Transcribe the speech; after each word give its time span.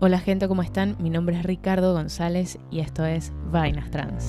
Hola 0.00 0.20
gente, 0.20 0.46
¿cómo 0.46 0.62
están? 0.62 0.96
Mi 1.00 1.10
nombre 1.10 1.36
es 1.36 1.42
Ricardo 1.42 1.92
González 1.92 2.56
y 2.70 2.78
esto 2.78 3.04
es 3.04 3.32
Vainas 3.50 3.90
Trans. 3.90 4.26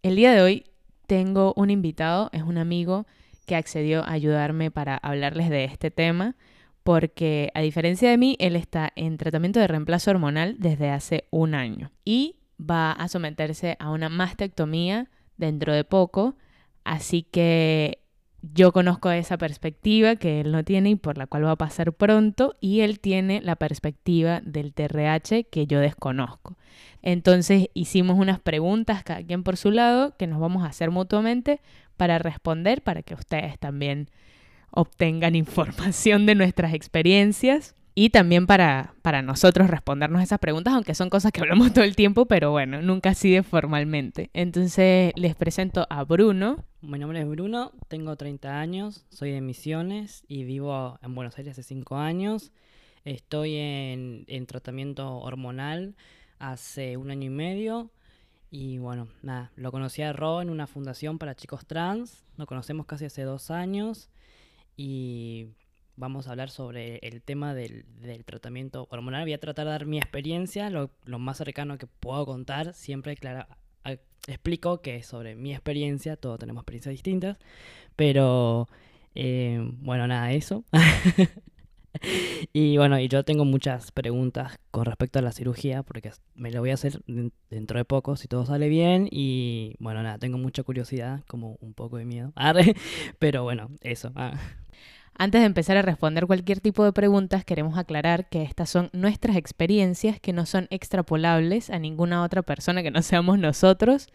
El 0.00 0.16
día 0.16 0.32
de 0.32 0.40
hoy 0.40 0.64
tengo 1.06 1.52
un 1.58 1.68
invitado, 1.68 2.30
es 2.32 2.42
un 2.42 2.56
amigo 2.56 3.06
que 3.44 3.54
accedió 3.54 4.02
a 4.02 4.12
ayudarme 4.12 4.70
para 4.70 4.96
hablarles 4.96 5.50
de 5.50 5.64
este 5.64 5.90
tema, 5.90 6.36
porque 6.82 7.50
a 7.52 7.60
diferencia 7.60 8.08
de 8.08 8.16
mí, 8.16 8.34
él 8.40 8.56
está 8.56 8.94
en 8.96 9.18
tratamiento 9.18 9.60
de 9.60 9.66
reemplazo 9.66 10.10
hormonal 10.10 10.56
desde 10.58 10.88
hace 10.88 11.24
un 11.30 11.54
año 11.54 11.90
y 12.02 12.36
va 12.58 12.92
a 12.92 13.08
someterse 13.08 13.76
a 13.78 13.90
una 13.90 14.08
mastectomía 14.08 15.10
dentro 15.36 15.74
de 15.74 15.84
poco, 15.84 16.34
así 16.82 17.24
que 17.24 18.05
yo 18.52 18.72
conozco 18.72 19.10
esa 19.10 19.38
perspectiva 19.38 20.16
que 20.16 20.40
él 20.40 20.52
no 20.52 20.64
tiene 20.64 20.90
y 20.90 20.96
por 20.96 21.18
la 21.18 21.26
cual 21.26 21.44
va 21.44 21.52
a 21.52 21.56
pasar 21.56 21.92
pronto 21.92 22.56
y 22.60 22.80
él 22.80 23.00
tiene 23.00 23.40
la 23.40 23.56
perspectiva 23.56 24.40
del 24.44 24.74
TRH 24.74 25.44
que 25.50 25.66
yo 25.66 25.80
desconozco. 25.80 26.56
Entonces 27.02 27.68
hicimos 27.72 28.18
unas 28.18 28.40
preguntas 28.40 29.04
cada 29.04 29.22
quien 29.22 29.42
por 29.44 29.56
su 29.56 29.70
lado 29.70 30.16
que 30.16 30.26
nos 30.26 30.40
vamos 30.40 30.64
a 30.64 30.66
hacer 30.66 30.90
mutuamente 30.90 31.60
para 31.96 32.18
responder 32.18 32.82
para 32.82 33.02
que 33.02 33.14
ustedes 33.14 33.58
también 33.58 34.08
obtengan 34.70 35.34
información 35.36 36.26
de 36.26 36.34
nuestras 36.34 36.74
experiencias 36.74 37.75
y 37.98 38.10
también 38.10 38.46
para, 38.46 38.94
para 39.00 39.22
nosotros 39.22 39.70
respondernos 39.70 40.22
esas 40.22 40.38
preguntas, 40.38 40.74
aunque 40.74 40.94
son 40.94 41.08
cosas 41.08 41.32
que 41.32 41.40
hablamos 41.40 41.72
todo 41.72 41.82
el 41.82 41.96
tiempo, 41.96 42.26
pero 42.26 42.50
bueno, 42.50 42.82
nunca 42.82 43.10
así 43.10 43.30
de 43.30 43.42
formalmente. 43.42 44.28
Entonces 44.34 45.14
les 45.16 45.34
presento 45.34 45.86
a 45.88 46.04
Bruno. 46.04 46.62
Mi 46.82 46.98
nombre 46.98 47.22
es 47.22 47.26
Bruno, 47.26 47.72
tengo 47.88 48.14
30 48.14 48.60
años, 48.60 49.06
soy 49.08 49.32
de 49.32 49.40
Misiones 49.40 50.24
y 50.28 50.44
vivo 50.44 50.98
en 51.00 51.14
Buenos 51.14 51.38
Aires 51.38 51.52
hace 51.52 51.62
5 51.62 51.96
años. 51.96 52.52
Estoy 53.06 53.56
en, 53.56 54.24
en 54.26 54.44
tratamiento 54.44 55.16
hormonal 55.16 55.96
hace 56.38 56.98
un 56.98 57.10
año 57.10 57.28
y 57.28 57.30
medio. 57.30 57.90
Y 58.50 58.76
bueno, 58.76 59.08
nada, 59.22 59.52
lo 59.56 59.72
conocí 59.72 60.02
a 60.02 60.12
Ro 60.12 60.42
en 60.42 60.50
una 60.50 60.66
fundación 60.66 61.16
para 61.16 61.34
chicos 61.34 61.64
trans. 61.64 62.26
Nos 62.36 62.46
conocemos 62.46 62.84
casi 62.84 63.06
hace 63.06 63.22
dos 63.22 63.50
años. 63.50 64.10
Y 64.76 65.46
vamos 65.96 66.26
a 66.26 66.30
hablar 66.30 66.50
sobre 66.50 66.98
el 66.98 67.22
tema 67.22 67.54
del, 67.54 67.84
tratamiento 68.24 68.86
hormonal. 68.90 69.24
Voy 69.24 69.32
a 69.32 69.40
tratar 69.40 69.66
de 69.66 69.72
dar 69.72 69.86
mi 69.86 69.98
experiencia, 69.98 70.70
lo, 70.70 70.90
más 71.18 71.38
cercano 71.38 71.78
que 71.78 71.86
puedo 71.86 72.24
contar. 72.26 72.74
Siempre, 72.74 73.16
claro, 73.16 73.46
explico 74.26 74.80
que 74.80 75.02
sobre 75.02 75.34
mi 75.34 75.52
experiencia, 75.52 76.16
todos 76.16 76.38
tenemos 76.38 76.62
experiencias 76.62 76.92
distintas, 76.92 77.38
pero 77.94 78.68
eh, 79.14 79.58
bueno, 79.80 80.06
nada, 80.06 80.32
eso. 80.32 80.64
y 82.52 82.76
bueno, 82.76 82.98
y 83.00 83.08
yo 83.08 83.24
tengo 83.24 83.44
muchas 83.44 83.92
preguntas 83.92 84.58
con 84.70 84.84
respecto 84.84 85.18
a 85.18 85.22
la 85.22 85.32
cirugía, 85.32 85.82
porque 85.82 86.10
me 86.34 86.50
lo 86.50 86.60
voy 86.60 86.70
a 86.70 86.74
hacer 86.74 87.00
dentro 87.50 87.78
de 87.78 87.84
poco, 87.84 88.16
si 88.16 88.28
todo 88.28 88.44
sale 88.44 88.68
bien. 88.68 89.08
Y 89.10 89.76
bueno, 89.78 90.02
nada, 90.02 90.18
tengo 90.18 90.38
mucha 90.38 90.62
curiosidad, 90.62 91.24
como 91.26 91.56
un 91.60 91.74
poco 91.74 91.96
de 91.96 92.04
miedo. 92.04 92.32
pero 93.18 93.42
bueno, 93.44 93.70
eso. 93.80 94.12
Ah. 94.14 94.38
Antes 95.18 95.40
de 95.40 95.46
empezar 95.46 95.76
a 95.78 95.82
responder 95.82 96.26
cualquier 96.26 96.60
tipo 96.60 96.84
de 96.84 96.92
preguntas, 96.92 97.44
queremos 97.44 97.78
aclarar 97.78 98.28
que 98.28 98.42
estas 98.42 98.68
son 98.68 98.90
nuestras 98.92 99.36
experiencias 99.36 100.20
que 100.20 100.34
no 100.34 100.44
son 100.44 100.66
extrapolables 100.70 101.70
a 101.70 101.78
ninguna 101.78 102.22
otra 102.22 102.42
persona 102.42 102.82
que 102.82 102.90
no 102.90 103.00
seamos 103.02 103.38
nosotros, 103.38 104.08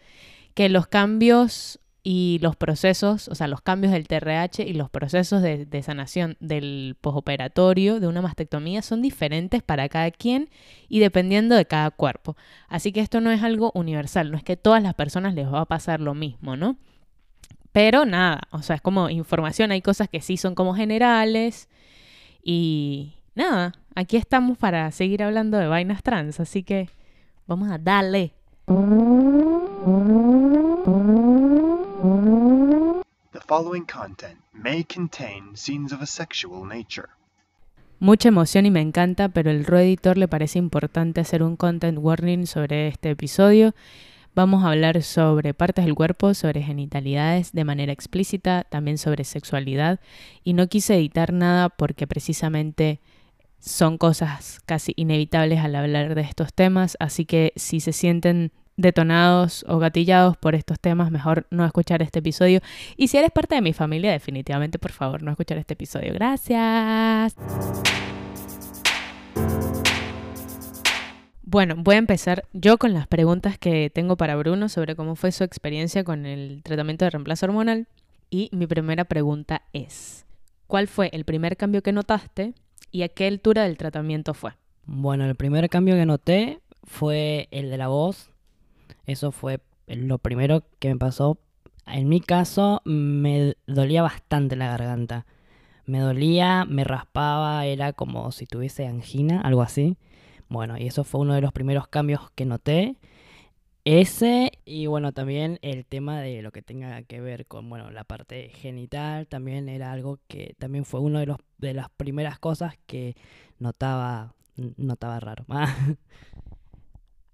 que 0.54 0.70
los 0.70 0.88
cambios 0.88 1.80
y 2.04 2.40
los 2.42 2.56
procesos, 2.56 3.28
o 3.28 3.36
sea, 3.36 3.48
los 3.48 3.62
cambios 3.62 3.94
del 3.94 4.08
TRH 4.08 4.64
y 4.68 4.74
los 4.74 4.90
procesos 4.90 5.42
de, 5.42 5.84
sanación 5.84 6.36
del 6.40 6.98
posoperatorio 7.00 8.00
de 8.00 8.08
una 8.08 8.22
mastectomía 8.22 8.82
son 8.82 9.02
diferentes 9.02 9.62
para 9.62 9.88
cada 9.90 10.10
quien 10.12 10.50
y 10.90 11.00
dependiendo 11.00 11.56
de 11.56 11.66
cada 11.66 11.92
cuerpo. 11.92 12.36
Así 12.68 12.92
que 12.92 13.02
esto 13.02 13.22
no 13.22 13.32
es 13.32 13.44
algo 13.44 13.72
universal, 13.76 14.32
no 14.32 14.38
es 14.38 14.44
que 14.44 14.58
todas 14.58 14.82
las 14.82 14.96
personas 14.96 15.36
les 15.36 15.52
va 15.52 15.62
a 15.62 15.66
pasar 15.66 16.00
lo 16.00 16.14
mismo, 16.16 16.56
¿no? 16.56 16.78
Pero 17.72 18.06
nada, 18.06 18.42
o 18.52 18.62
sea, 18.62 18.76
es 18.76 18.82
como 18.82 19.10
información, 19.10 19.72
hay 19.72 19.82
cosas 19.82 20.10
que 20.10 20.22
sí 20.22 20.36
son 20.36 20.56
como 20.56 20.76
generales 20.76 21.70
y 22.44 23.16
nada, 23.34 23.74
aquí 23.96 24.18
estamos 24.18 24.58
para 24.58 24.92
seguir 24.92 25.24
hablando 25.24 25.58
de 25.58 25.68
vainas 25.68 26.04
trans, 26.04 26.40
así 26.40 26.64
que 26.64 26.90
vamos 27.48 27.72
a 27.72 27.78
darle. 27.78 28.34
The 33.32 33.40
following 33.48 33.86
content 33.86 34.40
may 34.54 34.84
contain 34.84 35.56
scenes 35.56 35.94
of 35.94 36.02
a 36.02 36.06
sexual 36.06 36.68
nature. 36.68 37.08
Mucha 38.00 38.30
emoción 38.30 38.66
y 38.66 38.72
me 38.72 38.82
encanta, 38.82 39.30
pero 39.30 39.52
el 39.52 39.64
Ro 39.64 39.78
Editor 39.78 40.18
le 40.18 40.28
parece 40.28 40.58
importante 40.58 41.22
hacer 41.22 41.44
un 41.44 41.56
content 41.56 42.00
warning 42.02 42.48
sobre 42.48 42.88
este 42.88 43.12
episodio 43.12 43.76
Vamos 44.34 44.64
a 44.64 44.70
hablar 44.70 45.02
sobre 45.04 45.54
partes 45.54 45.86
del 45.86 45.94
cuerpo, 45.94 46.34
sobre 46.34 46.64
genitalidades 46.64 47.52
de 47.52 47.66
manera 47.66 47.92
explícita, 47.92 48.64
también 48.64 48.98
sobre 48.98 49.24
sexualidad. 49.26 50.00
Y 50.44 50.54
no 50.54 50.68
quise 50.68 50.96
editar 50.96 51.34
nada 51.34 51.70
porque 51.70 52.08
precisamente 52.08 53.02
son 53.60 53.98
cosas 53.98 54.62
casi 54.66 54.94
inevitables 54.96 55.60
al 55.60 55.76
hablar 55.76 56.16
de 56.16 56.22
estos 56.22 56.54
temas. 56.54 56.96
Así 57.00 57.26
que 57.26 57.52
si 57.58 57.82
se 57.82 57.92
sienten 57.92 58.52
detonados 58.78 59.66
o 59.68 59.80
gatillados 59.80 60.38
por 60.38 60.56
estos 60.56 60.80
temas, 60.80 61.12
mejor 61.12 61.46
no 61.52 61.66
escuchar 61.66 62.02
este 62.02 62.20
episodio. 62.20 62.62
Y 62.98 63.10
si 63.10 63.18
eres 63.18 63.32
parte 63.32 63.56
de 63.56 63.62
mi 63.62 63.74
familia, 63.74 64.12
definitivamente, 64.12 64.80
por 64.80 64.92
favor, 64.92 65.24
no 65.24 65.32
escuchar 65.32 65.58
este 65.58 65.74
episodio. 65.74 66.14
Gracias. 66.14 67.36
Bueno, 71.44 71.76
voy 71.78 71.96
a 71.96 72.00
empezar 72.00 72.46
yo 72.54 72.78
con 72.78 72.94
las 72.94 73.08
preguntas 73.08 73.58
que 73.58 73.90
tengo 73.90 74.16
para 74.16 74.36
Bruno 74.36 74.70
sobre 74.70 74.96
cómo 74.96 75.16
fue 75.16 75.32
su 75.32 75.44
experiencia 75.44 76.04
con 76.04 76.28
el 76.28 76.62
tratamiento 76.64 77.06
de 77.06 77.12
reemplazo 77.12 77.48
hormonal. 77.48 77.88
Y 78.30 78.50
mi 78.54 78.68
primera 78.68 79.06
pregunta 79.06 79.64
es, 79.74 80.26
¿cuál 80.68 80.88
fue 80.88 81.10
el 81.14 81.26
primer 81.26 81.58
cambio 81.58 81.82
que 81.82 81.92
notaste 81.92 82.54
y 82.92 83.02
a 83.02 83.10
qué 83.10 83.26
altura 83.28 83.64
del 83.64 83.78
tratamiento 83.78 84.34
fue? 84.36 84.52
Bueno, 84.86 85.26
el 85.26 85.36
primer 85.36 85.68
cambio 85.70 85.96
que 85.96 86.06
noté 86.06 86.60
fue 86.84 87.48
el 87.52 87.72
de 87.72 87.78
la 87.78 87.88
voz. 87.88 88.30
Eso 89.06 89.32
fue 89.32 89.60
lo 89.88 90.20
primero 90.20 90.64
que 90.80 90.90
me 90.90 90.98
pasó. 90.98 91.40
En 91.88 92.08
mi 92.08 92.22
caso 92.22 92.82
me 92.86 93.56
dolía 93.66 94.04
bastante 94.04 94.56
la 94.56 94.68
garganta. 94.68 95.26
Me 95.86 96.00
dolía, 96.00 96.66
me 96.66 96.84
raspaba, 96.84 97.66
era 97.66 97.94
como 97.94 98.32
si 98.32 98.46
tuviese 98.46 98.86
angina, 98.86 99.42
algo 99.42 99.64
así. 99.64 99.98
Bueno, 100.52 100.78
y 100.78 100.86
eso 100.86 101.06
fue 101.06 101.22
uno 101.22 101.34
de 101.34 101.40
los 101.40 101.54
primeros 101.54 101.88
cambios 101.88 102.30
que 102.32 102.46
noté. 102.46 102.98
Ese 103.86 104.52
y 104.66 104.86
bueno, 104.86 105.14
también 105.14 105.60
el 105.62 105.86
tema 105.86 106.20
de 106.20 106.42
lo 106.42 106.52
que 106.52 106.62
tenga 106.62 107.02
que 107.04 107.22
ver 107.22 107.48
con, 107.48 107.70
bueno, 107.70 107.90
la 107.90 108.04
parte 108.04 108.50
genital 108.50 109.28
también 109.28 109.70
era 109.70 109.94
algo 109.94 110.20
que 110.28 110.54
también 110.60 110.84
fue 110.84 111.00
uno 111.00 111.20
de 111.20 111.26
los 111.28 111.38
de 111.58 111.74
las 111.74 111.90
primeras 111.92 112.38
cosas 112.38 112.76
que 112.86 113.16
notaba 113.60 114.36
notaba 114.76 115.22
raro. 115.22 115.46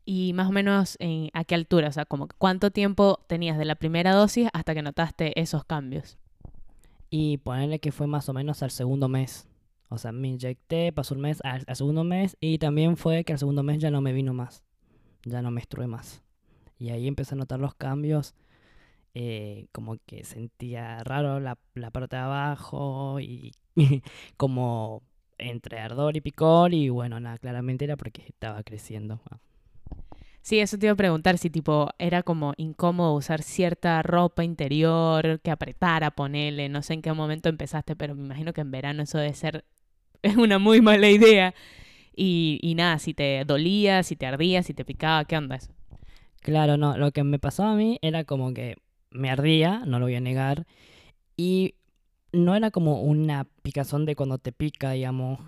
y 0.06 0.34
más 0.34 0.48
o 0.50 0.52
menos 0.52 0.96
en, 1.00 1.32
a 1.34 1.44
qué 1.44 1.56
altura, 1.56 1.88
o 1.88 1.92
sea, 1.92 2.06
como 2.06 2.28
cuánto 2.38 2.70
tiempo 2.70 3.20
tenías 3.26 3.58
de 3.58 3.66
la 3.66 3.76
primera 3.76 4.14
dosis 4.14 4.48
hasta 4.54 4.76
que 4.76 4.84
notaste 4.84 5.40
esos 5.42 5.66
cambios. 5.66 6.20
Y 7.10 7.40
ponerle 7.40 7.80
que 7.80 7.92
fue 7.92 8.06
más 8.06 8.30
o 8.30 8.34
menos 8.34 8.62
al 8.62 8.70
segundo 8.70 9.10
mes. 9.10 9.48
O 9.90 9.98
sea, 9.98 10.12
me 10.12 10.28
inyecté, 10.28 10.92
pasó 10.92 11.16
un 11.16 11.22
mes, 11.22 11.40
al, 11.44 11.64
segundo 11.76 12.04
mes, 12.04 12.38
y 12.40 12.58
también 12.58 12.98
fue 12.98 13.24
que 13.24 13.34
al 13.34 13.40
segundo 13.40 13.64
mes 13.64 13.80
ya 13.80 13.92
no 13.92 14.02
me 14.02 14.14
vino 14.14 14.34
más, 14.34 14.64
ya 15.24 15.42
no 15.42 15.52
menstrué 15.52 15.88
más. 15.88 16.24
Y 16.78 16.90
ahí 16.90 17.08
empecé 17.08 17.36
a 17.36 17.38
notar 17.38 17.60
los 17.60 17.74
cambios, 17.76 18.36
eh, 19.14 19.68
como 19.72 19.98
que 20.06 20.24
sentía 20.26 21.04
raro 21.04 21.40
la, 21.40 21.58
la 21.74 21.92
parte 21.92 22.18
de 22.18 22.22
abajo 22.22 23.20
y 23.20 23.54
como 24.38 25.04
entre 25.38 25.80
ardor 25.80 26.18
y 26.18 26.22
picor, 26.22 26.74
y 26.74 26.90
bueno, 26.90 27.20
nada, 27.20 27.38
claramente 27.38 27.86
era 27.86 27.96
porque 27.96 28.24
estaba 28.28 28.64
creciendo. 28.64 29.22
Sí, 30.42 30.60
eso 30.60 30.78
te 30.78 30.86
iba 30.86 30.94
a 30.94 30.96
preguntar 30.96 31.38
si 31.38 31.50
tipo 31.50 31.90
era 32.00 32.24
como 32.24 32.54
incómodo 32.56 33.14
usar 33.16 33.44
cierta 33.44 34.02
ropa 34.02 34.44
interior 34.46 35.42
que 35.42 35.52
apretara, 35.52 36.12
ponele, 36.12 36.70
no 36.70 36.82
sé 36.84 36.94
en 36.94 37.02
qué 37.02 37.12
momento 37.12 37.50
empezaste, 37.50 37.96
pero 37.96 38.16
me 38.16 38.24
imagino 38.24 38.54
que 38.54 38.62
en 38.62 38.72
verano 38.72 39.04
eso 39.04 39.18
debe 39.18 39.34
ser 39.34 39.66
es 40.22 40.38
una 40.38 40.60
muy 40.60 40.82
mala 40.82 41.10
idea. 41.10 41.54
Y, 42.16 42.60
y 42.64 42.76
nada, 42.76 43.00
si 43.00 43.14
te 43.14 43.44
dolía, 43.46 44.04
si 44.04 44.16
te 44.16 44.26
ardía, 44.26 44.64
si 44.64 44.74
te 44.74 44.86
picaba, 44.86 45.26
¿qué 45.26 45.38
onda 45.38 45.58
eso? 45.58 45.72
Claro, 46.42 46.78
no, 46.78 46.98
lo 46.98 47.12
que 47.12 47.24
me 47.24 47.40
pasaba 47.40 47.74
a 47.74 47.76
mí 47.76 48.00
era 48.02 48.24
como 48.24 48.54
que 48.54 48.76
me 49.12 49.30
ardía, 49.30 49.84
no 49.86 50.00
lo 50.00 50.06
voy 50.06 50.16
a 50.16 50.22
negar, 50.22 50.66
y 51.36 51.76
no 52.32 52.56
era 52.56 52.72
como 52.72 53.02
una 53.02 53.48
picazón 53.64 54.06
de 54.06 54.16
cuando 54.16 54.38
te 54.38 54.52
pica, 54.52 54.92
digamos, 54.92 55.40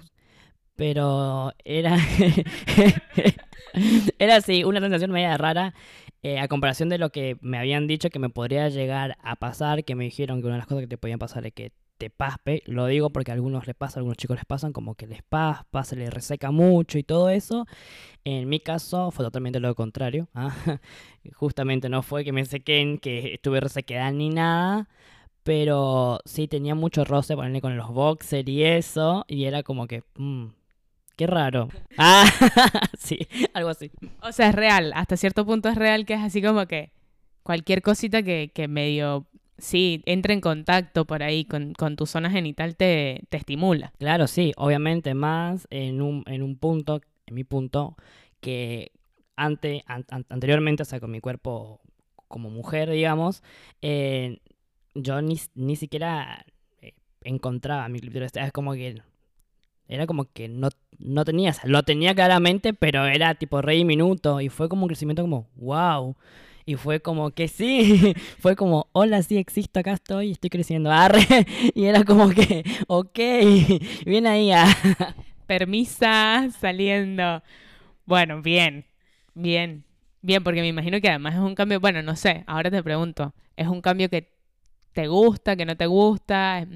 pero 0.75 1.53
era, 1.65 1.97
era 4.19 4.35
así, 4.37 4.63
una 4.63 4.79
sensación 4.79 5.11
media 5.11 5.37
rara, 5.37 5.73
eh, 6.23 6.39
a 6.39 6.47
comparación 6.47 6.89
de 6.89 6.97
lo 6.97 7.11
que 7.11 7.37
me 7.41 7.57
habían 7.57 7.87
dicho 7.87 8.09
que 8.09 8.19
me 8.19 8.29
podría 8.29 8.69
llegar 8.69 9.17
a 9.21 9.35
pasar, 9.37 9.83
que 9.83 9.95
me 9.95 10.05
dijeron 10.05 10.41
que 10.41 10.47
una 10.47 10.55
de 10.55 10.59
las 10.59 10.67
cosas 10.67 10.83
que 10.83 10.87
te 10.87 10.97
podían 10.97 11.19
pasar 11.19 11.45
es 11.45 11.53
que 11.53 11.71
te 11.99 12.09
paspe. 12.09 12.63
Lo 12.65 12.87
digo 12.87 13.11
porque 13.11 13.31
a 13.31 13.35
algunos 13.35 13.67
les 13.67 13.75
pasa, 13.75 13.99
algunos 13.99 14.17
chicos 14.17 14.37
les 14.37 14.45
pasan 14.45 14.73
como 14.73 14.95
que 14.95 15.05
les 15.05 15.21
paspa, 15.21 15.83
se 15.83 15.95
les 15.95 16.11
reseca 16.11 16.49
mucho 16.51 16.97
y 16.97 17.03
todo 17.03 17.29
eso. 17.29 17.67
En 18.23 18.49
mi 18.49 18.59
caso 18.59 19.11
fue 19.11 19.25
totalmente 19.25 19.59
lo 19.59 19.75
contrario. 19.75 20.29
¿ah? 20.33 20.55
Justamente 21.35 21.89
no 21.89 22.01
fue 22.01 22.23
que 22.23 22.31
me 22.31 22.45
sequen, 22.45 22.97
que 22.97 23.35
estuve 23.35 23.59
resequedad 23.59 24.11
ni 24.13 24.29
nada. 24.29 24.89
Pero 25.43 26.19
sí 26.25 26.47
tenía 26.47 26.75
mucho 26.75 27.05
roce 27.05 27.35
ponerle 27.35 27.61
con 27.61 27.77
los 27.77 27.89
boxers 27.93 28.47
y 28.47 28.63
eso. 28.63 29.25
Y 29.27 29.45
era 29.45 29.63
como 29.63 29.87
que... 29.87 30.03
Mmm, 30.15 30.47
Qué 31.19 31.27
raro. 31.27 31.67
Ah, 31.97 32.23
sí, 32.97 33.19
algo 33.53 33.69
así. 33.69 33.91
O 34.21 34.31
sea, 34.31 34.49
es 34.49 34.55
real. 34.55 34.93
Hasta 34.95 35.17
cierto 35.17 35.45
punto 35.45 35.67
es 35.67 35.75
real 35.75 36.05
que 36.05 36.13
es 36.13 36.21
así 36.21 36.41
como 36.41 36.65
que 36.65 36.93
cualquier 37.43 37.81
cosita 37.81 38.23
que, 38.23 38.51
que 38.55 38.69
medio 38.69 39.27
sí, 39.59 40.01
entra 40.05 40.33
en 40.33 40.41
contacto 40.41 41.05
por 41.05 41.23
ahí 41.23 41.45
con, 41.45 41.73
tu 41.95 42.05
zona 42.05 42.29
genital 42.29 42.75
te, 42.75 43.23
te, 43.29 43.37
estimula. 43.37 43.93
Claro, 43.99 44.27
sí, 44.27 44.53
obviamente 44.57 45.13
más 45.13 45.67
en 45.69 46.01
un, 46.01 46.23
en 46.27 46.43
un 46.43 46.57
punto, 46.57 47.01
en 47.25 47.35
mi 47.35 47.43
punto, 47.43 47.95
que 48.41 48.91
ante, 49.35 49.83
anteriormente, 49.87 50.83
o 50.83 50.85
sea, 50.85 50.99
con 50.99 51.11
mi 51.11 51.21
cuerpo 51.21 51.81
como 52.27 52.49
mujer, 52.49 52.89
digamos, 52.89 53.43
eh, 53.81 54.39
yo 54.93 55.21
ni, 55.21 55.39
ni 55.55 55.75
siquiera 55.75 56.45
eh, 56.81 56.93
encontraba 57.21 57.87
mi 57.89 57.99
clítoris. 57.99 58.31
Es 58.35 58.51
como 58.51 58.73
que 58.73 59.01
era 59.87 60.05
como 60.05 60.25
que 60.31 60.47
no, 60.47 60.69
no 60.99 61.25
tenía, 61.25 61.55
lo 61.63 61.83
tenía 61.83 62.13
claramente, 62.13 62.73
pero 62.73 63.05
era 63.05 63.35
tipo 63.35 63.61
re 63.61 63.73
diminuto 63.73 64.39
y 64.39 64.49
fue 64.49 64.69
como 64.69 64.83
un 64.83 64.87
crecimiento 64.89 65.23
como, 65.23 65.49
wow. 65.55 66.15
Y 66.69 66.75
fue 66.75 66.99
como 66.99 67.31
que 67.31 67.47
sí, 67.47 68.13
fue 68.37 68.55
como, 68.55 68.89
hola, 68.91 69.23
sí 69.23 69.39
existo, 69.39 69.79
acá 69.79 69.93
estoy, 69.93 70.33
estoy 70.33 70.51
creciendo, 70.51 70.91
arre. 70.91 71.25
Y 71.73 71.85
era 71.85 72.03
como 72.03 72.29
que, 72.29 72.63
ok, 72.85 73.19
viene 74.05 74.29
ahí 74.29 74.51
a... 74.51 74.67
Permisa, 75.47 76.47
saliendo. 76.59 77.41
Bueno, 78.05 78.43
bien, 78.43 78.85
bien, 79.33 79.83
bien, 80.21 80.43
porque 80.43 80.61
me 80.61 80.67
imagino 80.67 81.01
que 81.01 81.09
además 81.09 81.33
es 81.33 81.39
un 81.39 81.55
cambio, 81.55 81.79
bueno, 81.79 82.03
no 82.03 82.15
sé, 82.15 82.43
ahora 82.45 82.69
te 82.69 82.83
pregunto, 82.83 83.33
¿es 83.57 83.67
un 83.67 83.81
cambio 83.81 84.07
que 84.07 84.31
te 84.93 85.07
gusta, 85.07 85.55
que 85.55 85.65
no 85.65 85.75
te 85.75 85.87
gusta? 85.87 86.67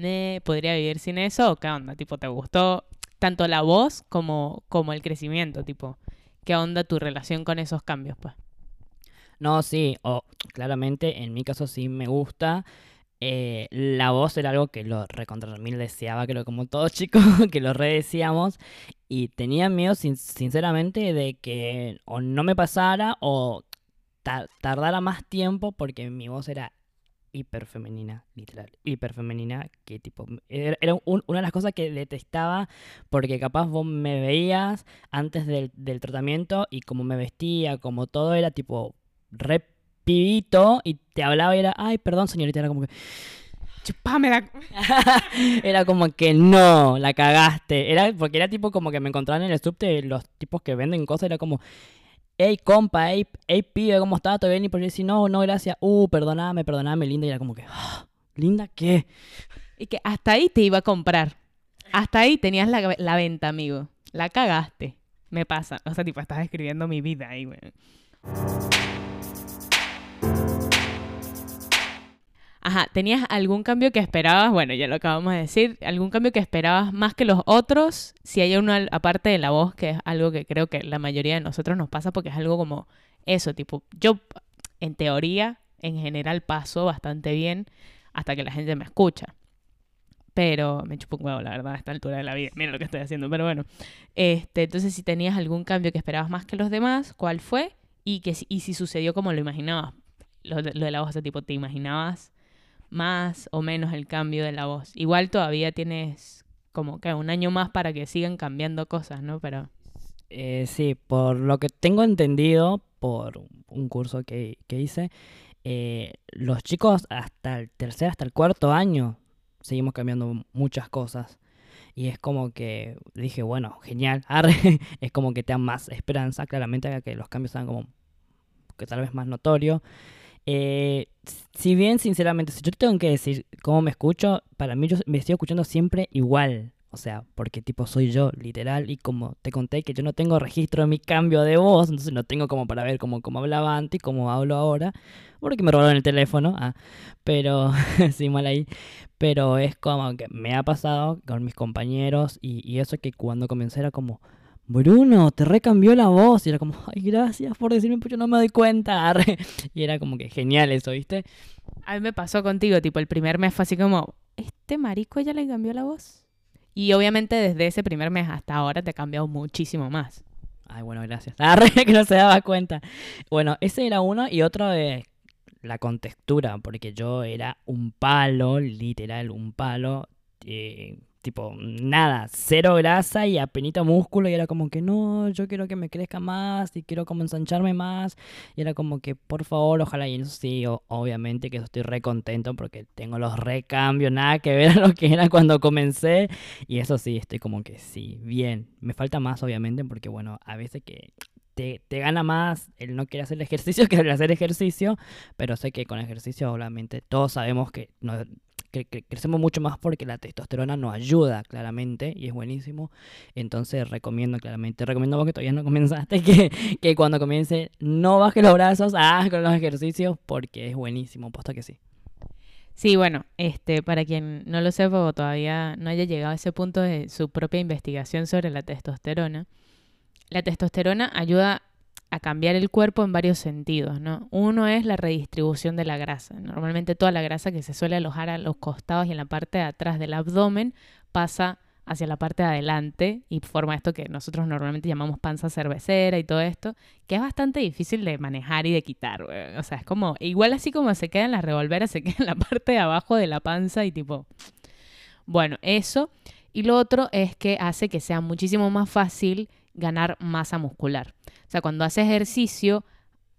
¿Podría 0.42 0.74
vivir 0.74 0.98
sin 0.98 1.18
eso? 1.18 1.52
¿O 1.52 1.56
qué 1.56 1.68
onda? 1.68 1.94
Tipo, 1.94 2.18
¿te 2.18 2.26
gustó 2.26 2.84
tanto 3.20 3.46
la 3.46 3.62
voz 3.62 4.02
como, 4.08 4.64
como 4.68 4.92
el 4.92 5.02
crecimiento? 5.02 5.62
Tipo, 5.62 5.98
¿qué 6.44 6.56
onda 6.56 6.82
tu 6.82 6.98
relación 6.98 7.44
con 7.44 7.60
esos 7.60 7.84
cambios, 7.84 8.16
pues? 8.20 8.34
No, 9.38 9.62
sí, 9.62 9.96
o 10.02 10.24
claramente 10.52 11.22
en 11.22 11.34
mi 11.34 11.44
caso 11.44 11.66
sí 11.66 11.88
me 11.88 12.06
gusta. 12.06 12.64
Eh, 13.20 13.68
la 13.70 14.10
voz 14.10 14.36
era 14.36 14.50
algo 14.50 14.68
que 14.68 14.84
lo 14.84 15.06
recontra 15.06 15.56
mil 15.56 15.78
deseaba, 15.78 16.26
creo 16.26 16.44
como 16.44 16.66
todos 16.66 16.92
chicos, 16.92 17.22
que 17.50 17.60
lo 17.60 17.72
redecíamos. 17.72 18.58
Y 19.08 19.28
tenía 19.28 19.68
miedo, 19.68 19.94
sinceramente, 19.94 21.12
de 21.12 21.34
que 21.34 21.98
o 22.04 22.20
no 22.20 22.44
me 22.44 22.56
pasara 22.56 23.16
o 23.20 23.62
tardara 24.60 25.00
más 25.00 25.24
tiempo 25.26 25.72
porque 25.72 26.10
mi 26.10 26.28
voz 26.28 26.48
era 26.48 26.72
hiper 27.32 27.66
femenina, 27.66 28.24
literal, 28.34 28.70
hiper 28.84 29.12
femenina, 29.12 29.68
que 29.84 29.98
tipo, 29.98 30.26
era, 30.48 30.96
una 31.04 31.22
de 31.26 31.42
las 31.42 31.52
cosas 31.52 31.72
que 31.72 31.90
detestaba 31.90 32.68
porque 33.10 33.40
capaz 33.40 33.66
vos 33.66 33.84
me 33.84 34.20
veías 34.20 34.86
antes 35.10 35.46
del, 35.46 35.70
del 35.74 36.00
tratamiento 36.00 36.66
y 36.70 36.80
como 36.80 37.04
me 37.04 37.16
vestía, 37.16 37.78
como 37.78 38.06
todo 38.06 38.34
era 38.34 38.50
tipo 38.52 38.94
re 39.38 39.64
pibito 40.04 40.80
y 40.84 40.94
te 41.14 41.22
hablaba 41.22 41.56
y 41.56 41.60
era, 41.60 41.74
ay, 41.76 41.98
perdón, 41.98 42.28
señorita, 42.28 42.60
era 42.60 42.68
como 42.68 42.82
que... 42.82 42.88
Chupame 43.84 44.30
la... 44.30 44.50
era 45.62 45.84
como 45.84 46.08
que 46.10 46.32
no, 46.32 46.98
la 46.98 47.12
cagaste. 47.12 47.92
Era 47.92 48.12
porque 48.18 48.38
era 48.38 48.48
tipo 48.48 48.70
como 48.70 48.90
que 48.90 49.00
me 49.00 49.10
encontraban 49.10 49.42
en 49.42 49.52
el 49.52 49.60
subte 49.60 50.02
los 50.02 50.24
tipos 50.38 50.62
que 50.62 50.74
venden 50.74 51.04
cosas, 51.04 51.24
era 51.24 51.36
como, 51.36 51.60
hey 52.38 52.58
compa, 52.62 53.12
hey, 53.12 53.26
hey 53.46 53.62
pibe, 53.62 53.98
¿cómo 53.98 54.16
estás? 54.16 54.40
¿Todo 54.40 54.50
bien? 54.50 54.64
Y 54.64 54.68
por 54.68 54.80
decir, 54.80 55.04
no, 55.04 55.28
no, 55.28 55.40
gracias. 55.40 55.76
Uh, 55.80 56.08
perdoname, 56.08 56.64
perdoname, 56.64 57.06
linda. 57.06 57.26
Y 57.26 57.30
era 57.30 57.38
como 57.38 57.54
que, 57.54 57.64
ah, 57.68 58.06
¿linda 58.34 58.68
qué? 58.68 59.06
Y 59.78 59.86
que 59.86 60.00
hasta 60.04 60.32
ahí 60.32 60.48
te 60.48 60.62
iba 60.62 60.78
a 60.78 60.82
comprar. 60.82 61.36
Hasta 61.92 62.20
ahí 62.20 62.38
tenías 62.38 62.68
la, 62.68 62.94
la 62.98 63.16
venta, 63.16 63.48
amigo. 63.48 63.88
La 64.12 64.28
cagaste. 64.28 64.96
Me 65.30 65.44
pasa. 65.44 65.78
O 65.84 65.94
sea, 65.94 66.04
tipo, 66.04 66.20
estás 66.20 66.38
escribiendo 66.38 66.88
mi 66.88 67.00
vida 67.00 67.28
ahí, 67.28 67.44
güey. 67.44 67.58
Ajá, 72.66 72.88
¿tenías 72.94 73.26
algún 73.28 73.62
cambio 73.62 73.92
que 73.92 73.98
esperabas? 73.98 74.50
Bueno, 74.50 74.72
ya 74.72 74.88
lo 74.88 74.94
acabamos 74.94 75.34
de 75.34 75.40
decir. 75.40 75.76
¿Algún 75.82 76.08
cambio 76.08 76.32
que 76.32 76.38
esperabas 76.38 76.94
más 76.94 77.12
que 77.12 77.26
los 77.26 77.42
otros? 77.44 78.14
Si 78.24 78.40
hay 78.40 78.56
uno 78.56 78.72
aparte 78.90 79.28
de 79.28 79.36
la 79.36 79.50
voz, 79.50 79.74
que 79.74 79.90
es 79.90 79.98
algo 80.06 80.32
que 80.32 80.46
creo 80.46 80.68
que 80.68 80.82
la 80.82 80.98
mayoría 80.98 81.34
de 81.34 81.42
nosotros 81.42 81.76
nos 81.76 81.90
pasa 81.90 82.10
porque 82.10 82.30
es 82.30 82.36
algo 82.36 82.56
como 82.56 82.88
eso, 83.26 83.54
tipo, 83.54 83.84
yo 84.00 84.18
en 84.80 84.94
teoría, 84.94 85.60
en 85.82 85.98
general, 85.98 86.40
paso 86.40 86.86
bastante 86.86 87.34
bien 87.34 87.66
hasta 88.14 88.34
que 88.34 88.44
la 88.44 88.50
gente 88.50 88.74
me 88.76 88.84
escucha. 88.84 89.34
Pero 90.32 90.84
me 90.86 90.96
chupo 90.96 91.18
un 91.18 91.26
huevo, 91.26 91.42
la 91.42 91.50
verdad, 91.50 91.74
a 91.74 91.76
esta 91.76 91.92
altura 91.92 92.16
de 92.16 92.22
la 92.22 92.34
vida. 92.34 92.48
Mira 92.54 92.72
lo 92.72 92.78
que 92.78 92.84
estoy 92.84 93.00
haciendo, 93.00 93.28
pero 93.28 93.44
bueno. 93.44 93.66
Este, 94.14 94.62
entonces, 94.62 94.94
si 94.94 95.02
tenías 95.02 95.36
algún 95.36 95.64
cambio 95.64 95.92
que 95.92 95.98
esperabas 95.98 96.30
más 96.30 96.46
que 96.46 96.56
los 96.56 96.70
demás, 96.70 97.12
¿cuál 97.12 97.40
fue? 97.40 97.76
Y, 98.04 98.20
que, 98.20 98.34
y 98.48 98.60
si 98.60 98.72
sucedió 98.72 99.12
como 99.12 99.34
lo 99.34 99.40
imaginabas. 99.40 99.92
Lo, 100.42 100.62
lo 100.62 100.84
de 100.84 100.90
la 100.90 101.02
voz, 101.02 101.12
de 101.12 101.20
tipo, 101.20 101.42
¿te 101.42 101.52
imaginabas 101.52 102.33
más 102.94 103.48
o 103.50 103.60
menos 103.60 103.92
el 103.92 104.06
cambio 104.06 104.44
de 104.44 104.52
la 104.52 104.66
voz. 104.66 104.92
Igual 104.94 105.28
todavía 105.28 105.72
tienes 105.72 106.44
como 106.72 107.00
que 107.00 107.12
un 107.12 107.28
año 107.28 107.50
más 107.50 107.70
para 107.70 107.92
que 107.92 108.06
sigan 108.06 108.36
cambiando 108.36 108.86
cosas, 108.86 109.22
¿no? 109.22 109.40
Pero... 109.40 109.68
Eh, 110.30 110.64
sí, 110.66 110.94
por 110.94 111.36
lo 111.36 111.58
que 111.58 111.68
tengo 111.68 112.04
entendido, 112.04 112.82
por 113.00 113.42
un 113.68 113.88
curso 113.88 114.22
que, 114.22 114.58
hice, 114.68 115.10
eh, 115.64 116.14
los 116.28 116.62
chicos 116.62 117.06
hasta 117.10 117.60
el 117.60 117.70
tercer, 117.70 118.08
hasta 118.10 118.24
el 118.24 118.32
cuarto 118.32 118.72
año, 118.72 119.18
seguimos 119.60 119.92
cambiando 119.92 120.44
muchas 120.52 120.88
cosas. 120.88 121.38
Y 121.96 122.08
es 122.08 122.18
como 122.18 122.52
que 122.52 122.96
dije, 123.14 123.42
bueno, 123.42 123.78
genial, 123.82 124.24
es 125.00 125.12
como 125.12 125.34
que 125.34 125.42
te 125.42 125.52
dan 125.52 125.62
más 125.62 125.88
esperanza, 125.88 126.46
claramente 126.46 127.02
que 127.02 127.16
los 127.16 127.28
cambios 127.28 127.52
sean 127.52 127.66
como 127.66 127.86
que 128.76 128.86
tal 128.86 129.00
vez 129.00 129.14
más 129.14 129.26
notorios. 129.26 129.82
Eh, 130.46 131.06
si 131.54 131.74
bien, 131.74 131.98
sinceramente, 131.98 132.52
si 132.52 132.60
yo 132.62 132.70
tengo 132.72 132.98
que 132.98 133.10
decir 133.10 133.46
cómo 133.62 133.82
me 133.82 133.90
escucho, 133.90 134.42
para 134.56 134.74
mí 134.76 134.88
yo 134.88 134.96
me 135.06 135.18
estoy 135.18 135.34
escuchando 135.34 135.64
siempre 135.64 136.08
igual. 136.10 136.72
O 136.90 136.96
sea, 136.96 137.24
porque 137.34 137.60
tipo 137.60 137.88
soy 137.88 138.12
yo, 138.12 138.30
literal, 138.38 138.88
y 138.88 138.98
como 138.98 139.36
te 139.42 139.50
conté 139.50 139.82
que 139.82 139.94
yo 139.94 140.04
no 140.04 140.12
tengo 140.12 140.38
registro 140.38 140.84
de 140.84 140.86
mi 140.86 141.00
cambio 141.00 141.42
de 141.42 141.56
voz, 141.56 141.88
entonces 141.88 142.12
no 142.12 142.22
tengo 142.22 142.46
como 142.46 142.68
para 142.68 142.84
ver 142.84 142.98
cómo, 142.98 143.20
cómo 143.20 143.40
hablaba 143.40 143.76
antes 143.76 143.98
y 143.98 144.00
cómo 144.00 144.30
hablo 144.30 144.54
ahora, 144.54 144.92
porque 145.40 145.64
me 145.64 145.72
robaron 145.72 145.96
el 145.96 146.04
teléfono, 146.04 146.54
ah, 146.56 146.74
pero, 147.24 147.72
sí, 148.12 148.30
mal 148.30 148.46
ahí, 148.46 148.66
pero 149.18 149.58
es 149.58 149.74
como 149.74 150.16
que 150.16 150.26
me 150.30 150.54
ha 150.54 150.62
pasado 150.62 151.20
con 151.26 151.44
mis 151.44 151.54
compañeros 151.54 152.38
y, 152.40 152.62
y 152.64 152.78
eso 152.78 152.96
que 152.98 153.12
cuando 153.12 153.48
comencé 153.48 153.80
era 153.80 153.90
como, 153.90 154.20
Bruno, 154.66 155.30
te 155.30 155.44
recambió 155.44 155.94
la 155.94 156.08
voz. 156.08 156.46
Y 156.46 156.50
era 156.50 156.58
como, 156.58 156.74
ay, 156.94 157.02
gracias 157.02 157.56
por 157.58 157.72
decirme, 157.72 157.98
pues 157.98 158.10
yo 158.10 158.16
no 158.16 158.26
me 158.26 158.38
doy 158.38 158.48
cuenta. 158.48 159.14
Y 159.74 159.82
era 159.82 159.98
como 159.98 160.16
que 160.18 160.28
genial 160.28 160.72
eso, 160.72 160.92
¿viste? 160.92 161.24
A 161.84 161.94
mí 161.94 162.00
me 162.00 162.12
pasó 162.12 162.42
contigo, 162.42 162.80
tipo, 162.80 162.98
el 162.98 163.06
primer 163.06 163.38
mes 163.38 163.52
fue 163.54 163.64
así 163.64 163.76
como, 163.76 164.14
¿este 164.36 164.78
marico 164.78 165.20
ya 165.20 165.32
le 165.32 165.46
cambió 165.46 165.72
la 165.72 165.84
voz? 165.84 166.24
Y 166.74 166.92
obviamente 166.92 167.36
desde 167.36 167.66
ese 167.66 167.84
primer 167.84 168.10
mes 168.10 168.28
hasta 168.28 168.54
ahora 168.54 168.82
te 168.82 168.90
ha 168.90 168.94
cambiado 168.94 169.28
muchísimo 169.28 169.90
más. 169.90 170.24
Ay, 170.66 170.82
bueno, 170.82 171.02
gracias. 171.02 171.36
Arre, 171.38 171.70
que 171.86 171.92
no 171.92 172.04
se 172.04 172.16
daba 172.16 172.40
cuenta. 172.40 172.80
Bueno, 173.30 173.56
ese 173.60 173.86
era 173.86 174.00
uno 174.00 174.28
y 174.28 174.42
otro 174.42 174.68
de 174.68 175.04
la 175.62 175.78
contextura, 175.78 176.58
porque 176.58 176.92
yo 176.92 177.22
era 177.22 177.58
un 177.64 177.92
palo, 177.92 178.60
literal, 178.60 179.30
un 179.30 179.52
palo. 179.52 180.08
Eh, 180.44 180.98
tipo, 181.24 181.54
nada, 181.58 182.28
cero 182.30 182.74
grasa 182.74 183.26
y 183.26 183.38
apenita 183.38 183.82
músculo 183.82 184.28
y 184.28 184.34
era 184.34 184.46
como 184.46 184.68
que 184.68 184.82
no, 184.82 185.30
yo 185.30 185.48
quiero 185.48 185.66
que 185.66 185.74
me 185.74 185.88
crezca 185.88 186.20
más 186.20 186.76
y 186.76 186.82
quiero 186.82 187.06
como 187.06 187.22
ensancharme 187.22 187.72
más 187.72 188.16
y 188.54 188.60
era 188.60 188.74
como 188.74 189.00
que 189.00 189.14
por 189.14 189.44
favor, 189.44 189.80
ojalá 189.80 190.06
y 190.06 190.16
eso 190.16 190.30
sí, 190.30 190.64
obviamente 190.66 191.48
que 191.48 191.56
estoy 191.56 191.80
re 191.80 192.02
contento 192.02 192.52
porque 192.52 192.84
tengo 192.94 193.18
los 193.18 193.38
recambios, 193.38 194.12
nada 194.12 194.38
que 194.38 194.54
ver 194.54 194.68
a 194.78 194.86
lo 194.86 194.92
que 194.92 195.12
era 195.12 195.30
cuando 195.30 195.60
comencé 195.60 196.28
y 196.68 196.78
eso 196.78 196.98
sí, 196.98 197.16
estoy 197.16 197.38
como 197.38 197.62
que 197.62 197.78
sí, 197.78 198.18
bien, 198.22 198.68
me 198.80 198.92
falta 198.92 199.18
más 199.18 199.42
obviamente 199.42 199.82
porque 199.82 200.10
bueno, 200.10 200.38
a 200.44 200.56
veces 200.56 200.82
que 200.84 201.14
te, 201.54 201.80
te, 201.88 202.00
gana 202.00 202.22
más 202.22 202.70
el 202.76 202.96
no 202.96 203.06
querer 203.06 203.24
hacer 203.24 203.40
ejercicio 203.40 203.86
que 203.88 203.96
el 203.96 204.10
hacer 204.10 204.30
ejercicio, 204.30 204.98
pero 205.38 205.56
sé 205.56 205.72
que 205.72 205.86
con 205.86 205.98
ejercicio 206.00 206.52
obviamente 206.52 207.00
todos 207.00 207.32
sabemos 207.32 207.70
que 207.70 207.88
no, 208.00 208.14
crecemos 209.08 209.40
mucho 209.40 209.60
más 209.60 209.78
porque 209.78 210.04
la 210.04 210.18
testosterona 210.18 210.76
nos 210.76 210.94
ayuda 210.94 211.42
claramente 211.44 212.12
y 212.16 212.26
es 212.26 212.32
buenísimo. 212.32 212.90
Entonces 213.34 213.88
recomiendo 213.88 214.38
claramente, 214.38 214.84
recomiendo 214.84 215.16
vos 215.16 215.26
que 215.26 215.32
todavía 215.32 215.52
no 215.52 215.64
comenzaste, 215.64 216.22
que, 216.24 216.50
que 216.80 216.94
cuando 216.94 217.18
comience 217.18 217.70
no 217.78 218.18
bajes 218.18 218.42
los 218.42 218.54
brazos, 218.54 218.94
haz 218.96 219.30
con 219.30 219.42
los 219.42 219.52
ejercicios 219.52 220.18
porque 220.26 220.68
es 220.68 220.76
buenísimo, 220.76 221.30
posta 221.30 221.54
que 221.54 221.62
sí. 221.62 221.78
Sí, 222.74 222.96
bueno, 222.96 223.24
este, 223.36 223.84
para 223.84 224.04
quien 224.04 224.42
no 224.46 224.60
lo 224.60 224.72
sepa 224.72 225.04
o 225.04 225.12
todavía 225.12 225.76
no 225.76 225.90
haya 225.90 226.04
llegado 226.04 226.32
a 226.32 226.34
ese 226.34 226.50
punto 226.50 226.80
de 226.80 227.08
su 227.08 227.28
propia 227.28 227.60
investigación 227.60 228.26
sobre 228.26 228.50
la 228.50 228.62
testosterona, 228.62 229.46
la 230.28 230.42
testosterona 230.42 231.10
ayuda 231.14 231.62
a 232.10 232.20
cambiar 232.20 232.54
el 232.54 232.70
cuerpo 232.70 233.02
en 233.02 233.12
varios 233.12 233.38
sentidos, 233.38 234.00
¿no? 234.00 234.28
Uno 234.30 234.68
es 234.68 234.84
la 234.84 234.96
redistribución 234.96 235.74
de 235.74 235.84
la 235.84 235.96
grasa. 235.96 236.34
Normalmente 236.38 236.94
toda 236.94 237.10
la 237.10 237.22
grasa 237.22 237.50
que 237.50 237.62
se 237.62 237.74
suele 237.74 237.96
alojar 237.96 238.30
a 238.30 238.38
los 238.38 238.56
costados 238.56 239.06
y 239.06 239.10
en 239.10 239.16
la 239.16 239.24
parte 239.24 239.58
de 239.58 239.64
atrás 239.64 239.98
del 239.98 240.14
abdomen 240.14 240.74
pasa 241.10 241.58
hacia 241.86 242.06
la 242.06 242.16
parte 242.16 242.42
de 242.42 242.48
adelante 242.48 243.22
y 243.28 243.40
forma 243.40 243.74
esto 243.74 243.92
que 243.92 244.08
nosotros 244.08 244.46
normalmente 244.46 244.88
llamamos 244.88 245.18
panza 245.18 245.50
cervecera 245.50 246.18
y 246.18 246.24
todo 246.24 246.40
esto, 246.40 246.74
que 247.06 247.16
es 247.16 247.20
bastante 247.20 247.60
difícil 247.60 248.04
de 248.04 248.16
manejar 248.18 248.66
y 248.66 248.72
de 248.72 248.82
quitar. 248.82 249.22
O 249.22 249.62
sea, 249.62 249.78
es 249.78 249.84
como, 249.84 250.14
igual 250.20 250.52
así 250.52 250.70
como 250.70 250.94
se 250.94 251.10
quedan 251.10 251.32
las 251.32 251.44
revolveras, 251.44 251.90
se 251.90 252.02
queda 252.02 252.16
en 252.20 252.26
la 252.26 252.34
parte 252.36 252.72
de 252.72 252.78
abajo 252.78 253.16
de 253.16 253.26
la 253.26 253.40
panza 253.40 253.84
y 253.84 253.92
tipo... 253.92 254.26
Bueno, 255.26 255.56
eso. 255.62 256.10
Y 256.52 256.62
lo 256.62 256.76
otro 256.76 257.08
es 257.10 257.34
que 257.34 257.56
hace 257.60 257.88
que 257.88 257.98
sea 257.98 258.20
muchísimo 258.20 258.70
más 258.70 258.90
fácil 258.90 259.48
ganar 259.74 260.16
masa 260.20 260.58
muscular. 260.58 261.14
O 261.26 261.50
sea, 261.50 261.60
cuando 261.60 261.84
haces 261.84 262.06
ejercicio, 262.06 262.84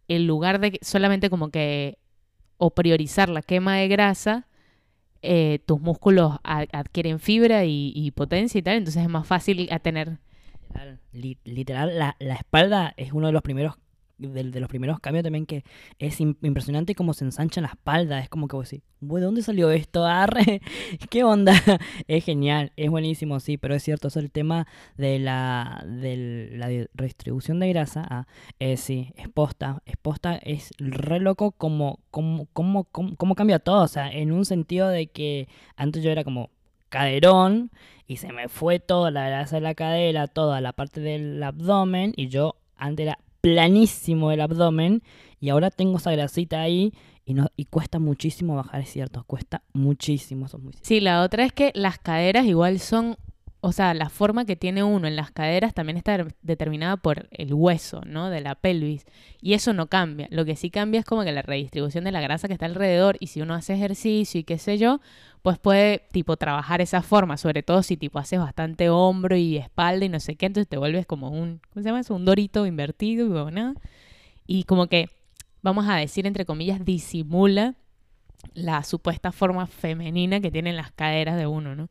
en 0.07 0.27
lugar 0.27 0.59
de 0.59 0.77
solamente 0.81 1.29
como 1.29 1.49
que 1.49 1.97
o 2.57 2.73
priorizar 2.73 3.29
la 3.29 3.41
quema 3.41 3.77
de 3.77 3.87
grasa, 3.87 4.47
eh, 5.21 5.59
tus 5.65 5.81
músculos 5.81 6.37
adquieren 6.43 7.19
fibra 7.19 7.65
y, 7.65 8.11
potencia 8.11 8.59
y 8.59 8.61
tal, 8.61 8.77
entonces 8.77 9.01
es 9.01 9.09
más 9.09 9.25
fácil 9.25 9.67
a 9.71 9.79
tener. 9.79 10.19
Literal, 11.11 11.97
la, 11.97 12.15
la, 12.19 12.35
espalda 12.35 12.93
es 12.97 13.13
uno 13.13 13.27
de 13.27 13.33
los 13.33 13.41
primeros 13.41 13.75
de, 14.17 14.43
los 14.59 14.69
primeros 14.69 14.99
cambios 14.99 15.23
también 15.23 15.45
que 15.45 15.63
es 15.99 16.19
impresionante 16.19 16.95
cómo 16.95 17.13
se 17.13 17.25
ensancha 17.25 17.61
la 17.61 17.67
espalda. 17.67 18.19
Es 18.19 18.29
como 18.29 18.47
que 18.47 18.55
vos 18.55 18.69
decís, 18.69 18.85
¿de 18.99 19.21
dónde 19.21 19.41
salió 19.41 19.71
esto? 19.71 20.05
¿qué 21.09 21.23
onda? 21.23 21.53
es 22.07 22.23
genial, 22.23 22.71
es 22.75 22.89
buenísimo, 22.89 23.39
sí, 23.39 23.57
pero 23.57 23.75
es 23.75 23.83
cierto, 23.83 24.07
es 24.07 24.17
el 24.17 24.31
tema 24.31 24.67
de 24.97 25.19
la, 25.19 25.83
de 25.85 26.49
la 26.53 26.67
redistribución 26.93 27.59
de 27.59 27.69
grasa. 27.69 28.05
Ah, 28.09 28.27
sí, 28.77 29.13
es 29.15 29.29
posta, 29.29 29.81
es 29.85 29.97
posta, 29.97 30.35
es 30.35 30.71
re 30.79 31.19
loco 31.19 31.51
como, 31.51 31.99
como, 32.11 32.45
como, 32.53 32.85
como, 32.85 33.35
cambia 33.35 33.59
todo. 33.59 33.83
O 33.83 33.87
sea, 33.87 34.11
en 34.11 34.31
un 34.31 34.45
sentido 34.45 34.89
de 34.89 35.07
que 35.07 35.47
antes 35.75 36.03
yo 36.03 36.11
era 36.11 36.23
como 36.23 36.49
caderón 36.89 37.71
y 38.07 38.17
se 38.17 38.31
me 38.31 38.47
fue 38.47 38.79
toda 38.79 39.11
la 39.11 39.27
grasa 39.27 39.57
de 39.57 39.61
la 39.61 39.75
cadera, 39.75 40.27
toda 40.27 40.61
la 40.61 40.73
parte 40.73 41.01
del 41.01 41.41
abdomen 41.43 42.13
y 42.15 42.27
yo 42.29 42.55
antes 42.77 43.05
era 43.05 43.19
planísimo 43.45 44.31
el 44.31 44.41
abdomen 44.41 45.03
y 45.39 45.49
ahora 45.49 45.69
tengo 45.69 45.97
esa 45.97 46.11
grasita 46.11 46.61
ahí 46.61 46.95
y, 47.25 47.35
no, 47.35 47.45
y 47.55 47.65
cuesta 47.65 47.99
muchísimo 47.99 48.55
bajar, 48.55 48.81
es 48.81 48.89
cierto, 48.89 49.23
cuesta 49.27 49.61
muchísimo. 49.71 50.47
Eso 50.47 50.59
Sí, 50.81 50.99
la 50.99 51.21
otra 51.21 51.45
es 51.45 51.53
que 51.53 51.71
las 51.75 51.99
caderas 51.99 52.47
igual 52.47 52.79
son, 52.79 53.17
o 53.67 53.71
sea, 53.71 53.95
la 53.95 54.09
forma 54.09 54.45
que 54.45 54.55
tiene 54.55 54.83
uno 54.83 55.07
en 55.07 55.15
las 55.15 55.31
caderas 55.31 55.73
también 55.73 55.97
está 55.97 56.23
determinada 56.43 56.97
por 56.97 57.27
el 57.31 57.51
hueso, 57.51 58.01
¿no? 58.05 58.29
De 58.29 58.39
la 58.39 58.53
pelvis. 58.53 59.07
Y 59.41 59.55
eso 59.55 59.73
no 59.73 59.87
cambia. 59.87 60.27
Lo 60.29 60.45
que 60.45 60.55
sí 60.55 60.69
cambia 60.69 60.99
es 60.99 61.05
como 61.07 61.23
que 61.23 61.31
la 61.31 61.41
redistribución 61.41 62.03
de 62.03 62.11
la 62.11 62.21
grasa 62.21 62.47
que 62.47 62.53
está 62.53 62.67
alrededor 62.67 63.17
y 63.19 63.25
si 63.25 63.41
uno 63.41 63.55
hace 63.55 63.73
ejercicio 63.73 64.39
y 64.39 64.43
qué 64.43 64.59
sé 64.59 64.77
yo, 64.77 65.01
pues 65.41 65.57
puede 65.57 66.03
tipo 66.11 66.37
trabajar 66.37 66.79
esa 66.79 67.01
forma, 67.01 67.37
sobre 67.37 67.63
todo 67.63 67.81
si 67.81 67.97
tipo 67.97 68.19
haces 68.19 68.37
bastante 68.37 68.91
hombro 68.91 69.35
y 69.35 69.57
espalda 69.57 70.05
y 70.05 70.09
no 70.09 70.19
sé 70.19 70.35
qué, 70.35 70.45
entonces 70.45 70.69
te 70.69 70.77
vuelves 70.77 71.07
como 71.07 71.31
un, 71.31 71.59
¿cómo 71.73 71.81
se 71.81 71.89
llama 71.89 72.01
eso? 72.01 72.13
Un 72.13 72.23
dorito 72.23 72.67
invertido 72.67 73.49
y 73.49 73.51
nada. 73.51 73.73
Y 74.45 74.65
como 74.65 74.85
que, 74.85 75.09
vamos 75.63 75.87
a 75.89 75.95
decir 75.95 76.27
entre 76.27 76.45
comillas, 76.45 76.85
disimula 76.85 77.73
la 78.53 78.83
supuesta 78.83 79.31
forma 79.31 79.65
femenina 79.65 80.39
que 80.39 80.51
tienen 80.51 80.75
las 80.75 80.91
caderas 80.91 81.35
de 81.35 81.47
uno, 81.47 81.75
¿no? 81.75 81.89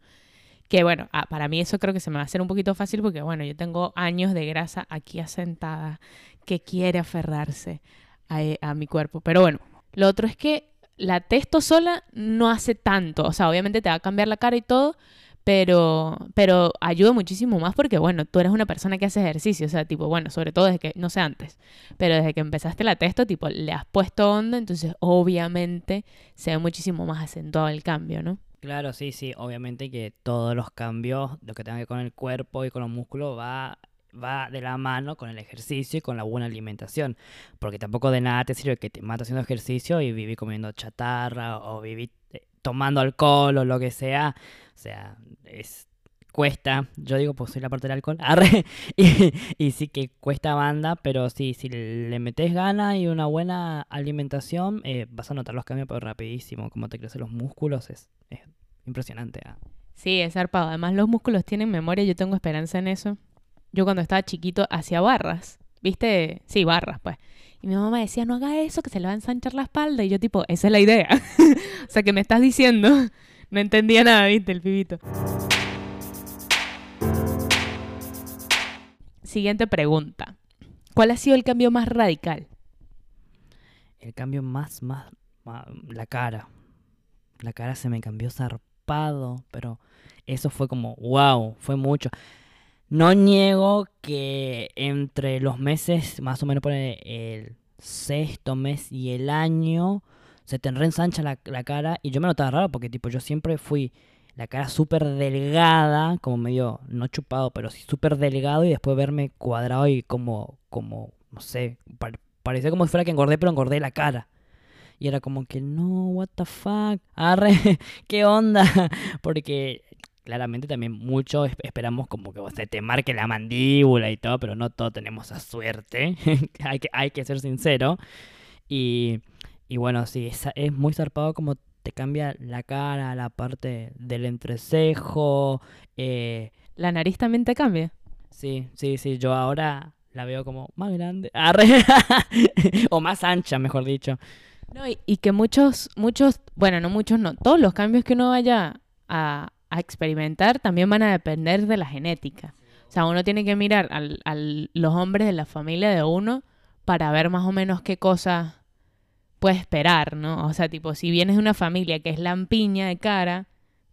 Que 0.68 0.83
bueno, 0.83 1.09
ah, 1.12 1.26
para 1.28 1.49
mí 1.49 1.61
eso 1.61 1.78
creo 1.78 1.92
que 1.92 2.00
se 2.00 2.11
me 2.11 2.16
va 2.16 2.23
a 2.23 2.25
hacer 2.25 2.40
un 2.40 2.49
poquito 2.49 2.75
fácil 2.75 3.02
porque 3.02 3.23
bueno, 3.23 3.44
yo 3.44 3.54
tengo 3.54 3.92
años 3.97 4.33
de 4.33 4.47
grasa 4.47 4.87
aquí 4.88 5.21
asentada 5.21 6.00
que 6.47 6.61
quiere 6.61 6.99
aferrarse 6.99 7.83
a, 8.28 8.40
a 8.61 8.75
mi 8.75 8.87
cuerpo. 8.87 9.21
Pero 9.21 9.40
bueno, 9.40 9.59
lo 9.92 10.09
otro 10.09 10.26
es 10.26 10.37
que 10.37 10.71
la 10.97 11.21
testo 11.21 11.61
sola 11.61 12.04
no 12.12 12.50
hace 12.50 12.75
tanto. 12.75 13.25
O 13.25 13.33
sea, 13.33 13.49
obviamente 13.49 13.83
te 13.83 13.88
va 13.88 13.97
a 13.97 14.00
cambiar 14.00 14.28
la 14.28 14.37
cara 14.37 14.56
y 14.56 14.62
todo, 14.62 14.97
pero, 15.44 16.16
pero 16.35 16.73
ayuda 16.80 17.12
muchísimo 17.12 17.59
más 17.61 17.75
porque, 17.75 17.99
bueno, 17.99 18.25
tú 18.25 18.40
eres 18.40 18.50
una 18.50 18.66
persona 18.66 18.97
que 18.99 19.06
hace 19.06 19.21
ejercicio. 19.21 19.66
O 19.66 19.68
sea, 19.68 19.85
tipo, 19.85 20.09
bueno, 20.09 20.30
sobre 20.30 20.52
todo 20.52 20.66
desde 20.66 20.78
que, 20.78 20.92
no 20.97 21.11
sé 21.11 21.21
antes, 21.21 21.59
pero 21.99 22.14
desde 22.14 22.33
que 22.35 22.40
empezaste 22.40 22.83
la 22.85 22.97
testo, 22.97 23.26
tipo, 23.26 23.49
le 23.49 23.73
has 23.73 23.85
puesto 23.87 24.30
onda, 24.30 24.56
entonces 24.59 24.94
obviamente 25.00 26.04
se 26.35 26.52
ve 26.52 26.59
muchísimo 26.59 27.04
más 27.06 27.23
acentuado 27.23 27.68
el 27.68 27.83
cambio, 27.83 28.23
¿no? 28.23 28.38
Claro, 28.64 28.94
sí, 28.94 29.12
sí, 29.12 29.35
obviamente 29.37 29.90
que 29.90 30.14
todos 30.23 30.56
los 30.56 30.71
cambios, 30.71 31.33
lo 31.42 31.52
que 31.52 31.62
tenga 31.64 31.76
que 31.76 31.80
ver 31.83 31.87
con 31.87 31.99
el 32.00 32.14
cuerpo 32.14 32.64
y 32.64 32.71
con 32.71 32.80
los 32.80 32.90
músculos, 32.90 33.38
va 33.38 33.78
va 34.14 34.49
de 34.50 34.62
la 34.62 34.78
mano 34.78 35.16
con 35.16 35.28
el 35.28 35.38
ejercicio 35.38 35.99
y 35.99 36.00
con 36.00 36.16
la 36.16 36.23
buena 36.23 36.47
alimentación. 36.47 37.18
Porque 37.59 37.78
tampoco 37.78 38.11
de 38.11 38.23
nada 38.23 38.42
te 38.47 38.54
sirve 38.54 38.78
que 38.78 38.88
te 38.88 39.02
mates 39.02 39.26
haciendo 39.26 39.42
ejercicio 39.42 40.00
y 40.00 40.12
viví 40.12 40.35
comiendo 40.35 40.73
chatarra 40.73 41.59
o 41.59 41.83
viví 41.83 42.11
eh, 42.33 42.47
tomando 42.62 43.00
alcohol 43.00 43.59
o 43.59 43.64
lo 43.66 43.78
que 43.78 43.90
sea. 43.90 44.35
O 44.75 44.78
sea, 44.78 45.18
es 45.44 45.87
cuesta, 46.34 46.88
yo 46.96 47.16
digo, 47.16 47.32
pues 47.34 47.52
soy 47.52 47.62
la 47.62 47.68
parte 47.68 47.86
del 47.86 47.92
alcohol, 47.92 48.18
y, 48.96 49.70
sí 49.70 49.86
que 49.86 50.10
cuesta 50.18 50.56
banda, 50.56 50.96
pero 50.96 51.30
sí, 51.30 51.54
si 51.54 51.68
le 51.68 52.18
metes 52.18 52.52
gana 52.52 52.98
y 52.98 53.06
una 53.06 53.26
buena 53.26 53.82
alimentación, 53.82 54.80
eh, 54.82 55.06
vas 55.08 55.30
a 55.30 55.34
notar 55.34 55.54
los 55.54 55.64
cambios 55.64 55.86
pero 55.86 56.00
rapidísimo, 56.00 56.70
como 56.70 56.88
te 56.88 56.98
crecen 56.98 57.20
los 57.20 57.30
músculos, 57.30 57.88
es, 57.88 58.10
impresionante. 58.84 59.42
Ah. 59.46 59.56
Sí, 59.94 60.20
es 60.20 60.32
zarpado, 60.32 60.70
además 60.70 60.94
los 60.94 61.06
músculos 61.06 61.44
tienen 61.44 61.70
memoria, 61.70 62.02
yo 62.02 62.16
tengo 62.16 62.34
esperanza 62.34 62.80
en 62.80 62.88
eso, 62.88 63.16
yo 63.70 63.84
cuando 63.84 64.02
estaba 64.02 64.24
chiquito 64.24 64.66
hacía 64.70 65.00
barras, 65.00 65.60
¿viste? 65.82 66.42
Sí, 66.46 66.64
barras, 66.64 66.98
pues. 67.00 67.16
Y 67.62 67.68
mi 67.68 67.76
mamá 67.76 68.00
decía, 68.00 68.24
no 68.24 68.34
haga 68.34 68.60
eso, 68.60 68.82
que 68.82 68.90
se 68.90 68.98
le 68.98 69.06
va 69.06 69.12
a 69.12 69.14
ensanchar 69.14 69.54
la 69.54 69.62
espalda. 69.62 70.02
Y 70.04 70.10
yo 70.10 70.20
tipo, 70.20 70.44
esa 70.48 70.66
es 70.66 70.72
la 70.72 70.80
idea. 70.80 71.08
o 71.88 71.90
sea, 71.90 72.02
que 72.02 72.12
me 72.12 72.20
estás 72.20 72.42
diciendo. 72.42 72.90
no 73.50 73.60
entendía 73.60 74.04
nada, 74.04 74.26
¿viste? 74.26 74.52
El 74.52 74.60
pibito. 74.60 74.98
Siguiente 79.25 79.66
pregunta. 79.66 80.37
¿Cuál 80.95 81.11
ha 81.11 81.16
sido 81.16 81.35
el 81.35 81.45
cambio 81.45 81.71
más 81.71 81.88
radical? 81.88 82.47
El 83.99 84.14
cambio 84.14 84.43
más, 84.43 84.83
más, 84.83 85.07
la 85.88 86.07
cara. 86.07 86.49
La 87.40 87.52
cara 87.52 87.75
se 87.75 87.88
me 87.88 88.00
cambió 88.00 88.31
zarpado, 88.31 89.43
pero 89.50 89.81
eso 90.26 90.50
fue 90.50 90.69
como, 90.69 90.95
wow, 90.97 91.57
fue 91.59 91.76
mucho. 91.76 92.11
No 92.90 93.14
niego 93.14 93.87
que 94.02 94.71
entre 94.76 95.40
los 95.40 95.59
meses, 95.59 96.21
más 96.21 96.43
o 96.43 96.47
menos 96.47 96.61
por 96.61 96.73
el 96.73 97.57
sexto 97.78 98.54
mes 98.54 98.93
y 98.93 99.11
el 99.11 99.31
año, 99.31 100.02
se 100.45 100.59
te 100.59 100.71
reensancha 100.71 101.23
la, 101.23 101.38
la 101.45 101.64
cara. 101.64 101.99
Y 102.02 102.11
yo 102.11 102.21
me 102.21 102.26
notaba 102.26 102.50
raro 102.50 102.69
porque, 102.69 102.90
tipo, 102.90 103.09
yo 103.09 103.21
siempre 103.21 103.57
fui 103.57 103.93
la 104.36 104.46
cara 104.46 104.68
súper 104.68 105.04
delgada, 105.04 106.18
como 106.18 106.36
medio, 106.36 106.80
no 106.88 107.06
chupado, 107.06 107.50
pero 107.50 107.70
sí 107.70 107.84
súper 107.88 108.16
delgado. 108.16 108.64
Y 108.64 108.70
después 108.70 108.96
verme 108.96 109.30
cuadrado 109.38 109.86
y 109.86 110.02
como, 110.02 110.58
como, 110.70 111.12
no 111.30 111.40
sé, 111.40 111.78
parecía 112.42 112.70
como 112.70 112.84
si 112.86 112.90
fuera 112.90 113.04
que 113.04 113.12
engordé, 113.12 113.38
pero 113.38 113.50
engordé 113.50 113.80
la 113.80 113.90
cara. 113.92 114.28
Y 114.98 115.08
era 115.08 115.20
como 115.20 115.44
que, 115.46 115.60
no, 115.60 116.06
what 116.08 116.28
the 116.34 116.44
fuck, 116.44 117.00
arre, 117.14 117.78
¿qué 118.08 118.24
onda? 118.24 118.64
Porque 119.22 119.82
claramente 120.24 120.66
también 120.66 120.92
mucho 120.92 121.44
esperamos 121.44 122.08
como 122.08 122.32
que 122.32 122.40
se 122.56 122.66
te 122.66 122.80
marque 122.80 123.12
la 123.12 123.26
mandíbula 123.26 124.10
y 124.10 124.16
todo, 124.16 124.38
pero 124.38 124.54
no 124.56 124.70
todos 124.70 124.92
tenemos 124.92 125.26
esa 125.26 125.38
suerte, 125.38 126.16
hay, 126.64 126.78
que, 126.78 126.88
hay 126.92 127.10
que 127.10 127.24
ser 127.24 127.40
sincero. 127.40 127.98
Y, 128.68 129.20
y 129.68 129.76
bueno, 129.76 130.06
sí, 130.06 130.26
es, 130.26 130.48
es 130.54 130.72
muy 130.72 130.94
zarpado 130.94 131.34
como 131.34 131.56
te 131.84 131.92
cambia 131.92 132.34
la 132.40 132.62
cara, 132.62 133.14
la 133.14 133.28
parte 133.28 133.92
del 133.96 134.24
entrecejo. 134.24 135.60
Eh, 135.98 136.50
¿La 136.76 136.90
nariz 136.90 137.18
también 137.18 137.44
te 137.44 137.54
cambia? 137.54 137.92
Sí, 138.30 138.68
sí, 138.74 138.96
sí, 138.96 139.18
yo 139.18 139.34
ahora 139.34 139.92
la 140.12 140.24
veo 140.24 140.44
como 140.44 140.70
más 140.76 140.92
grande, 140.92 141.30
o 142.90 143.00
más 143.00 143.22
ancha, 143.22 143.58
mejor 143.58 143.84
dicho. 143.84 144.18
No, 144.72 144.88
y, 144.88 144.98
y 145.04 145.18
que 145.18 145.32
muchos, 145.32 145.90
muchos, 145.94 146.40
bueno, 146.56 146.80
no 146.80 146.88
muchos, 146.88 147.20
no, 147.20 147.34
todos 147.34 147.60
los 147.60 147.74
cambios 147.74 148.02
que 148.02 148.14
uno 148.14 148.30
vaya 148.30 148.80
a, 149.08 149.50
a 149.68 149.80
experimentar 149.80 150.60
también 150.60 150.88
van 150.88 151.02
a 151.02 151.12
depender 151.12 151.66
de 151.66 151.76
la 151.76 151.86
genética. 151.86 152.54
O 152.88 152.92
sea, 152.94 153.04
uno 153.04 153.24
tiene 153.24 153.44
que 153.44 153.56
mirar 153.56 153.90
a 153.90 154.34
los 154.34 154.94
hombres 154.94 155.26
de 155.26 155.32
la 155.32 155.44
familia 155.44 155.90
de 155.90 156.02
uno 156.02 156.44
para 156.86 157.10
ver 157.12 157.28
más 157.28 157.44
o 157.44 157.52
menos 157.52 157.82
qué 157.82 157.98
cosas 157.98 158.54
puede 159.44 159.58
esperar, 159.58 160.16
¿no? 160.16 160.46
O 160.46 160.54
sea, 160.54 160.70
tipo, 160.70 160.94
si 160.94 161.10
vienes 161.10 161.36
de 161.36 161.40
una 161.40 161.52
familia 161.52 162.00
que 162.00 162.08
es 162.08 162.18
lampiña 162.18 162.86
de 162.88 162.96
cara, 162.96 163.46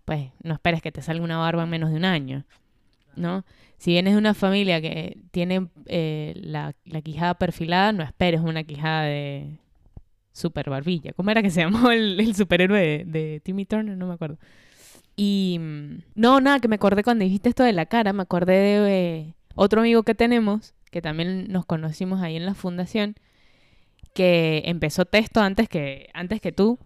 pues 0.05 0.29
no 0.41 0.53
esperes 0.53 0.81
que 0.81 0.93
te 0.93 1.01
salga 1.01 1.25
una 1.25 1.39
barba 1.39 1.63
en 1.63 1.69
menos 1.69 1.89
de 1.89 1.97
un 1.97 2.05
año, 2.05 2.45
¿no? 3.17 3.43
Si 3.77 3.91
vienes 3.91 4.13
de 4.13 4.17
una 4.17 4.33
familia 4.33 4.79
que 4.79 5.17
tiene 5.31 5.67
eh, 5.87 6.35
la, 6.37 6.73
la, 6.85 7.01
quijada 7.01 7.33
perfilada, 7.33 7.91
no 7.91 8.01
esperes 8.01 8.39
una 8.39 8.63
quijada 8.63 9.03
de, 9.03 9.57
super 10.31 10.69
barbilla. 10.69 11.11
¿Cómo 11.11 11.31
era 11.31 11.41
que 11.41 11.49
se 11.49 11.59
llamó 11.63 11.91
el, 11.91 12.33
superhéroe 12.33 12.79
de, 12.79 13.03
de 13.05 13.41
Timmy 13.41 13.65
Turner? 13.65 13.97
No 13.97 14.07
me 14.07 14.13
acuerdo. 14.13 14.37
Y 15.17 15.57
mm, 15.59 16.03
no, 16.15 16.39
nada, 16.39 16.61
que 16.61 16.69
me 16.69 16.75
acordé 16.75 17.03
cuando 17.03 17.25
dijiste 17.25 17.49
esto 17.49 17.63
de 17.63 17.73
la 17.73 17.87
cara, 17.87 18.13
me 18.13 18.21
acordé 18.21 18.53
de 18.53 19.17
eh, 19.17 19.33
otro 19.55 19.81
amigo 19.81 20.03
que 20.03 20.15
tenemos, 20.15 20.75
que 20.91 21.01
también 21.01 21.51
nos 21.51 21.65
conocimos 21.65 22.21
ahí 22.21 22.37
en 22.37 22.45
la 22.45 22.53
fundación, 22.53 23.15
que 24.13 24.63
empezó 24.65 25.05
texto 25.05 25.41
antes 25.41 25.69
que, 25.69 26.09
antes 26.13 26.41
que 26.41 26.51
tú. 26.51 26.79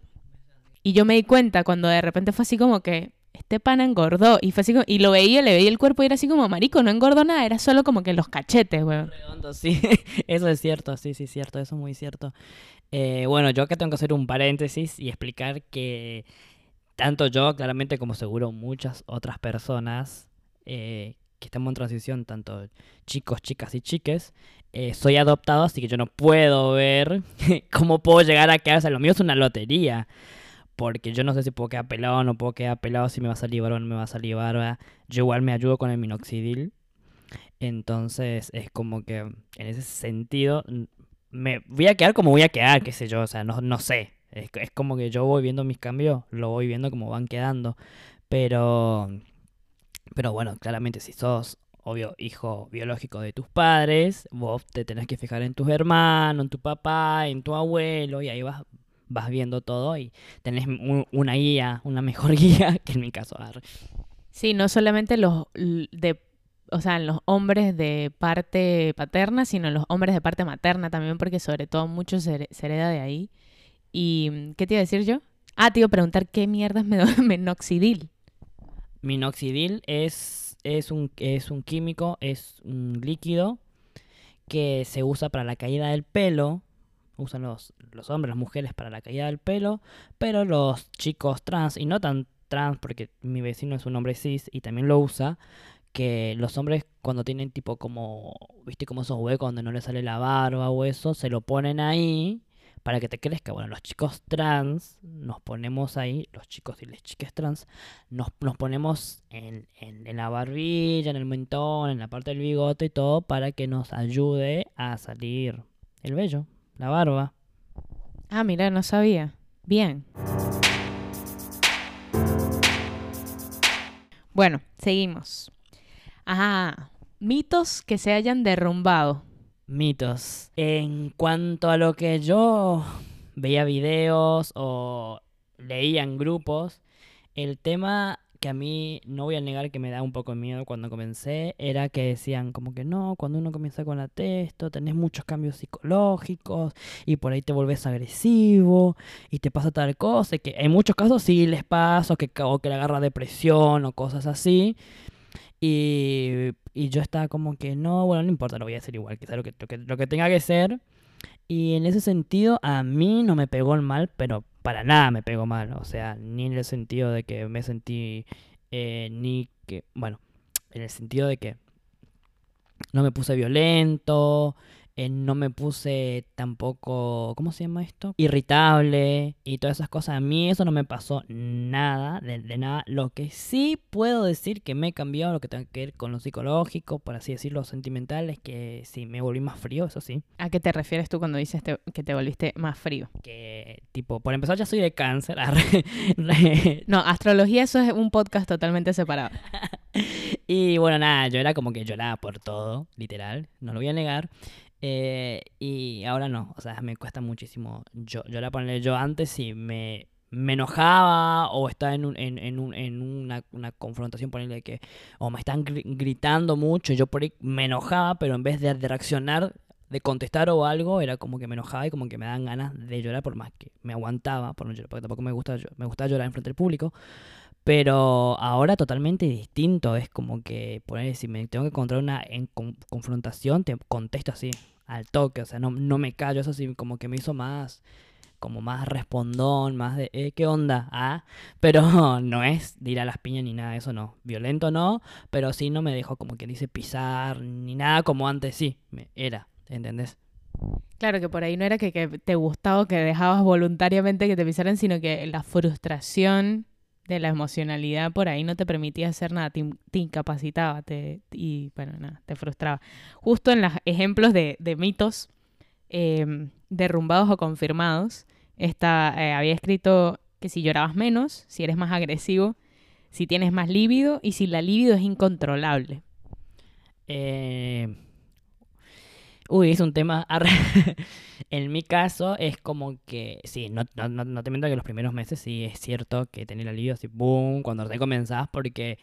Y 0.83 0.93
yo 0.93 1.05
me 1.05 1.15
di 1.15 1.23
cuenta 1.23 1.63
cuando 1.63 1.87
de 1.87 2.01
repente 2.01 2.31
fue 2.31 2.43
así 2.43 2.57
como 2.57 2.81
que 2.81 3.11
este 3.33 3.59
pana 3.59 3.83
engordó. 3.83 4.37
Y 4.41 4.51
fue 4.51 4.61
así 4.61 4.73
como- 4.73 4.85
y 4.87 4.99
lo 4.99 5.11
veía, 5.11 5.41
le 5.41 5.53
veía 5.55 5.69
el 5.69 5.77
cuerpo 5.77 6.03
y 6.03 6.05
era 6.05 6.15
así 6.15 6.27
como, 6.27 6.47
marico, 6.47 6.83
no 6.83 6.91
engordó 6.91 7.23
nada, 7.23 7.45
era 7.45 7.57
solo 7.59 7.83
como 7.83 8.03
que 8.03 8.13
los 8.13 8.27
cachetes, 8.27 8.83
weón. 8.83 9.09
Redondo, 9.11 9.53
sí, 9.53 9.79
eso 10.27 10.47
es 10.47 10.59
cierto, 10.61 10.95
sí, 10.97 11.13
sí, 11.13 11.27
cierto, 11.27 11.59
eso 11.59 11.75
es 11.75 11.79
muy 11.79 11.93
cierto. 11.95 12.33
Eh, 12.91 13.25
bueno, 13.27 13.49
yo 13.49 13.63
acá 13.63 13.75
tengo 13.75 13.89
que 13.89 13.95
hacer 13.95 14.13
un 14.13 14.27
paréntesis 14.27 14.99
y 14.99 15.09
explicar 15.09 15.63
que 15.63 16.23
tanto 16.95 17.27
yo, 17.27 17.55
claramente, 17.55 17.97
como 17.97 18.13
seguro 18.13 18.51
muchas 18.51 19.03
otras 19.07 19.37
personas 19.39 20.29
eh, 20.65 21.15
que 21.39 21.47
estamos 21.47 21.71
en 21.71 21.75
transición, 21.75 22.25
tanto 22.25 22.67
chicos, 23.05 23.41
chicas 23.41 23.75
y 23.75 23.81
chiques, 23.81 24.33
eh, 24.77 24.93
soy 24.93 25.15
adoptado, 25.15 25.63
así 25.63 25.79
que 25.79 25.87
yo 25.87 25.95
no 25.95 26.05
puedo 26.05 26.73
ver 26.73 27.21
cómo 27.71 27.99
puedo 27.99 28.21
llegar 28.23 28.49
a 28.49 28.59
quedar, 28.59 28.79
o 28.79 28.81
sea, 28.81 28.89
lo 28.89 28.99
mío 28.99 29.13
es 29.13 29.19
una 29.21 29.33
lotería. 29.33 30.09
Porque 30.75 31.13
yo 31.13 31.23
no 31.23 31.33
sé 31.33 31.43
si 31.43 31.51
puedo 31.51 31.69
quedar 31.69 31.87
pelado 31.87 32.17
o 32.17 32.23
no 32.25 32.35
puedo 32.35 32.51
quedar 32.51 32.81
pelado, 32.81 33.07
si 33.07 33.21
me 33.21 33.29
va 33.29 33.35
a 33.35 33.37
salir 33.37 33.61
barba 33.61 33.77
o 33.77 33.79
no 33.79 33.85
me 33.85 33.95
va 33.95 34.03
a 34.03 34.07
salir 34.07 34.35
barba. 34.35 34.77
Yo 35.07 35.23
igual 35.23 35.41
me 35.43 35.53
ayudo 35.53 35.77
con 35.77 35.91
el 35.91 35.97
minoxidil. 35.97 36.73
Entonces 37.61 38.49
es 38.53 38.69
como 38.69 39.05
que 39.05 39.19
en 39.19 39.37
ese 39.55 39.81
sentido 39.81 40.65
me 41.31 41.59
voy 41.67 41.87
a 41.87 41.95
quedar 41.95 42.13
como 42.13 42.31
voy 42.31 42.41
a 42.41 42.49
quedar, 42.49 42.83
qué 42.83 42.91
sé 42.91 43.07
yo, 43.07 43.21
o 43.21 43.27
sea, 43.27 43.45
no, 43.45 43.61
no 43.61 43.79
sé. 43.79 44.11
Es, 44.31 44.49
es 44.55 44.71
como 44.71 44.97
que 44.97 45.09
yo 45.09 45.23
voy 45.23 45.41
viendo 45.41 45.63
mis 45.63 45.77
cambios, 45.77 46.23
lo 46.31 46.49
voy 46.49 46.67
viendo 46.67 46.89
como 46.91 47.09
van 47.09 47.27
quedando. 47.27 47.77
Pero, 48.27 49.09
pero 50.15 50.33
bueno, 50.33 50.57
claramente 50.57 50.99
si 50.99 51.13
sos, 51.13 51.59
obvio, 51.85 52.15
hijo 52.17 52.67
biológico 52.71 53.19
de 53.21 53.31
tus 53.31 53.47
padres, 53.47 54.27
vos 54.31 54.65
te 54.65 54.85
tenés 54.85 55.07
que 55.07 55.17
fijar 55.17 55.41
en 55.43 55.53
tus 55.53 55.69
hermanos, 55.69 56.43
en 56.45 56.49
tu 56.49 56.59
papá, 56.59 57.27
en 57.27 57.43
tu 57.43 57.55
abuelo, 57.55 58.21
y 58.23 58.29
ahí 58.29 58.41
vas, 58.41 58.63
vas 59.07 59.29
viendo 59.29 59.61
todo 59.61 59.95
y 59.97 60.11
tenés 60.41 60.65
un- 60.67 61.05
una 61.11 61.33
guía, 61.35 61.81
una 61.83 62.01
mejor 62.01 62.31
guía, 62.35 62.77
que 62.79 62.93
en 62.93 63.01
mi 63.01 63.11
caso. 63.11 63.37
Sí, 64.31 64.53
no 64.53 64.67
solamente 64.67 65.15
los 65.17 65.45
de, 65.53 66.19
o 66.71 66.81
sea, 66.81 66.99
los 66.99 67.19
hombres 67.25 67.77
de 67.77 68.11
parte 68.17 68.93
paterna, 68.97 69.45
sino 69.45 69.69
los 69.69 69.85
hombres 69.87 70.15
de 70.15 70.21
parte 70.21 70.43
materna 70.43 70.89
también, 70.89 71.17
porque 71.17 71.39
sobre 71.39 71.67
todo 71.67 71.87
mucho 71.87 72.19
se, 72.19 72.39
her- 72.39 72.47
se 72.51 72.65
hereda 72.65 72.89
de 72.89 72.99
ahí. 72.99 73.29
¿Y 73.91 74.53
qué 74.57 74.67
te 74.67 74.73
iba 74.73 74.79
a 74.79 74.83
decir 74.83 75.03
yo? 75.05 75.21
Ah, 75.55 75.71
te 75.71 75.79
iba 75.79 75.87
a 75.87 75.89
preguntar 75.89 76.27
qué 76.27 76.47
mierda 76.47 76.81
es 76.81 77.17
menoxidil. 77.19 78.09
Minoxidil 79.01 79.81
es, 79.85 80.44
es, 80.65 80.91
un, 80.91 81.11
es 81.17 81.51
un 81.51 81.63
químico, 81.63 82.17
es 82.19 82.59
un 82.63 82.99
líquido 83.01 83.59
que 84.47 84.83
se 84.85 85.03
usa 85.03 85.29
para 85.29 85.43
la 85.43 85.55
caída 85.55 85.89
del 85.89 86.03
pelo. 86.03 86.61
Usan 87.17 87.43
los, 87.43 87.73
los 87.91 88.09
hombres, 88.09 88.29
las 88.29 88.37
mujeres 88.37 88.73
para 88.73 88.89
la 88.89 89.01
caída 89.01 89.27
del 89.27 89.37
pelo. 89.37 89.81
Pero 90.17 90.43
los 90.43 90.91
chicos 90.91 91.43
trans, 91.43 91.77
y 91.77 91.85
no 91.85 91.99
tan 91.99 92.27
trans 92.47 92.77
porque 92.79 93.09
mi 93.21 93.41
vecino 93.41 93.75
es 93.75 93.85
un 93.85 93.95
hombre 93.95 94.15
cis 94.15 94.49
y 94.51 94.61
también 94.61 94.87
lo 94.87 94.99
usa, 94.99 95.37
que 95.93 96.35
los 96.37 96.57
hombres 96.57 96.85
cuando 97.01 97.23
tienen 97.23 97.51
tipo 97.51 97.77
como, 97.77 98.35
viste 98.65 98.85
como 98.85 99.03
esos 99.03 99.17
huecos 99.19 99.47
donde 99.47 99.63
no 99.63 99.71
les 99.71 99.85
sale 99.85 100.03
la 100.03 100.17
barba 100.17 100.69
o 100.69 100.83
eso, 100.83 101.13
se 101.13 101.29
lo 101.29 101.41
ponen 101.41 101.79
ahí 101.79 102.41
para 102.85 102.99
que 102.99 103.09
te 103.09 103.19
crezca. 103.19 103.51
Bueno, 103.51 103.67
los 103.67 103.81
chicos 103.81 104.21
trans 104.27 104.99
nos 105.01 105.41
ponemos 105.41 105.97
ahí, 105.97 106.29
los 106.31 106.47
chicos 106.47 106.83
y 106.83 106.85
las 106.85 107.01
chicas 107.01 107.33
trans, 107.33 107.65
nos, 108.11 108.27
nos 108.41 108.55
ponemos 108.57 109.23
en, 109.31 109.67
en, 109.73 110.05
en 110.05 110.17
la 110.17 110.29
barbilla, 110.29 111.09
en 111.09 111.17
el 111.17 111.25
mentón, 111.25 111.89
en 111.89 111.97
la 111.97 112.07
parte 112.09 112.29
del 112.29 112.41
bigote 112.41 112.85
y 112.85 112.89
todo 112.91 113.21
para 113.21 113.51
que 113.51 113.65
nos 113.65 113.91
ayude 113.91 114.67
a 114.75 114.99
salir 114.99 115.63
el 116.03 116.13
vello, 116.13 116.45
la 116.77 116.89
barba. 116.89 117.33
Ah, 118.29 118.43
mira, 118.43 118.69
no 118.69 118.83
sabía. 118.83 119.33
Bien. 119.63 120.05
Bueno, 124.31 124.61
seguimos. 124.77 125.51
Ajá. 126.23 126.91
Mitos 127.17 127.81
que 127.81 127.97
se 127.97 128.13
hayan 128.13 128.43
derrumbado. 128.43 129.23
Mitos. 129.67 130.51
En 130.55 131.09
cuanto 131.09 131.69
a 131.71 131.77
lo 131.77 131.95
que 131.95 132.19
yo 132.19 132.85
veía 133.35 133.63
videos 133.63 134.51
o 134.55 135.21
leía 135.57 136.03
en 136.03 136.19
grupos, 136.19 136.81
el 137.33 137.57
tema 137.57 138.19
que 138.39 138.49
a 138.49 138.53
mí 138.53 139.01
no 139.07 139.23
voy 139.23 139.37
a 139.37 139.41
negar 139.41 139.71
que 139.71 139.79
me 139.79 139.89
da 139.89 140.03
un 140.03 140.11
poco 140.11 140.33
de 140.33 140.37
miedo 140.39 140.65
cuando 140.65 140.91
comencé 140.91 141.55
era 141.57 141.89
que 141.89 142.03
decían 142.03 142.51
como 142.51 142.75
que 142.75 142.85
no, 142.85 143.15
cuando 143.17 143.39
uno 143.39 143.51
comienza 143.51 143.83
con 143.85 143.97
la 143.97 144.07
testo 144.07 144.69
tenés 144.69 144.93
muchos 144.93 145.25
cambios 145.25 145.55
psicológicos 145.55 146.73
y 147.07 147.15
por 147.15 147.33
ahí 147.33 147.41
te 147.41 147.53
volvés 147.53 147.87
agresivo 147.87 148.97
y 149.31 149.39
te 149.39 149.49
pasa 149.49 149.71
tal 149.71 149.97
cosa 149.97 150.35
y 150.35 150.39
que 150.39 150.53
en 150.59 150.71
muchos 150.71 150.95
casos 150.95 151.23
sí 151.23 151.47
les 151.47 151.63
pasa 151.63 152.15
que, 152.17 152.29
o 152.43 152.59
que 152.59 152.69
le 152.69 152.75
agarra 152.75 152.99
depresión 152.99 153.83
o 153.85 153.93
cosas 153.93 154.27
así. 154.27 154.77
Y, 155.59 156.51
y 156.73 156.89
yo 156.89 157.01
estaba 157.01 157.27
como 157.27 157.55
que 157.55 157.75
no, 157.75 158.05
bueno, 158.05 158.23
no 158.23 158.29
importa, 158.29 158.57
lo 158.59 158.65
voy 158.65 158.75
a 158.75 158.79
hacer 158.79 158.95
igual, 158.95 159.17
sea 159.17 159.37
lo 159.37 159.43
que, 159.43 159.53
lo 159.57 159.67
que, 159.67 159.77
lo 159.77 159.97
que 159.97 160.07
tenga 160.07 160.27
que 160.27 160.39
ser. 160.39 160.79
Y 161.47 161.75
en 161.75 161.85
ese 161.85 162.01
sentido, 162.01 162.59
a 162.63 162.83
mí 162.83 163.23
no 163.23 163.35
me 163.35 163.47
pegó 163.47 163.75
el 163.75 163.81
mal, 163.81 164.09
pero 164.15 164.43
para 164.61 164.83
nada 164.83 165.11
me 165.11 165.21
pegó 165.23 165.45
mal. 165.45 165.73
O 165.73 165.85
sea, 165.85 166.15
ni 166.15 166.47
en 166.47 166.53
el 166.53 166.65
sentido 166.65 167.11
de 167.11 167.23
que 167.23 167.47
me 167.47 167.61
sentí, 167.63 168.25
eh, 168.71 169.09
ni 169.11 169.49
que, 169.67 169.83
bueno, 169.93 170.19
en 170.71 170.81
el 170.81 170.89
sentido 170.89 171.27
de 171.27 171.37
que 171.37 171.55
no 172.91 173.03
me 173.03 173.11
puse 173.11 173.35
violento, 173.35 174.55
eh, 174.97 175.09
no 175.09 175.35
me 175.35 175.49
puse 175.49 176.25
tampoco, 176.35 177.33
¿cómo 177.35 177.51
se 177.51 177.65
llama 177.65 177.83
esto? 177.83 178.13
Irritable 178.17 179.35
y 179.43 179.57
todas 179.57 179.77
esas 179.77 179.89
cosas. 179.89 180.15
A 180.15 180.19
mí 180.21 180.49
eso 180.49 180.63
no 180.65 180.71
me 180.71 180.83
pasó 180.85 181.23
nada, 181.27 182.19
de, 182.21 182.39
de 182.39 182.57
nada. 182.57 182.83
Lo 182.87 183.09
que 183.09 183.29
sí 183.29 183.77
puedo 183.89 184.23
decir 184.23 184.61
que 184.61 184.73
me 184.75 184.87
he 184.89 184.93
cambiado, 184.93 185.33
lo 185.33 185.39
que 185.41 185.47
tenga 185.47 185.65
que 185.65 185.79
ver 185.81 185.93
con 185.93 186.11
lo 186.11 186.19
psicológico, 186.19 186.99
por 186.99 187.15
así 187.15 187.33
decirlo, 187.33 187.63
sentimental, 187.65 188.29
es 188.29 188.39
que 188.39 188.83
sí, 188.85 189.05
me 189.05 189.21
volví 189.21 189.39
más 189.41 189.59
frío, 189.59 189.85
eso 189.85 189.99
sí. 190.01 190.21
¿A 190.37 190.49
qué 190.49 190.59
te 190.59 190.71
refieres 190.71 191.09
tú 191.09 191.19
cuando 191.19 191.37
dices 191.37 191.61
te- 191.61 191.79
que 191.93 192.03
te 192.03 192.13
volviste 192.13 192.53
más 192.55 192.77
frío? 192.79 193.09
Que, 193.21 193.83
tipo, 193.91 194.19
por 194.21 194.33
empezar 194.33 194.57
ya 194.57 194.65
soy 194.65 194.79
de 194.79 194.91
cáncer. 194.93 195.37
No, 196.87 196.99
astrología 196.99 197.63
eso 197.63 197.79
es 197.79 197.91
un 197.91 198.11
podcast 198.11 198.47
totalmente 198.47 198.93
separado. 198.93 199.29
Y 200.47 200.77
bueno, 200.77 200.99
nada, 200.99 201.27
yo 201.29 201.39
era 201.39 201.53
como 201.55 201.71
que 201.73 201.85
lloraba 201.85 202.17
por 202.17 202.39
todo, 202.39 202.87
literal, 202.97 203.47
no 203.61 203.73
lo 203.73 203.79
voy 203.79 203.87
a 203.87 203.93
negar. 203.93 204.29
Eh, 204.87 205.41
y 205.57 206.03
ahora 206.03 206.29
no, 206.29 206.53
o 206.57 206.61
sea, 206.61 206.79
me 206.81 206.95
cuesta 206.95 207.19
muchísimo 207.19 207.83
yo, 207.93 208.23
llorar, 208.25 208.51
ponerle 208.51 208.81
yo 208.81 208.95
antes 208.95 209.31
si 209.31 209.55
me, 209.55 210.07
me 210.29 210.53
enojaba 210.53 211.49
o 211.49 211.69
estaba 211.69 211.95
en, 211.95 212.05
un, 212.05 212.15
en, 212.19 212.37
en, 212.37 212.59
un- 212.59 212.73
en 212.75 213.01
una, 213.01 213.43
una 213.51 213.71
confrontación, 213.71 214.29
ponerle 214.29 214.61
que, 214.61 214.79
o 215.17 215.31
me 215.31 215.39
están 215.39 215.65
gri- 215.65 215.81
gritando 215.85 216.55
mucho, 216.55 216.93
yo 216.93 217.07
por 217.07 217.23
ahí 217.23 217.33
me 217.39 217.65
enojaba, 217.65 218.13
pero 218.19 218.35
en 218.35 218.43
vez 218.43 218.59
de, 218.61 218.73
reaccionar, 218.75 219.53
de 219.89 220.01
contestar 220.01 220.51
o 220.51 220.65
algo, 220.65 221.01
era 221.01 221.17
como 221.17 221.39
que 221.39 221.47
me 221.47 221.55
enojaba 221.55 221.87
y 221.87 221.89
como 221.89 222.07
que 222.07 222.19
me 222.19 222.27
daban 222.27 222.45
ganas 222.45 222.71
de 222.87 223.01
llorar, 223.01 223.23
por 223.23 223.35
más 223.35 223.51
que 223.57 223.71
me 223.81 223.93
aguantaba, 223.93 224.53
por 224.53 224.67
no 224.67 224.73
llorar, 224.73 224.89
porque 224.89 225.01
tampoco 225.01 225.23
me 225.23 225.31
gusta, 225.31 225.57
me 225.77 225.87
gusta 225.87 226.05
llorar 226.05 226.27
en 226.27 226.31
frente 226.33 226.49
del 226.49 226.55
público. 226.55 226.93
Pero 227.63 228.39
ahora 228.39 228.75
totalmente 228.75 229.25
distinto, 229.25 229.95
es 229.95 230.09
como 230.09 230.43
que, 230.43 230.83
poner, 230.85 231.15
si 231.15 231.27
me 231.27 231.47
tengo 231.47 231.63
que 231.65 231.69
encontrar 231.69 231.99
una 231.99 232.23
confrontación, 232.89 233.63
te 233.63 233.75
contesto 233.87 234.31
así, 234.31 234.51
al 234.85 235.07
toque, 235.07 235.41
o 235.41 235.45
sea, 235.45 235.59
no, 235.59 235.71
no 235.71 235.97
me 235.97 236.13
callo, 236.13 236.41
eso 236.41 236.53
sí, 236.53 236.73
como 236.75 236.97
que 236.97 237.07
me 237.07 237.17
hizo 237.17 237.33
más, 237.33 237.81
como 238.39 238.61
más 238.61 238.87
respondón, 238.87 239.75
más 239.75 239.97
de, 239.97 240.09
eh, 240.13 240.31
¿qué 240.31 240.47
onda? 240.47 240.87
Ah, 240.91 241.23
pero 241.59 241.81
no 242.21 242.43
es 242.43 242.75
de 242.79 242.91
ir 242.91 242.99
a 242.99 243.05
las 243.05 243.17
piñas 243.17 243.43
ni 243.43 243.53
nada, 243.53 243.75
eso 243.75 243.93
no, 243.93 244.15
violento 244.23 244.71
no, 244.71 245.01
pero 245.29 245.53
sí 245.53 245.69
no 245.69 245.81
me 245.81 245.93
dejó 245.93 246.15
como 246.15 246.37
que 246.37 246.47
dice 246.47 246.67
pisar, 246.67 247.41
ni 247.41 247.75
nada 247.75 248.03
como 248.03 248.27
antes 248.27 248.55
sí, 248.55 248.77
era, 249.15 249.47
¿entendés? 249.69 250.17
Claro 250.97 251.19
que 251.19 251.27
por 251.27 251.43
ahí 251.43 251.57
no 251.57 251.65
era 251.65 251.77
que, 251.77 251.91
que 251.91 252.07
te 252.07 252.35
gustaba 252.35 252.81
o 252.81 252.87
que 252.87 252.95
dejabas 252.95 253.43
voluntariamente 253.43 254.27
que 254.27 254.37
te 254.37 254.45
pisaran, 254.45 254.77
sino 254.77 255.01
que 255.01 255.25
la 255.27 255.43
frustración 255.43 256.65
de 257.07 257.19
la 257.19 257.27
emocionalidad 257.29 258.11
por 258.11 258.29
ahí 258.29 258.43
no 258.43 258.55
te 258.55 258.65
permitía 258.65 259.09
hacer 259.09 259.31
nada, 259.31 259.49
te, 259.49 259.59
in- 259.59 259.77
te 259.91 259.99
incapacitaba 259.99 260.81
te, 260.81 261.21
y 261.31 261.71
bueno, 261.75 261.93
nada, 261.99 262.21
te 262.25 262.35
frustraba. 262.35 262.81
Justo 263.15 263.51
en 263.51 263.61
los 263.61 263.73
ejemplos 263.85 264.33
de, 264.33 264.57
mitos 264.77 265.29
eh, 265.89 266.49
derrumbados 266.69 267.29
o 267.29 267.37
confirmados, 267.37 268.25
está, 268.57 269.13
eh, 269.17 269.33
había 269.33 269.53
escrito 269.53 270.19
que 270.39 270.49
si 270.49 270.61
llorabas 270.61 270.95
menos, 270.95 271.45
si 271.47 271.63
eres 271.63 271.77
más 271.77 271.91
agresivo, 271.91 272.55
si 273.11 273.27
tienes 273.27 273.51
más 273.51 273.69
líbido 273.69 274.19
y 274.21 274.33
si 274.33 274.47
la 274.47 274.61
libido 274.61 274.95
es 274.95 275.01
incontrolable. 275.01 276.01
Eh, 277.07 277.95
Uy, 279.49 279.71
es 279.71 279.79
un 279.79 279.93
tema. 279.93 280.25
en 281.51 281.71
mi 281.71 281.83
caso, 281.83 282.35
es 282.37 282.57
como 282.57 282.97
que. 283.05 283.39
Sí, 283.43 283.69
no, 283.69 283.83
no, 283.95 284.09
no, 284.09 284.25
no 284.25 284.43
te 284.43 284.49
miento 284.49 284.67
que 284.67 284.75
los 284.75 284.83
primeros 284.83 285.13
meses 285.13 285.39
sí 285.39 285.65
es 285.65 285.79
cierto 285.79 286.25
que 286.31 286.45
tener 286.45 286.67
alivio 286.67 286.93
así, 286.93 287.07
boom, 287.07 287.61
cuando 287.61 287.87
te 287.87 287.99
comenzás, 287.99 288.47
porque 288.49 288.97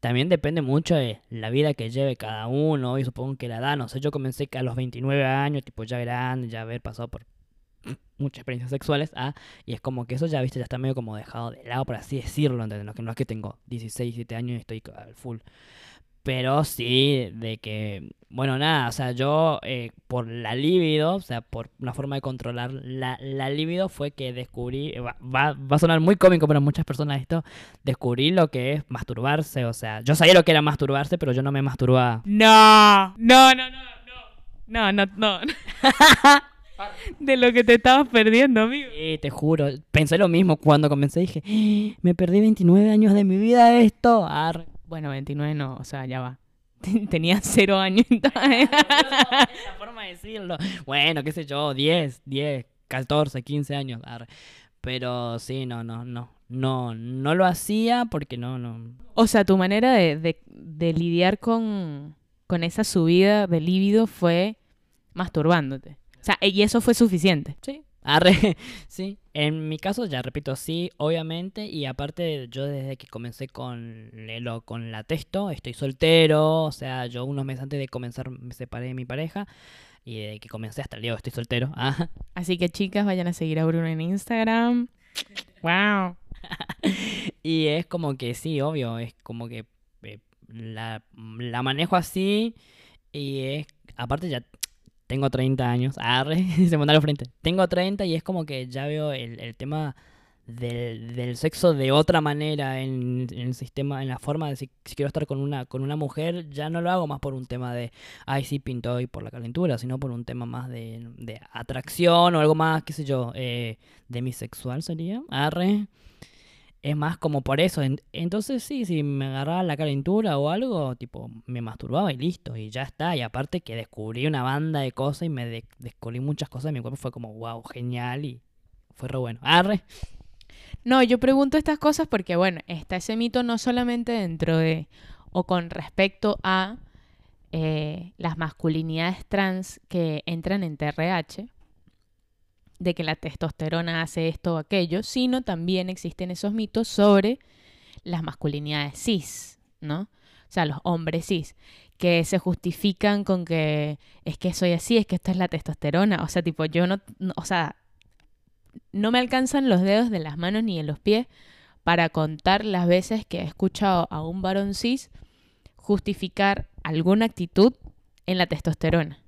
también 0.00 0.28
depende 0.28 0.60
mucho 0.60 0.94
de 0.96 1.20
la 1.30 1.48
vida 1.48 1.72
que 1.72 1.88
lleve 1.90 2.16
cada 2.16 2.46
uno. 2.46 2.98
Y 2.98 3.04
supongo 3.04 3.36
que 3.36 3.48
la 3.48 3.58
edad, 3.58 3.76
no 3.78 3.88
sé, 3.88 4.00
yo 4.00 4.10
comencé 4.10 4.48
a 4.54 4.62
los 4.62 4.76
29 4.76 5.24
años, 5.24 5.64
tipo 5.64 5.84
ya 5.84 5.98
grande, 5.98 6.48
ya 6.48 6.62
haber 6.62 6.82
pasado 6.82 7.08
por 7.08 7.24
muchas 8.18 8.40
experiencias 8.40 8.70
sexuales, 8.70 9.12
ah, 9.16 9.34
y 9.64 9.72
es 9.72 9.80
como 9.80 10.06
que 10.06 10.16
eso 10.16 10.26
ya, 10.26 10.42
viste, 10.42 10.58
ya 10.58 10.64
está 10.64 10.76
medio 10.76 10.94
como 10.94 11.16
dejado 11.16 11.52
de 11.52 11.64
lado, 11.64 11.86
por 11.86 11.96
así 11.96 12.16
decirlo, 12.16 12.62
¿entendés? 12.62 12.94
Que 12.94 13.02
no 13.02 13.10
es 13.10 13.16
que 13.16 13.24
tengo 13.24 13.58
16, 13.66 14.14
17 14.14 14.36
años 14.36 14.56
y 14.56 14.60
estoy 14.60 14.82
al 14.94 15.14
full. 15.14 15.38
Pero 16.24 16.64
sí, 16.64 17.28
de 17.34 17.58
que, 17.58 18.08
bueno, 18.30 18.56
nada, 18.56 18.88
o 18.88 18.92
sea, 18.92 19.12
yo 19.12 19.60
eh, 19.62 19.90
por 20.08 20.26
la 20.26 20.54
libido, 20.54 21.16
o 21.16 21.20
sea, 21.20 21.42
por 21.42 21.68
una 21.78 21.92
forma 21.92 22.16
de 22.16 22.22
controlar 22.22 22.72
la, 22.72 23.18
la 23.20 23.50
libido 23.50 23.90
fue 23.90 24.10
que 24.10 24.32
descubrí, 24.32 24.88
eh, 24.94 25.00
va, 25.00 25.16
va, 25.22 25.52
va 25.52 25.76
a 25.76 25.78
sonar 25.78 26.00
muy 26.00 26.16
cómico 26.16 26.48
para 26.48 26.60
muchas 26.60 26.86
personas 26.86 27.20
esto, 27.20 27.44
descubrí 27.82 28.30
lo 28.30 28.48
que 28.48 28.72
es 28.72 28.84
masturbarse, 28.88 29.66
o 29.66 29.74
sea, 29.74 30.00
yo 30.00 30.14
sabía 30.14 30.32
lo 30.32 30.44
que 30.44 30.52
era 30.52 30.62
masturbarse, 30.62 31.18
pero 31.18 31.32
yo 31.32 31.42
no 31.42 31.52
me 31.52 31.60
masturbaba. 31.60 32.22
No, 32.24 33.14
no, 33.18 33.54
no, 33.54 33.70
no, 33.70 33.80
no, 34.66 34.92
no, 34.92 35.06
no, 35.06 35.06
no. 35.16 35.40
De 37.20 37.36
lo 37.36 37.52
que 37.52 37.64
te 37.64 37.74
estabas 37.74 38.08
perdiendo, 38.08 38.62
amigo. 38.62 38.88
Sí, 38.96 39.18
te 39.20 39.28
juro, 39.28 39.68
pensé 39.90 40.16
lo 40.16 40.28
mismo 40.28 40.56
cuando 40.56 40.88
comencé, 40.88 41.20
dije, 41.20 41.42
"Ah, 41.46 41.98
me 42.00 42.14
perdí 42.14 42.40
29 42.40 42.90
años 42.90 43.12
de 43.12 43.24
mi 43.24 43.36
vida 43.36 43.66
de 43.70 43.84
esto. 43.84 44.26
Arre. 44.26 44.73
Bueno, 44.86 45.10
29 45.10 45.54
no, 45.54 45.76
o 45.76 45.84
sea, 45.84 46.06
ya 46.06 46.20
va. 46.20 46.38
Tenía 47.10 47.40
cero 47.42 47.78
años. 47.78 48.06
la 48.10 49.48
forma 49.78 50.04
de 50.04 50.10
decirlo. 50.10 50.56
Bueno, 50.86 51.22
qué 51.22 51.32
sé 51.32 51.46
yo, 51.46 51.72
10, 51.74 52.22
10, 52.24 52.66
14, 52.88 53.42
15 53.42 53.74
años. 53.74 54.00
Pero 54.80 55.38
sí, 55.38 55.66
no, 55.66 55.82
no, 55.84 56.04
no. 56.04 56.30
No, 56.48 56.94
no 56.94 57.34
lo 57.34 57.46
hacía 57.46 58.04
porque 58.10 58.36
no, 58.36 58.58
no. 58.58 58.92
O 59.14 59.26
sea, 59.26 59.44
tu 59.44 59.56
manera 59.56 59.94
de, 59.94 60.18
de- 60.18 60.42
de 60.46 60.92
lidiar 60.92 61.38
con, 61.38 62.14
con 62.46 62.62
esa 62.64 62.84
subida 62.84 63.46
de 63.46 63.60
líbido 63.60 64.06
fue 64.06 64.58
masturbándote. 65.14 65.96
O 66.20 66.24
sea, 66.24 66.36
y 66.42 66.62
eso 66.62 66.80
fue 66.82 66.92
suficiente. 66.94 67.56
Sí. 67.62 67.82
Arre, 68.04 68.56
sí. 68.88 69.18
En 69.32 69.68
mi 69.68 69.78
caso, 69.78 70.04
ya 70.04 70.22
repito, 70.22 70.54
sí, 70.56 70.90
obviamente. 70.98 71.66
Y 71.66 71.86
aparte, 71.86 72.48
yo 72.50 72.66
desde 72.66 72.96
que 72.96 73.08
comencé 73.08 73.48
con, 73.48 74.10
lo, 74.12 74.60
con 74.60 74.92
la 74.92 75.02
texto, 75.02 75.50
estoy 75.50 75.72
soltero. 75.74 76.64
O 76.64 76.72
sea, 76.72 77.06
yo 77.06 77.24
unos 77.24 77.44
meses 77.44 77.62
antes 77.62 77.80
de 77.80 77.88
comenzar 77.88 78.30
me 78.30 78.54
separé 78.54 78.86
de 78.88 78.94
mi 78.94 79.06
pareja. 79.06 79.48
Y 80.04 80.20
desde 80.20 80.40
que 80.40 80.48
comencé 80.48 80.82
hasta 80.82 80.96
el 80.96 81.02
día 81.02 81.12
de 81.12 81.14
hoy 81.14 81.16
estoy 81.16 81.32
soltero. 81.32 81.72
Ah. 81.74 82.08
Así 82.34 82.58
que 82.58 82.68
chicas, 82.68 83.06
vayan 83.06 83.26
a 83.26 83.32
seguir 83.32 83.58
a 83.58 83.64
Bruno 83.64 83.86
en 83.86 84.00
Instagram. 84.00 84.88
Wow. 85.62 86.16
Y 87.42 87.66
es 87.68 87.86
como 87.86 88.16
que 88.16 88.34
sí, 88.34 88.60
obvio, 88.60 88.98
es 88.98 89.14
como 89.22 89.48
que 89.48 89.66
eh, 90.02 90.18
la, 90.48 91.02
la 91.14 91.62
manejo 91.62 91.96
así 91.96 92.54
y 93.12 93.40
es, 93.40 93.66
aparte 93.96 94.28
ya 94.28 94.42
tengo 95.14 95.30
30 95.30 95.70
años, 95.70 95.94
arre, 95.98 96.44
se 96.68 96.76
me 96.76 96.86
da 96.86 96.92
la 96.92 97.00
frente, 97.00 97.26
tengo 97.40 97.66
30 97.68 98.04
y 98.04 98.14
es 98.14 98.22
como 98.24 98.44
que 98.44 98.66
ya 98.66 98.86
veo 98.86 99.12
el, 99.12 99.38
el 99.38 99.54
tema 99.54 99.94
del, 100.48 101.14
del 101.14 101.36
sexo 101.36 101.72
de 101.72 101.92
otra 101.92 102.20
manera 102.20 102.80
en, 102.80 103.28
el 103.30 103.54
sistema, 103.54 104.02
en 104.02 104.08
la 104.08 104.18
forma 104.18 104.48
de 104.48 104.56
si, 104.56 104.70
quiero 104.82 105.06
estar 105.06 105.24
con 105.26 105.38
una, 105.38 105.66
con 105.66 105.82
una 105.82 105.94
mujer, 105.94 106.50
ya 106.50 106.68
no 106.68 106.80
lo 106.80 106.90
hago 106.90 107.06
más 107.06 107.20
por 107.20 107.32
un 107.32 107.46
tema 107.46 107.72
de, 107.72 107.92
ay 108.26 108.44
sí, 108.44 108.58
pinto 108.58 108.98
y 108.98 109.06
por 109.06 109.22
la 109.22 109.30
calentura, 109.30 109.78
sino 109.78 110.00
por 110.00 110.10
un 110.10 110.24
tema 110.24 110.46
más 110.46 110.68
de, 110.68 111.06
de 111.16 111.40
atracción 111.52 112.34
o 112.34 112.40
algo 112.40 112.56
más, 112.56 112.82
qué 112.82 112.92
sé 112.92 113.04
yo, 113.04 113.30
eh, 113.36 113.78
demisexual 114.08 114.82
sería, 114.82 115.22
arre. 115.30 115.86
Es 116.84 116.94
más 116.96 117.16
como 117.16 117.40
por 117.40 117.60
eso. 117.60 117.80
En- 117.82 117.98
Entonces 118.12 118.62
sí, 118.62 118.84
si 118.84 119.02
me 119.02 119.24
agarraba 119.26 119.62
la 119.62 119.74
calentura 119.76 120.36
o 120.38 120.50
algo, 120.50 120.94
tipo, 120.96 121.30
me 121.46 121.62
masturbaba 121.62 122.12
y 122.12 122.16
listo, 122.18 122.56
y 122.58 122.68
ya 122.68 122.82
está. 122.82 123.16
Y 123.16 123.22
aparte 123.22 123.62
que 123.62 123.74
descubrí 123.74 124.26
una 124.26 124.42
banda 124.42 124.80
de 124.80 124.92
cosas 124.92 125.22
y 125.22 125.28
me 125.30 125.46
de- 125.46 125.64
descubrí 125.78 126.20
muchas 126.20 126.50
cosas 126.50 126.66
de 126.66 126.72
mi 126.72 126.80
cuerpo, 126.82 126.96
fue 126.96 127.10
como, 127.10 127.32
wow, 127.32 127.62
genial 127.64 128.26
y 128.26 128.42
fue 128.94 129.08
re 129.08 129.16
bueno. 129.18 129.40
Arre. 129.42 129.82
No, 130.84 131.02
yo 131.02 131.18
pregunto 131.18 131.56
estas 131.56 131.78
cosas 131.78 132.06
porque, 132.06 132.36
bueno, 132.36 132.60
está 132.66 132.96
ese 132.96 133.16
mito 133.16 133.42
no 133.42 133.58
solamente 133.58 134.12
dentro 134.12 134.58
de 134.58 134.88
o 135.32 135.44
con 135.44 135.70
respecto 135.70 136.38
a 136.42 136.76
eh, 137.52 138.12
las 138.18 138.36
masculinidades 138.38 139.24
trans 139.26 139.80
que 139.88 140.22
entran 140.26 140.62
en 140.64 140.76
TRH, 140.76 141.46
de 142.78 142.94
que 142.94 143.04
la 143.04 143.16
testosterona 143.16 144.02
hace 144.02 144.28
esto 144.28 144.54
o 144.54 144.58
aquello, 144.58 145.02
sino 145.02 145.42
también 145.42 145.88
existen 145.88 146.30
esos 146.30 146.52
mitos 146.52 146.88
sobre 146.88 147.38
las 148.02 148.22
masculinidades 148.22 148.98
cis, 148.98 149.58
¿no? 149.80 150.02
O 150.02 150.52
sea, 150.54 150.66
los 150.66 150.78
hombres 150.82 151.26
cis, 151.26 151.56
que 151.98 152.24
se 152.24 152.38
justifican 152.38 153.24
con 153.24 153.44
que 153.44 153.98
es 154.24 154.38
que 154.38 154.52
soy 154.52 154.72
así, 154.72 154.96
es 154.96 155.06
que 155.06 155.16
esto 155.16 155.30
es 155.30 155.36
la 155.36 155.48
testosterona, 155.48 156.22
o 156.22 156.28
sea, 156.28 156.42
tipo, 156.42 156.64
yo 156.64 156.86
no, 156.86 157.00
o 157.36 157.44
sea, 157.44 157.76
no 158.92 159.10
me 159.10 159.18
alcanzan 159.18 159.68
los 159.68 159.80
dedos 159.80 160.10
de 160.10 160.18
las 160.18 160.36
manos 160.36 160.64
ni 160.64 160.76
de 160.76 160.82
los 160.82 160.98
pies 160.98 161.26
para 161.82 162.08
contar 162.08 162.64
las 162.64 162.86
veces 162.86 163.26
que 163.26 163.40
he 163.40 163.44
escuchado 163.44 164.08
a 164.10 164.26
un 164.26 164.42
varón 164.42 164.74
cis 164.74 165.10
justificar 165.76 166.68
alguna 166.82 167.26
actitud 167.26 167.74
en 168.26 168.38
la 168.38 168.46
testosterona. 168.46 169.23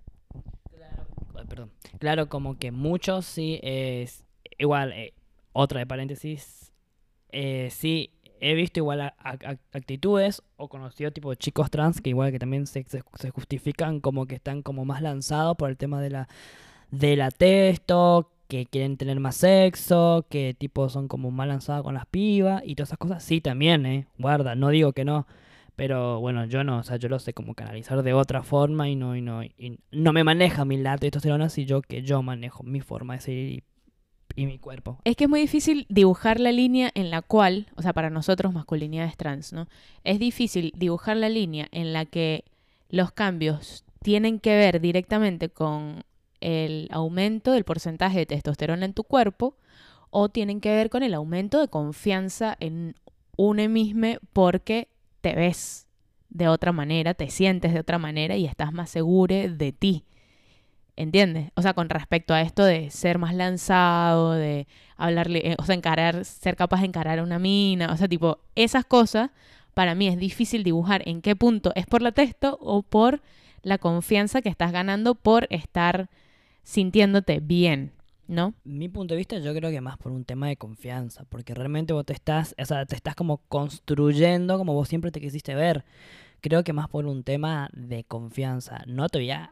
Claro, 1.98 2.28
como 2.28 2.58
que 2.58 2.70
muchos 2.72 3.24
sí 3.26 3.60
es. 3.62 4.24
Igual, 4.58 4.92
eh, 4.92 5.14
otra 5.52 5.80
de 5.80 5.86
paréntesis. 5.86 6.72
eh, 7.32 7.68
sí, 7.70 8.10
he 8.40 8.54
visto 8.54 8.80
igual 8.80 9.00
a- 9.02 9.14
actitudes 9.72 10.42
o 10.56 10.68
conocido 10.68 11.10
tipo 11.12 11.34
chicos 11.34 11.70
trans 11.70 12.00
que 12.00 12.10
igual 12.10 12.32
que 12.32 12.38
también 12.38 12.66
se, 12.66 12.84
se- 12.84 13.30
justifican 13.30 14.00
como 14.00 14.26
que 14.26 14.36
están 14.36 14.62
como 14.62 14.84
más 14.84 15.02
lanzados 15.02 15.56
por 15.56 15.70
el 15.70 15.76
tema 15.76 16.00
de 16.00 16.10
la, 16.10 16.28
de 16.90 17.16
la 17.16 17.30
testo, 17.30 18.32
que 18.48 18.66
quieren 18.66 18.96
tener 18.96 19.20
más 19.20 19.36
sexo, 19.36 20.26
que 20.30 20.54
tipo 20.58 20.88
son 20.88 21.08
como 21.08 21.30
más 21.30 21.48
lanzados 21.48 21.84
con 21.84 21.94
las 21.94 22.06
pibas 22.06 22.62
y 22.64 22.74
todas 22.76 22.90
esas 22.90 22.98
cosas. 22.98 23.22
Sí, 23.24 23.40
también, 23.40 23.86
eh. 23.86 24.06
Guarda, 24.18 24.54
no 24.54 24.70
digo 24.70 24.92
que 24.92 25.04
no. 25.04 25.26
Pero 25.76 26.20
bueno, 26.20 26.46
yo 26.46 26.64
no, 26.64 26.78
o 26.78 26.82
sea, 26.82 26.96
yo 26.96 27.10
lo 27.10 27.18
sé 27.18 27.34
como 27.34 27.54
canalizar 27.54 28.02
de 28.02 28.14
otra 28.14 28.42
forma 28.42 28.88
y 28.88 28.96
no, 28.96 29.14
y 29.14 29.20
no, 29.20 29.44
y 29.44 29.78
no 29.92 30.12
me 30.14 30.24
maneja 30.24 30.64
mi 30.64 30.78
la 30.78 30.96
testosterona 30.96 31.50
si 31.50 31.66
yo 31.66 31.82
que 31.82 32.02
yo 32.02 32.22
manejo 32.22 32.62
mi 32.62 32.80
forma 32.80 33.14
de 33.14 33.20
ser 33.20 33.34
y, 33.34 33.62
y 34.34 34.46
mi 34.46 34.58
cuerpo. 34.58 34.98
Es 35.04 35.16
que 35.16 35.24
es 35.24 35.30
muy 35.30 35.40
difícil 35.40 35.86
dibujar 35.90 36.40
la 36.40 36.50
línea 36.50 36.90
en 36.94 37.10
la 37.10 37.20
cual, 37.20 37.66
o 37.76 37.82
sea, 37.82 37.92
para 37.92 38.08
nosotros 38.08 38.54
masculinidades 38.54 39.18
trans, 39.18 39.52
¿no? 39.52 39.68
Es 40.02 40.18
difícil 40.18 40.72
dibujar 40.74 41.18
la 41.18 41.28
línea 41.28 41.68
en 41.72 41.92
la 41.92 42.06
que 42.06 42.44
los 42.88 43.12
cambios 43.12 43.84
tienen 44.02 44.40
que 44.40 44.56
ver 44.56 44.80
directamente 44.80 45.50
con 45.50 46.04
el 46.40 46.88
aumento 46.90 47.52
del 47.52 47.64
porcentaje 47.64 48.20
de 48.20 48.26
testosterona 48.26 48.86
en 48.86 48.94
tu 48.94 49.04
cuerpo 49.04 49.56
o 50.10 50.28
tienen 50.28 50.60
que 50.60 50.70
ver 50.70 50.88
con 50.88 51.02
el 51.02 51.12
aumento 51.12 51.60
de 51.60 51.68
confianza 51.68 52.56
en 52.60 52.94
uno 53.36 53.68
mismo 53.68 54.14
porque 54.32 54.88
te 55.26 55.34
ves 55.34 55.88
de 56.28 56.46
otra 56.46 56.70
manera, 56.70 57.12
te 57.12 57.30
sientes 57.30 57.72
de 57.72 57.80
otra 57.80 57.98
manera 57.98 58.36
y 58.36 58.46
estás 58.46 58.72
más 58.72 58.90
seguro 58.90 59.34
de 59.34 59.72
ti. 59.72 60.04
¿Entiendes? 60.94 61.50
O 61.56 61.62
sea, 61.62 61.74
con 61.74 61.88
respecto 61.88 62.32
a 62.32 62.42
esto 62.42 62.64
de 62.64 62.90
ser 62.90 63.18
más 63.18 63.34
lanzado, 63.34 64.34
de 64.34 64.68
hablarle, 64.96 65.40
eh, 65.50 65.56
o 65.58 65.64
sea, 65.64 65.74
encarar, 65.74 66.24
ser 66.24 66.54
capaz 66.54 66.80
de 66.82 66.86
encarar 66.86 67.20
una 67.20 67.40
mina, 67.40 67.92
o 67.92 67.96
sea, 67.96 68.06
tipo, 68.06 68.38
esas 68.54 68.84
cosas, 68.84 69.30
para 69.74 69.96
mí 69.96 70.06
es 70.06 70.16
difícil 70.16 70.62
dibujar 70.62 71.02
en 71.06 71.22
qué 71.22 71.34
punto 71.34 71.72
es 71.74 71.86
por 71.86 72.02
la 72.02 72.12
texto 72.12 72.56
o 72.62 72.82
por 72.82 73.20
la 73.62 73.78
confianza 73.78 74.42
que 74.42 74.48
estás 74.48 74.70
ganando 74.70 75.16
por 75.16 75.48
estar 75.50 76.08
sintiéndote 76.62 77.40
bien, 77.40 77.90
¿no? 78.28 78.54
Mi 78.64 78.88
punto 78.88 79.14
de 79.14 79.18
vista 79.18 79.38
yo 79.38 79.54
creo 79.54 79.70
que 79.70 79.80
más 79.80 79.98
por 79.98 80.12
un 80.12 80.24
tema 80.24 80.48
de 80.48 80.56
confianza, 80.56 81.24
porque 81.28 81.54
realmente 81.54 81.92
vos 81.92 82.04
te 82.04 82.12
estás, 82.12 82.54
o 82.58 82.64
sea, 82.64 82.86
te 82.86 82.96
estás 82.96 83.14
como 83.14 83.38
construyendo 83.48 84.58
como 84.58 84.74
vos 84.74 84.88
siempre 84.88 85.10
te 85.10 85.20
quisiste 85.20 85.54
ver. 85.54 85.84
Creo 86.40 86.64
que 86.64 86.72
más 86.72 86.88
por 86.88 87.06
un 87.06 87.24
tema 87.24 87.70
de 87.72 88.04
confianza. 88.04 88.82
No 88.86 89.08
te 89.08 89.18
voy 89.18 89.30
a, 89.30 89.50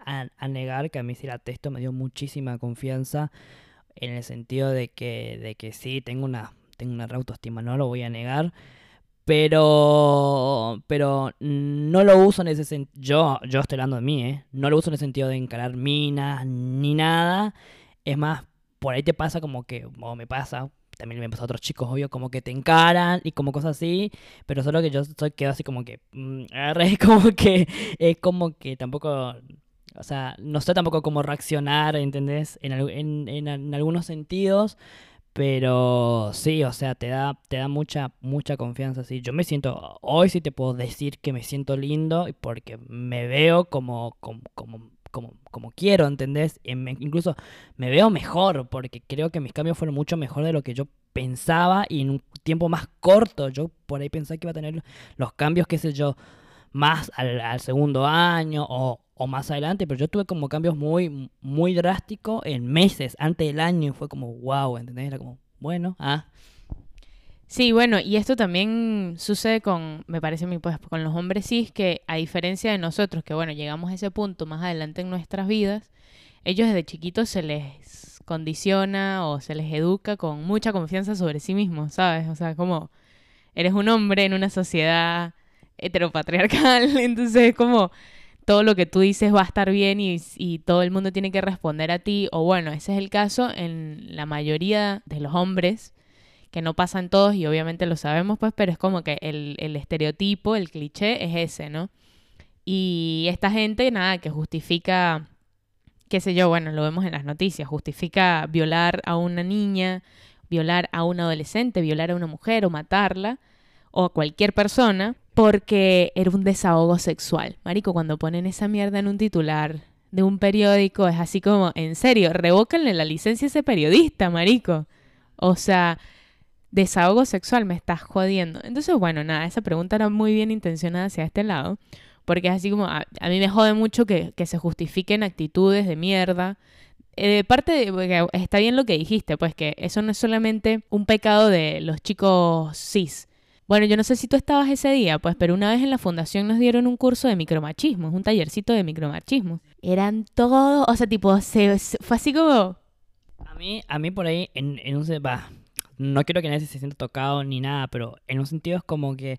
negar 0.49 0.91
que 0.91 0.99
a 0.99 1.03
mí 1.03 1.15
sí 1.15 1.27
la 1.27 1.39
texto 1.39 1.71
me 1.71 1.81
dio 1.81 1.93
muchísima 1.93 2.59
confianza 2.59 3.33
en 3.97 4.13
el 4.13 4.23
sentido 4.25 4.71
de 4.71 4.89
que, 4.89 5.39
de 5.43 5.55
que 5.55 5.73
sí, 5.73 6.01
tengo 6.01 6.25
una, 6.25 6.53
tengo 6.77 6.93
una 6.93 7.05
autoestima, 7.07 7.63
no 7.63 7.77
lo 7.77 7.87
voy 7.87 8.03
a 8.03 8.11
negar. 8.11 8.53
Pero, 9.25 10.83
pero 10.87 11.33
no 11.41 12.05
lo 12.05 12.19
uso 12.27 12.43
en 12.43 12.49
ese 12.49 12.65
sentido. 12.65 13.01
Yo, 13.01 13.41
yo 13.49 13.61
estoy 13.61 13.77
hablando 13.77 13.97
de 13.97 14.03
mí, 14.03 14.23
¿eh? 14.25 14.45
No 14.53 14.69
lo 14.69 14.77
uso 14.77 14.91
en 14.91 14.95
el 14.95 14.99
sentido 14.99 15.29
de 15.29 15.37
encarar 15.37 15.77
minas 15.77 16.45
ni 16.47 16.95
nada. 16.95 17.55
Es 18.05 18.19
más, 18.19 18.45
por 18.85 18.93
ahí 18.93 19.03
te 19.03 19.15
pasa 19.15 19.41
como 19.41 19.65
que, 19.65 19.87
o 19.99 20.15
me 20.15 20.27
pasa, 20.27 20.71
también 20.99 21.19
me 21.19 21.31
pasa 21.31 21.45
a 21.45 21.47
otros 21.47 21.63
chicos, 21.63 21.89
obvio, 21.91 22.11
como 22.11 22.31
que 22.31 22.43
te 22.43 22.51
encaran 22.51 23.23
y 23.25 23.33
como 23.33 23.51
cosas 23.51 23.79
así, 23.79 24.13
pero 24.45 24.63
solo 24.63 24.83
que 24.83 24.91
yo 24.91 25.03
soy 25.05 25.31
quedo 25.31 25.53
así 25.53 25.65
como 25.65 25.87
que, 25.87 26.01
mm, 26.13 26.45
arre, 26.53 26.99
como 27.03 27.31
que, 27.35 27.67
es 27.99 28.19
como 28.19 28.59
que 28.59 28.77
tampoco 28.77 29.37
o 29.97 30.03
sea, 30.03 30.37
no 30.39 30.61
sé 30.61 30.75
tampoco 30.75 31.01
cómo 31.01 31.23
reaccionar, 31.23 31.97
¿entendés? 31.97 32.59
En, 32.61 32.73
en, 32.73 33.29
en, 33.49 33.75
algunos 33.75 34.05
sentidos, 34.05 34.77
pero 35.33 36.33
sí, 36.35 36.63
o 36.65 36.73
sea, 36.75 36.95
te 36.95 37.09
da, 37.09 37.41
te 37.49 37.57
da 37.57 37.69
mucha, 37.69 38.13
mucha 38.21 38.59
confianza. 38.59 39.03
Sí. 39.05 39.23
Yo 39.23 39.33
me 39.33 39.45
siento, 39.45 39.99
hoy 40.03 40.29
sí 40.29 40.43
te 40.43 40.53
puedo 40.53 40.75
decir 40.75 41.21
que 41.21 41.33
me 41.33 41.43
siento 41.43 41.79
lindo 41.79 42.27
porque 42.43 42.77
me 42.77 43.27
veo 43.29 43.65
como, 43.67 44.17
como, 44.21 44.43
como, 44.55 44.91
como, 45.15 45.35
como 45.53 45.71
quiero, 45.71 46.07
¿entendés? 46.07 46.61
incluso 46.65 47.37
me 47.77 47.89
veo 47.89 48.11
mejor 48.11 48.69
porque 48.69 49.01
creo 49.01 49.31
que 49.31 49.39
mis 49.39 49.53
cambios 49.53 49.79
fueron 49.79 49.95
mucho 49.95 50.17
mejor 50.17 50.45
de 50.45 50.53
lo 50.53 50.63
que 50.63 50.75
yo 50.75 50.89
pensaba 51.13 51.87
y 51.89 52.01
en 52.01 52.11
un 52.11 52.23
tiempo 52.43 52.69
más 52.69 52.89
corto. 53.01 53.49
Yo 53.49 53.71
por 53.87 54.03
ahí 54.03 54.11
pensaba 54.11 54.37
que 54.37 54.47
iba 54.47 54.51
a 54.51 54.55
tener 54.55 54.83
los 55.17 55.33
cambios, 55.33 55.69
qué 55.69 55.79
sé 55.79 55.93
yo, 55.93 56.17
más 56.73 57.13
al, 57.15 57.61
segundo 57.61 58.05
año 58.05 58.67
o, 58.69 59.01
más 59.29 59.51
adelante, 59.51 59.87
pero 59.87 59.99
yo 59.99 60.09
tuve 60.09 60.27
como 60.27 60.49
cambios 60.49 60.77
muy, 60.77 61.31
muy 61.41 61.73
drásticos 61.75 62.43
en 62.45 62.67
meses 62.67 63.17
antes 63.21 63.47
del 63.47 63.61
año 63.61 63.91
y 63.91 63.95
fue 63.95 64.09
como, 64.09 64.35
wow, 64.35 64.77
¿entendés? 64.77 65.07
Era 65.07 65.19
como, 65.19 65.39
bueno, 65.61 65.97
ah. 66.01 66.27
Sí, 67.55 67.71
bueno, 67.71 68.01
y 68.01 68.17
esto 68.17 68.35
también 68.35 69.15
sucede 69.17 69.61
con, 69.61 70.03
me 70.09 70.21
parece 70.21 70.45
a 70.45 70.49
mí, 70.49 70.59
pues 70.59 70.77
con 70.91 71.05
los 71.05 71.15
hombres 71.15 71.47
cis, 71.47 71.71
que 71.71 72.03
a 72.09 72.17
diferencia 72.17 72.73
de 72.73 72.79
nosotros, 72.79 73.23
que 73.23 73.33
bueno, 73.33 73.53
llegamos 73.53 73.93
a 73.93 73.95
ese 73.95 74.11
punto 74.11 74.45
más 74.45 74.61
adelante 74.61 75.03
en 75.03 75.11
nuestras 75.11 75.47
vidas, 75.47 75.93
ellos 76.45 76.67
desde 76.67 76.85
chiquitos 76.85 77.29
se 77.29 77.45
les 77.45 78.21
condiciona 78.25 79.29
o 79.29 79.41
se 79.41 79.55
les 79.55 79.73
educa 79.73 80.17
con 80.17 80.43
mucha 80.43 80.73
confianza 80.73 81.15
sobre 81.15 81.39
sí 81.39 81.55
mismos, 81.55 81.95
¿sabes? 81.95 82.29
O 82.29 82.35
sea, 82.35 82.57
como 82.57 82.91
eres 83.55 83.73
un 83.73 83.89
hombre 83.89 84.25
en 84.25 84.35
una 84.35 84.51
sociedad 84.51 85.35
heteropatriarcal, 85.79 86.97
entonces 86.99 87.51
es 87.51 87.55
como 87.55 87.93
todo 88.47 88.65
lo 88.65 88.75
que 88.75 88.87
tú 88.87 88.99
dices 88.99 89.33
va 89.33 89.43
a 89.43 89.45
estar 89.45 89.71
bien 89.71 90.01
y, 90.01 90.17
y, 90.39 90.59
todo 90.59 90.83
el 90.83 90.91
mundo 90.91 91.13
tiene 91.13 91.31
que 91.31 91.41
responder 91.41 91.93
a 91.93 92.01
ti, 92.01 92.29
o 92.33 92.43
bueno, 92.43 92.73
ese 92.73 92.95
es 92.95 92.99
el 92.99 93.11
caso 93.11 93.49
en 93.55 94.17
la 94.17 94.27
mayoría 94.27 95.03
de 95.07 95.21
los 95.21 95.35
hombres, 95.37 95.94
que 96.55 96.63
no 96.63 96.75
pasan 96.75 97.09
todos 97.09 97.35
y 97.35 97.47
obviamente 97.47 97.85
lo 97.85 97.97
sabemos, 97.97 98.39
pues, 98.39 98.53
pero 98.55 98.71
es 98.71 98.79
como 98.79 99.03
que 99.03 99.19
el, 99.23 99.57
el 99.59 99.75
estereotipo, 99.75 100.55
el 100.55 100.71
cliché 100.71 101.25
es 101.25 101.35
ese, 101.35 101.69
¿no? 101.69 101.91
Y 102.65 103.27
esta 103.29 103.51
gente, 103.51 103.91
nada, 103.91 104.19
que 104.19 104.31
justifica, 104.31 105.27
qué 106.09 106.21
sé 106.21 106.33
yo, 106.33 106.49
bueno, 106.49 106.71
lo 106.71 106.83
vemos 106.83 107.05
en 107.07 107.11
las 107.11 107.25
noticias, 107.25 107.67
justifica 107.67 108.47
violar 108.49 109.03
a 109.05 109.17
una 109.17 109.43
niña, 109.43 110.05
violar 110.49 110.89
a 110.93 111.03
un 111.03 111.19
adolescente, 111.19 111.81
violar 111.81 112.13
a 112.13 112.15
una 112.15 112.29
mujer 112.29 112.65
o 112.65 112.71
matarla, 112.71 113.41
o 113.91 114.05
a 114.05 114.13
cualquier 114.13 114.53
persona, 114.53 115.17
porque 115.35 116.13
era 116.15 116.31
un 116.31 116.45
desahogo 116.45 116.99
sexual. 116.99 117.57
Marico, 117.65 117.93
cuando 117.93 118.17
ponen 118.17 118.47
esa 118.47 118.69
mierda 118.69 119.01
en 119.01 119.09
un 119.09 119.19
titular 119.19 119.81
de 120.13 120.23
un 120.23 120.39
periódico, 120.39 121.09
es 121.09 121.19
así 121.19 121.41
como, 121.41 121.73
en 121.75 121.97
serio, 121.97 122.33
revócanle 122.33 122.95
la 122.95 123.05
licencia 123.05 123.47
a 123.47 123.49
ese 123.49 123.65
periodista, 123.65 124.31
marico. 124.31 124.87
O 125.35 125.57
sea, 125.57 125.99
desahogo 126.75 127.25
sexual, 127.25 127.65
me 127.65 127.75
estás 127.75 128.03
jodiendo. 128.03 128.61
Entonces, 128.65 128.95
bueno, 128.97 129.25
nada, 129.25 129.47
esa 129.47 129.63
pregunta 129.63 129.97
era 129.97 130.09
muy 130.09 130.35
bien 130.35 130.51
intencionada 130.51 131.07
hacia 131.07 131.25
este 131.25 131.45
lado, 131.45 131.79
porque 132.25 132.49
es 132.49 132.55
así 132.55 132.71
como, 132.71 132.87
a, 132.87 133.07
mí 133.29 133.39
me 133.39 133.49
jode 133.49 133.75
mucho 133.75 134.07
que, 134.07 134.33
que, 134.37 134.47
se 134.47 134.59
justifiquen 134.59 135.23
actitudes 135.23 135.87
de 135.87 135.97
mierda. 135.97 136.59
Eh, 137.17 137.45
parte 137.45 137.73
de, 137.73 138.29
está 138.33 138.59
bien 138.59 138.77
lo 138.77 138.85
que 138.85 138.99
dijiste, 138.99 139.39
pues 139.39 139.55
que 139.55 139.75
eso 139.79 140.03
no 140.03 140.11
es 140.11 140.19
solamente 140.19 140.85
un 140.91 141.07
pecado 141.07 141.49
de 141.49 141.81
los 141.81 142.03
chicos 142.03 142.77
cis, 142.77 143.29
bueno, 143.67 143.87
yo 143.87 143.97
no 143.97 144.05
sé 144.05 144.17
si 144.17 144.29
tú 144.29 144.37
estabas 144.37 144.69
ese 144.69 144.91
día, 144.91 145.19
pues, 145.19 145.37
pero 145.37 145.55
una 145.55 145.71
vez 145.71 145.83
en 145.83 145.89
la 145.89 145.97
fundación 145.97 146.47
nos 146.47 146.59
dieron 146.59 146.87
un 146.87 146.99
curso 146.99 147.29
de 147.29 147.37
micromachismo, 147.37 148.09
un 148.09 148.23
tallercito 148.23 148.75
de 148.75 148.85
micromachismo. 148.85 149.61
Eran 149.81 150.27
todos, 150.35 150.85
o 150.87 150.97
sea, 150.97 151.07
tipo, 151.07 151.41
se, 151.41 151.79
fue 151.79 152.17
así 152.17 152.35
como... 152.35 152.77
A 153.47 153.55
mí, 153.57 153.83
a 153.89 153.99
mí 153.99 154.11
por 154.11 154.27
ahí, 154.27 154.51
en, 154.53 154.79
un... 154.97 155.05
Va, 155.25 155.49
no 155.99 156.25
quiero 156.25 156.43
que 156.43 156.49
nadie 156.49 156.67
se 156.67 156.79
sienta 156.79 156.97
tocado 156.97 157.45
ni 157.45 157.61
nada, 157.61 157.87
pero 157.89 158.17
en 158.29 158.39
un 158.41 158.47
sentido 158.47 158.79
es 158.79 158.83
como 158.83 159.17
que 159.17 159.39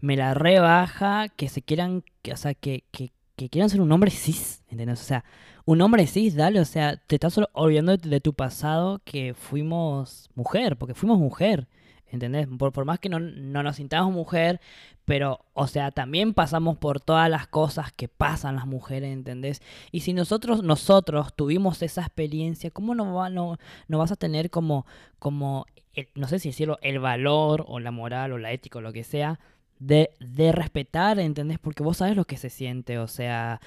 me 0.00 0.16
la 0.16 0.34
rebaja 0.34 1.28
que 1.28 1.48
se 1.48 1.62
quieran, 1.62 2.04
que, 2.22 2.32
o 2.32 2.36
sea, 2.36 2.54
que, 2.54 2.84
que, 2.90 3.12
que 3.36 3.48
quieran 3.48 3.70
ser 3.70 3.80
un 3.80 3.92
hombre 3.92 4.10
cis, 4.10 4.62
¿entendés? 4.70 5.00
O 5.00 5.04
sea, 5.04 5.24
un 5.64 5.80
hombre 5.80 6.06
cis, 6.06 6.34
dale, 6.36 6.60
o 6.60 6.64
sea, 6.64 6.96
te 6.96 7.16
estás 7.16 7.38
olvidando 7.52 7.96
de 7.96 8.20
tu 8.20 8.34
pasado 8.34 9.00
que 9.04 9.34
fuimos 9.34 10.30
mujer, 10.34 10.76
porque 10.76 10.94
fuimos 10.94 11.18
mujer. 11.18 11.68
¿entendés? 12.08 12.46
Por, 12.58 12.72
por 12.72 12.84
más 12.84 12.98
que 12.98 13.08
no, 13.08 13.18
nos 13.20 13.76
sintamos 13.76 14.12
mujer, 14.12 14.60
pero, 15.04 15.44
o 15.54 15.66
sea, 15.66 15.90
también 15.90 16.34
pasamos 16.34 16.76
por 16.78 17.00
todas 17.00 17.30
las 17.30 17.46
cosas 17.46 17.92
que 17.92 18.08
pasan 18.08 18.56
las 18.56 18.66
mujeres, 18.66 19.12
¿entendés? 19.12 19.62
Y 19.92 20.00
si 20.00 20.12
nosotros, 20.12 20.62
nosotros 20.62 21.34
tuvimos 21.34 21.82
esa 21.82 22.02
experiencia, 22.02 22.70
¿cómo 22.70 22.94
no, 22.94 23.14
va, 23.14 23.30
no, 23.30 23.58
no 23.88 23.98
vas 23.98 24.12
a 24.12 24.16
tener 24.16 24.50
como, 24.50 24.86
como 25.18 25.66
no 26.14 26.28
sé 26.28 26.38
si 26.38 26.50
decirlo, 26.50 26.78
el 26.82 26.98
valor 26.98 27.64
o 27.68 27.80
la 27.80 27.90
moral 27.90 28.32
o 28.32 28.38
la 28.38 28.52
ética 28.52 28.78
o 28.78 28.82
lo 28.82 28.92
que 28.92 29.04
sea, 29.04 29.40
de, 29.78 30.10
de 30.20 30.52
respetar, 30.52 31.18
¿entendés? 31.18 31.58
Porque 31.58 31.82
vos 31.82 31.98
sabes 31.98 32.16
lo 32.16 32.24
que 32.24 32.36
se 32.36 32.50
siente, 32.50 32.98
o 32.98 33.08
sea... 33.08 33.60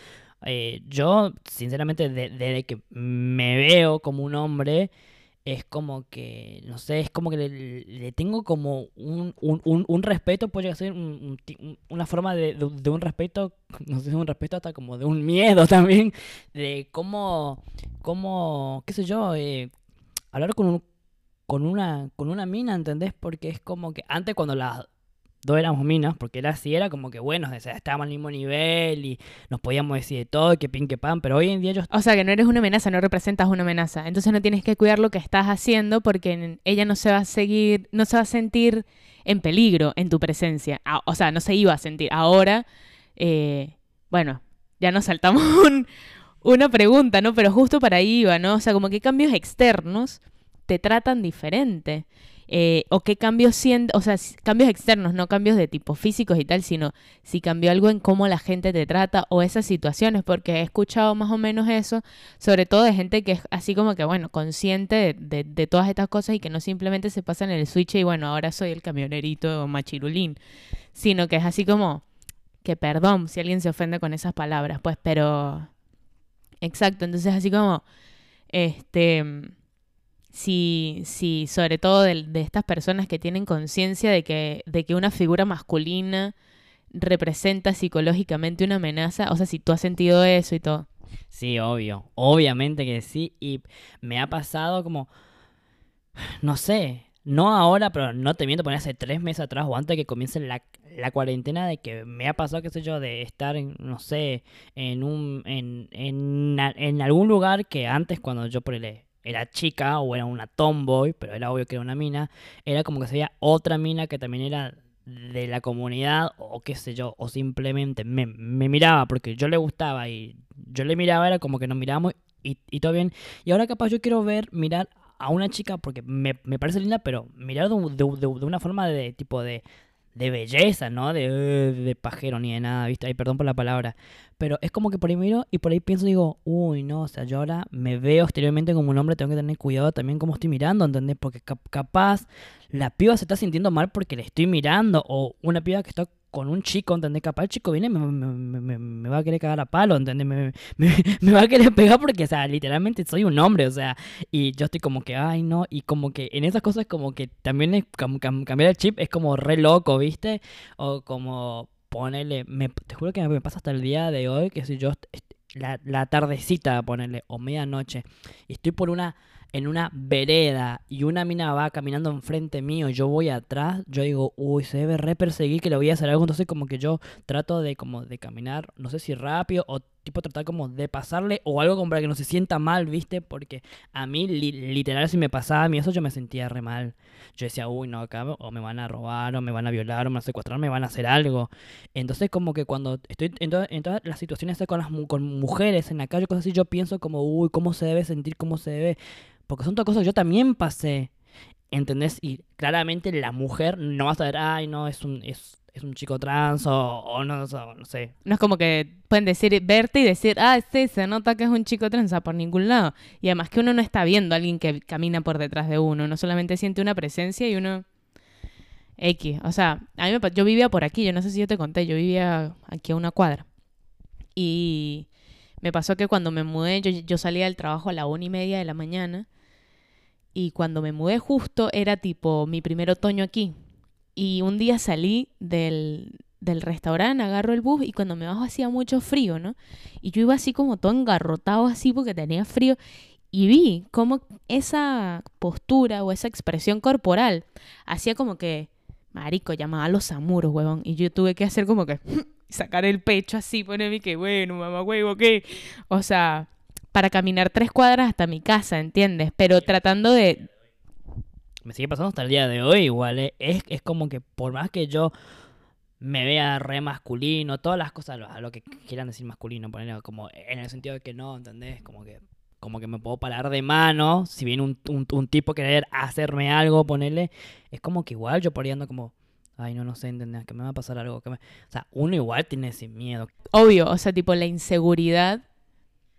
Eh, 0.46 0.82
yo, 0.88 1.34
sinceramente, 1.44 2.08
desde 2.08 2.64
que 2.64 2.82
me 2.92 3.58
veo 3.58 4.00
como 4.00 4.24
un 4.24 4.36
hombre, 4.36 4.90
es 5.46 5.64
como 5.64 6.06
que, 6.10 6.62
no 6.66 6.78
sé, 6.78 7.00
es 7.00 7.10
como 7.10 7.30
que 7.30 7.38
le, 7.38 8.12
tengo 8.12 8.44
como 8.44 8.88
un, 8.96 9.34
un, 9.40 9.86
un, 9.88 10.04
respeto, 10.04 10.50
puede 10.50 10.74
ser 10.76 10.94
una 10.94 12.06
forma 12.06 12.36
de, 12.36 12.56
de, 12.56 12.90
un 12.90 13.02
respeto, 13.02 13.54
no 13.88 14.00
sé, 14.00 14.16
un 14.16 14.28
respeto 14.28 14.58
hasta 14.58 14.74
como 14.74 14.98
de 14.98 15.06
un 15.06 15.26
miedo 15.26 15.66
también, 15.68 16.14
de 16.54 16.88
cómo, 16.92 17.64
cómo 18.02 18.84
qué 18.86 18.94
sé 18.94 19.06
yo, 19.06 19.34
eh, 19.36 19.72
hablar 20.32 20.54
con, 20.56 20.68
un, 20.68 20.84
con, 21.50 21.64
una, 21.64 22.12
con 22.16 22.30
una 22.30 22.46
mina, 22.46 22.76
¿entendés? 22.76 23.12
Porque 23.20 23.50
es 23.50 23.60
como 23.60 23.92
que 23.92 24.04
antes 24.08 24.36
cuando 24.36 24.54
la 24.54 24.88
dos 25.44 25.58
éramos 25.58 25.84
minas, 25.84 26.16
porque 26.16 26.38
era 26.38 26.52
así, 26.52 26.76
era 26.76 26.92
como 26.92 27.10
que 27.10 27.20
bueno, 27.20 27.52
estábamos 27.52 28.06
al 28.06 28.10
mismo 28.10 28.30
nivel 28.30 29.04
y 29.04 29.20
nos 29.50 29.60
podíamos 29.60 29.98
decir 29.98 30.20
de 30.20 30.26
todo, 30.26 30.58
que 30.60 30.70
pin, 30.70 30.88
que 30.88 31.00
pan, 31.00 31.22
pero 31.22 31.38
hoy 31.38 31.50
en 31.50 31.62
día 31.62 31.72
yo... 31.72 31.82
O 31.90 32.02
sea, 32.02 32.14
que 32.14 32.24
no 32.24 32.32
eres 32.32 32.46
una 32.46 32.60
amenaza, 32.60 32.92
no 32.92 33.02
representas 33.02 33.48
una 33.48 33.64
amenaza, 33.64 34.08
entonces 34.08 34.32
no 34.32 34.44
tienes 34.44 34.64
que 34.64 34.76
cuidar 34.76 35.00
lo 35.00 35.10
que 35.10 35.18
estás 35.18 35.48
haciendo 35.48 36.02
porque 36.02 36.60
ella 36.66 36.86
no 36.86 36.96
se 36.96 37.10
va 37.10 37.18
a 37.18 37.26
seguir, 37.26 37.90
no 37.92 38.06
se 38.06 38.18
va 38.18 38.22
a 38.22 38.26
sentir 38.26 38.86
en 39.26 39.42
peligro 39.42 39.94
en 39.96 40.10
tu 40.10 40.20
presencia, 40.20 40.82
o 41.06 41.16
sea, 41.16 41.32
no 41.32 41.40
se 41.40 41.56
iba 41.56 41.74
a 41.74 41.80
sentir. 41.80 42.10
Ahora, 42.12 42.68
eh, 43.16 43.76
bueno, 44.12 44.42
ya 44.80 44.92
nos 44.92 45.06
saltamos 45.06 45.42
una 46.44 46.70
pregunta, 46.70 47.22
¿no? 47.22 47.34
Pero 47.34 47.52
justo 47.52 47.80
para 47.80 47.98
ahí 47.98 48.22
iba, 48.22 48.38
¿no? 48.38 48.54
O 48.56 48.60
sea, 48.60 48.74
como 48.74 48.90
que 48.90 49.02
cambios 49.02 49.34
externos 49.34 50.22
te 50.70 50.78
tratan 50.78 51.24
diferente. 51.24 52.06
Eh, 52.52 52.86
o 52.90 53.02
qué 53.02 53.16
cambios 53.16 53.56
siendo, 53.56 53.96
o 53.96 54.02
sea, 54.02 54.16
cambios 54.44 54.70
externos, 54.70 55.14
no 55.14 55.28
cambios 55.28 55.56
de 55.56 55.68
tipo 55.68 55.94
físicos 55.94 56.40
y 56.40 56.46
tal, 56.46 56.64
sino 56.64 56.94
si 57.22 57.42
cambió 57.42 57.70
algo 57.70 57.90
en 57.92 58.00
cómo 58.00 58.28
la 58.28 58.40
gente 58.40 58.74
te 58.74 58.88
trata 58.88 59.26
o 59.30 59.44
esas 59.44 59.66
situaciones, 59.68 60.24
porque 60.24 60.54
he 60.58 60.62
escuchado 60.62 61.14
más 61.14 61.32
o 61.32 61.38
menos 61.38 61.70
eso, 61.70 62.02
sobre 62.40 62.66
todo 62.66 62.84
de 62.84 62.94
gente 62.94 63.24
que 63.24 63.34
es 63.34 63.42
así 63.52 63.76
como 63.76 63.94
que, 63.96 64.04
bueno, 64.04 64.30
consciente 64.30 65.16
de, 65.18 65.68
todas 65.68 65.90
estas 65.90 66.08
cosas 66.08 66.36
y 66.36 66.40
que 66.40 66.50
no 66.50 66.60
simplemente 66.60 67.12
se 67.12 67.22
pasa 67.24 67.46
en 67.46 67.52
el 67.52 67.68
switch 67.68 67.96
y 67.96 68.04
bueno, 68.04 68.28
ahora 68.28 68.52
soy 68.52 68.72
el 68.72 68.82
camionerito 68.82 69.68
machirulín, 69.68 70.36
sino 70.94 71.28
que 71.28 71.36
es 71.38 71.46
así 71.46 71.66
como 71.66 72.04
que 72.64 72.76
perdón 72.76 73.28
si 73.28 73.40
alguien 73.40 73.62
se 73.62 73.70
ofende 73.70 74.00
con 74.00 74.14
esas 74.14 74.34
palabras, 74.34 74.80
pues, 74.82 74.98
pero... 75.02 75.68
Exacto, 76.62 77.06
entonces 77.06 77.34
así 77.34 77.52
como, 77.52 77.84
este 78.50 79.24
si, 80.40 81.02
si 81.04 81.48
sobre 81.48 81.78
todo 81.78 82.02
de, 82.02 82.26
estas 82.36 82.64
personas 82.64 83.08
que 83.08 83.20
tienen 83.20 83.46
conciencia 83.46 84.10
de 84.10 84.24
que, 84.24 84.64
de 84.66 84.86
que 84.86 84.96
una 84.96 85.12
figura 85.12 85.44
masculina 85.44 86.34
representa 86.92 87.74
psicológicamente 87.74 88.64
una 88.64 88.76
amenaza, 88.76 89.34
o 89.34 89.36
sea, 89.36 89.46
si 89.46 89.60
tú 89.60 89.74
has 89.74 89.82
sentido 89.82 90.24
eso 90.24 90.56
y 90.56 90.62
todo. 90.62 90.88
Sí, 91.28 91.60
obvio, 91.60 92.10
obviamente 92.16 92.86
que 92.86 93.02
sí, 93.02 93.34
y 93.42 93.62
me 94.00 94.18
ha 94.22 94.28
pasado 94.28 94.82
como, 94.82 95.10
no 96.42 96.56
sé, 96.56 97.08
no 97.26 97.54
ahora, 97.54 97.92
pero 97.92 98.14
no 98.14 98.34
te 98.36 98.48
miento 98.48 98.64
poner 98.64 98.78
hace 98.78 98.94
tres 98.94 99.20
meses 99.20 99.42
atrás 99.42 99.66
o 99.68 99.76
antes 99.76 99.90
de 99.90 99.98
que 99.98 100.06
comience 100.06 100.40
la, 100.40 100.64
la 100.96 101.12
cuarentena 101.12 101.68
de 101.68 101.80
que 101.80 102.06
me 102.06 102.30
ha 102.30 102.34
pasado, 102.34 102.62
qué 102.62 102.70
sé 102.70 102.82
yo, 102.82 103.02
de 103.02 103.24
estar, 103.24 103.58
no 103.58 104.00
sé, 104.00 104.46
en 104.76 105.04
un, 105.04 105.44
en, 105.46 105.90
en, 105.92 106.58
en 106.58 107.02
algún 107.02 107.28
lugar 107.28 107.68
que 107.68 107.88
antes 107.88 108.22
cuando 108.22 108.48
yo 108.48 108.62
por 108.62 108.76
era 109.30 109.48
chica 109.50 110.00
o 110.00 110.16
era 110.16 110.26
una 110.26 110.48
tomboy, 110.48 111.14
pero 111.14 111.34
era 111.34 111.52
obvio 111.52 111.66
que 111.66 111.76
era 111.76 111.82
una 111.82 111.96
mina, 111.96 112.32
era 112.66 112.84
como 112.84 113.00
que 113.00 113.08
sería 113.08 113.32
otra 113.40 113.78
mina 113.78 114.08
que 114.08 114.18
también 114.18 114.44
era 114.44 114.74
de 115.06 115.48
la 115.48 115.62
comunidad 115.62 116.32
o 116.38 116.62
qué 116.62 116.76
sé 116.76 116.96
yo, 116.96 117.14
o 117.18 117.30
simplemente 117.30 118.04
me, 118.04 118.26
miraba 118.26 119.06
porque 119.06 119.36
yo 119.36 119.48
le 119.48 119.58
gustaba 119.58 120.10
y 120.10 120.36
yo 120.72 120.84
le 120.84 120.96
miraba, 120.96 121.28
era 121.28 121.40
como 121.40 121.60
que 121.60 121.68
nos 121.68 121.78
mirábamos 121.78 122.14
y, 122.42 122.56
todo 122.80 122.94
bien. 122.94 123.12
Y 123.44 123.52
ahora 123.52 123.68
capaz 123.68 123.90
yo 123.90 124.02
quiero 124.02 124.24
ver, 124.24 124.48
mirar 124.52 124.90
a 125.20 125.30
una 125.30 125.50
chica 125.50 125.78
porque 125.78 126.02
me, 126.02 126.34
parece 126.34 126.80
linda, 126.80 127.00
pero 127.00 127.28
mirar 127.36 127.70
de, 127.70 127.76
una 127.76 128.60
forma 128.60 128.88
de 128.88 129.14
tipo 129.14 129.44
de, 129.44 129.64
de 130.16 130.30
belleza, 130.30 130.90
¿no? 130.90 131.14
De, 131.14 131.30
de 131.74 131.96
pajero 131.96 132.40
ni 132.40 132.54
de 132.54 132.60
nada, 132.60 132.88
¿viste? 132.88 133.08
Ay, 133.08 133.14
perdón 133.14 133.38
por 133.38 133.46
la 133.46 133.54
palabra. 133.54 133.96
Pero 134.38 134.58
es 134.62 134.72
como 134.72 134.90
que 134.90 134.98
por 134.98 135.10
ahí 135.10 135.16
miro 135.16 135.46
y 135.52 135.58
por 135.58 135.72
ahí 135.72 135.80
pienso, 135.80 136.06
digo, 136.06 136.40
uy, 136.44 136.84
no, 136.84 137.02
o 137.02 137.08
sea, 137.08 137.24
yo 137.26 137.40
ahora 137.40 137.66
me 137.72 137.98
veo 137.98 138.24
exteriormente 138.24 138.74
como 138.74 138.90
un 138.90 138.98
hombre, 138.98 139.16
tengo 139.16 139.30
que 139.30 139.36
tener 139.36 139.58
cuidado 139.58 139.92
también 139.92 140.20
como 140.20 140.34
estoy 140.34 140.50
mirando, 140.50 140.86
¿entendés? 140.86 141.18
Porque 141.20 141.42
capaz 141.70 142.28
la 142.70 142.90
piba 142.90 143.18
se 143.18 143.26
está 143.26 143.36
sintiendo 143.36 143.72
mal 143.72 143.90
porque 143.90 144.16
le 144.16 144.24
estoy 144.24 144.48
mirando, 144.48 145.04
o 145.08 145.36
una 145.42 145.62
piba 145.62 145.84
que 145.84 145.90
está 145.90 146.08
con 146.32 146.48
un 146.48 146.62
chico, 146.62 146.96
¿entendés? 146.96 147.22
Capaz 147.22 147.44
el 147.44 147.50
chico 147.50 147.72
viene 147.72 147.88
y 147.88 147.90
me, 147.90 148.00
me, 148.00 148.78
me, 148.78 149.10
va 149.10 149.18
a 149.18 149.24
querer 149.24 149.40
cagar 149.40 149.60
a 149.60 149.66
palo, 149.66 149.96
¿entendés? 149.96 150.54
Me, 150.78 151.32
va 151.32 151.42
a 151.42 151.48
querer 151.48 151.74
pegar 151.74 152.00
porque, 152.00 152.24
o 152.24 152.28
sea, 152.28 152.48
literalmente 152.48 153.04
soy 153.06 153.24
un 153.24 153.38
hombre, 153.40 153.68
o 153.68 153.72
sea, 153.72 153.98
y 154.32 154.52
yo 154.56 154.66
estoy 154.66 154.80
como 154.80 155.02
que, 155.02 155.16
ay, 155.16 155.44
no, 155.44 155.66
y 155.70 155.82
como 155.82 156.12
que 156.12 156.30
en 156.34 156.44
esas 156.44 156.62
cosas 156.62 156.86
como 156.86 157.14
que 157.14 157.28
también 157.28 157.74
es, 157.74 157.86
cambiar 157.96 158.70
el 158.70 158.78
chip 158.78 159.00
es 159.00 159.10
como 159.10 159.36
re 159.36 159.58
loco, 159.58 159.98
¿viste? 159.98 160.42
O 160.78 161.02
como 161.02 161.70
ponerle, 161.90 162.44
me, 162.46 162.70
te 162.70 162.96
juro 162.96 163.12
que 163.12 163.28
me 163.28 163.42
pasa 163.42 163.58
hasta 163.58 163.72
el 163.72 163.82
día 163.82 164.12
de 164.12 164.30
hoy, 164.30 164.50
que 164.50 164.66
si 164.66 164.78
yo, 164.78 164.92
la, 165.56 165.80
la 165.84 166.06
tardecita, 166.06 166.82
ponerle, 166.84 167.24
o 167.28 167.40
medianoche, 167.40 168.04
y 168.48 168.54
estoy 168.54 168.72
por 168.72 168.90
una 168.90 169.16
en 169.52 169.68
una 169.68 169.90
vereda 169.94 170.82
y 170.90 171.04
una 171.04 171.26
mina 171.26 171.54
va 171.54 171.70
caminando 171.72 172.12
enfrente 172.12 172.62
mío 172.62 172.90
yo 172.90 173.08
voy 173.08 173.30
atrás, 173.30 173.84
yo 173.88 174.04
digo, 174.04 174.34
uy, 174.36 174.64
se 174.64 174.78
debe 174.78 174.98
re 174.98 175.16
perseguir 175.16 175.62
que 175.62 175.70
le 175.70 175.76
voy 175.76 175.90
a 175.90 175.94
hacer 175.94 176.10
algo. 176.10 176.24
Entonces 176.24 176.46
como 176.46 176.66
que 176.66 176.78
yo 176.78 177.00
trato 177.26 177.62
de 177.62 177.76
como 177.76 178.06
de 178.06 178.18
caminar, 178.18 178.74
no 178.78 178.90
sé 178.90 179.00
si 179.00 179.14
rápido 179.14 179.66
o 179.68 179.80
tipo 180.10 180.22
tratar 180.22 180.46
como 180.46 180.70
de 180.70 180.88
pasarle 180.88 181.42
o 181.44 181.62
algo 181.62 181.76
como 181.76 181.90
para 181.90 182.02
que 182.02 182.08
no 182.08 182.16
se 182.16 182.24
sienta 182.24 182.60
mal, 182.60 182.86
¿viste? 182.86 183.22
Porque 183.22 183.64
a 183.94 184.06
mí 184.06 184.28
literal 184.28 185.08
si 185.10 185.18
me 185.18 185.30
pasaba 185.30 185.66
a 185.66 185.70
mí 185.70 185.78
eso 185.78 185.92
yo 185.92 186.02
me 186.02 186.12
sentía 186.12 186.50
re 186.50 186.62
mal. 186.62 186.96
Yo 187.36 187.46
decía, 187.46 187.68
uy, 187.68 187.88
no, 187.88 188.02
acá 188.02 188.24
o 188.24 188.52
me 188.52 188.60
van 188.60 188.80
a 188.80 188.88
robar 188.88 189.36
o 189.36 189.42
me 189.42 189.52
van 189.52 189.68
a 189.68 189.72
violar 189.72 190.08
o 190.08 190.10
me 190.10 190.16
van 190.16 190.20
a 190.20 190.22
secuestrar, 190.22 190.60
me 190.60 190.70
van 190.70 190.84
a 190.84 190.88
hacer 190.88 191.08
algo. 191.08 191.50
Entonces 191.94 192.30
como 192.30 192.54
que 192.54 192.66
cuando 192.66 193.00
estoy 193.08 193.34
en, 193.40 193.50
todas 193.50 194.02
las 194.04 194.20
situaciones 194.20 194.62
con, 194.68 194.80
las, 194.80 194.88
con 195.08 195.24
mujeres 195.40 195.92
en 195.92 196.00
la 196.00 196.08
calle, 196.08 196.28
cosas 196.28 196.42
así, 196.42 196.52
yo 196.52 196.66
pienso 196.66 197.00
como, 197.00 197.24
uy, 197.24 197.50
¿cómo 197.50 197.74
se 197.74 197.86
debe 197.86 198.04
sentir? 198.04 198.36
¿Cómo 198.36 198.58
se 198.58 198.72
debe 198.72 198.98
porque 199.50 199.66
son 199.66 199.74
todas 199.74 199.88
cosas 199.88 200.02
que 200.02 200.06
yo 200.06 200.14
también 200.14 200.54
pasé. 200.54 201.10
¿Entendés? 201.72 202.18
Y 202.22 202.42
claramente 202.56 203.12
la 203.12 203.32
mujer 203.32 203.78
no 203.78 204.06
va 204.06 204.12
a 204.12 204.16
saber, 204.16 204.38
ay, 204.38 204.66
no, 204.66 204.88
es 204.88 205.06
un, 205.06 205.22
es, 205.24 205.62
es 205.74 205.84
un 205.84 205.94
chico 205.94 206.18
trans 206.18 206.66
o, 206.66 207.24
no, 207.24 207.38
no, 207.46 207.86
sé. 207.86 208.12
No 208.24 208.34
es 208.34 208.40
como 208.40 208.58
que 208.58 208.96
pueden 209.08 209.26
decir, 209.26 209.62
verte 209.64 210.00
y 210.00 210.04
decir, 210.04 210.38
ah, 210.40 210.60
sí, 210.72 210.88
se 210.88 211.06
nota 211.06 211.36
que 211.36 211.44
es 211.44 211.50
un 211.50 211.66
chico 211.66 211.90
trans 211.90 212.14
por 212.24 212.34
ningún 212.34 212.68
lado. 212.68 212.96
Y 213.22 213.28
además 213.28 213.50
que 213.50 213.60
uno 213.60 213.74
no 213.74 213.82
está 213.82 214.04
viendo 214.04 214.34
a 214.34 214.38
alguien 214.38 214.58
que 214.58 214.82
camina 214.82 215.22
por 215.22 215.38
detrás 215.38 215.70
de 215.70 215.78
uno, 215.78 216.06
uno 216.06 216.18
solamente 216.18 216.58
siente 216.58 216.82
una 216.82 216.96
presencia 216.96 217.48
y 217.48 217.56
uno... 217.56 217.86
X, 219.02 219.40
o 219.46 219.54
sea, 219.54 219.88
a 219.96 220.08
mí 220.08 220.12
me, 220.12 220.32
yo 220.32 220.44
vivía 220.44 220.68
por 220.68 220.84
aquí, 220.84 221.06
yo 221.06 221.14
no 221.14 221.22
sé 221.22 221.32
si 221.32 221.40
yo 221.40 221.48
te 221.48 221.58
conté, 221.58 221.86
yo 221.88 221.96
vivía 221.96 222.54
aquí 222.68 222.92
a 222.92 222.98
una 222.98 223.12
cuadra. 223.12 223.46
Y 224.36 225.08
me 225.62 225.72
pasó 225.72 225.96
que 225.96 226.10
cuando 226.10 226.32
me 226.32 226.44
mudé, 226.44 226.82
yo, 226.82 226.92
yo 226.92 227.18
salía 227.18 227.46
del 227.46 227.56
trabajo 227.56 227.90
a 227.90 227.94
la 227.94 228.06
una 228.08 228.26
y 228.26 228.30
media 228.30 228.58
de 228.58 228.66
la 228.66 228.74
mañana 228.74 229.30
y 230.34 230.52
cuando 230.52 230.82
me 230.82 230.92
mudé 230.92 231.20
justo 231.20 231.70
era 231.74 231.98
tipo 231.98 232.46
mi 232.48 232.62
primer 232.62 232.90
otoño 232.90 233.24
aquí. 233.24 233.54
Y 234.16 234.42
un 234.42 234.58
día 234.58 234.80
salí 234.80 235.30
del, 235.40 236.18
del 236.42 236.62
restaurante, 236.62 237.24
agarro 237.24 237.54
el 237.54 237.62
bus 237.62 237.84
y 237.84 237.92
cuando 237.92 238.16
me 238.16 238.26
bajo 238.26 238.44
hacía 238.44 238.70
mucho 238.70 239.02
frío, 239.02 239.40
¿no? 239.40 239.56
Y 240.02 240.12
yo 240.12 240.22
iba 240.22 240.34
así 240.34 240.54
como 240.54 240.78
todo 240.78 240.92
engarrotado 240.92 241.68
así 241.68 241.94
porque 241.94 242.14
tenía 242.14 242.46
frío 242.46 242.76
y 243.32 243.48
vi 243.48 243.86
cómo 243.92 244.22
esa 244.48 245.24
postura 245.40 246.04
o 246.04 246.12
esa 246.12 246.28
expresión 246.28 246.82
corporal 246.82 247.46
hacía 247.86 248.16
como 248.16 248.38
que, 248.38 248.70
marico, 249.12 249.54
llamaba 249.54 249.86
a 249.86 249.90
los 249.90 250.12
amuros, 250.12 250.52
huevón. 250.52 250.82
Y 250.84 250.96
yo 250.96 251.12
tuve 251.12 251.36
que 251.36 251.44
hacer 251.44 251.66
como 251.66 251.86
que 251.86 252.00
sacar 252.50 252.86
el 252.86 253.02
pecho 253.02 253.38
así, 253.38 253.64
ponerme 253.64 254.00
que, 254.00 254.16
bueno, 254.16 254.56
mamá 254.56 254.82
huevo, 254.82 255.16
¿qué? 255.16 255.44
O 255.88 256.02
sea, 256.02 256.50
para 256.92 257.10
caminar 257.10 257.50
tres 257.50 257.72
cuadras 257.72 258.10
hasta 258.10 258.28
mi 258.28 258.42
casa, 258.42 258.80
¿entiendes? 258.80 259.32
Pero 259.36 259.62
tratando 259.62 260.12
de... 260.12 260.50
Me 261.64 261.74
sigue 261.74 261.88
pasando 261.88 262.10
hasta 262.10 262.24
el 262.24 262.30
día 262.30 262.48
de 262.48 262.64
hoy 262.64 262.86
igual, 262.86 263.20
¿eh? 263.20 263.34
es, 263.40 263.64
es 263.68 263.82
como 263.82 264.10
que 264.10 264.22
por 264.22 264.54
más 264.54 264.70
que 264.70 264.88
yo 264.88 265.12
me 266.00 266.26
vea 266.26 266.58
re 266.58 266.82
masculino, 266.82 267.58
todas 267.58 267.78
las 267.78 267.92
cosas, 267.92 268.20
a 268.28 268.42
lo 268.42 268.52
que 268.52 268.62
quieran 268.88 269.08
decir 269.08 269.26
masculino, 269.26 269.70
ponerlo 269.70 270.02
como 270.02 270.30
en 270.32 270.60
el 270.60 270.70
sentido 270.70 270.94
de 270.94 271.02
que 271.02 271.14
no, 271.14 271.38
¿entendés? 271.38 271.82
Como 271.84 272.04
que 272.04 272.20
como 272.60 272.80
que 272.80 272.88
me 272.88 273.00
puedo 273.00 273.18
parar 273.18 273.50
de 273.50 273.62
mano, 273.62 274.26
si 274.26 274.44
viene 274.44 274.64
un, 274.64 274.78
un, 274.90 275.28
tipo 275.28 275.54
querer 275.54 275.88
hacerme 275.92 276.52
algo, 276.52 276.86
ponerle, 276.86 277.32
es 277.72 277.80
como 277.80 278.04
que 278.04 278.16
igual 278.16 278.42
yo 278.42 278.52
por 278.52 278.66
ahí 278.66 278.72
ando 278.72 278.86
como, 278.86 279.14
ay, 279.58 279.74
no, 279.74 279.84
no 279.84 279.96
sé, 279.96 280.10
¿entendés? 280.10 280.46
Que 280.46 280.54
me 280.54 280.64
va 280.64 280.70
a 280.70 280.74
pasar 280.74 280.98
algo. 280.98 281.22
Que 281.22 281.30
me... 281.30 281.36
O 281.38 281.72
sea, 281.72 281.88
uno 281.92 282.16
igual 282.16 282.46
tiene 282.46 282.70
ese 282.70 282.88
miedo. 282.88 283.28
Obvio, 283.52 283.90
o 283.90 283.98
sea, 283.98 284.14
tipo 284.14 284.34
la 284.36 284.46
inseguridad 284.46 285.42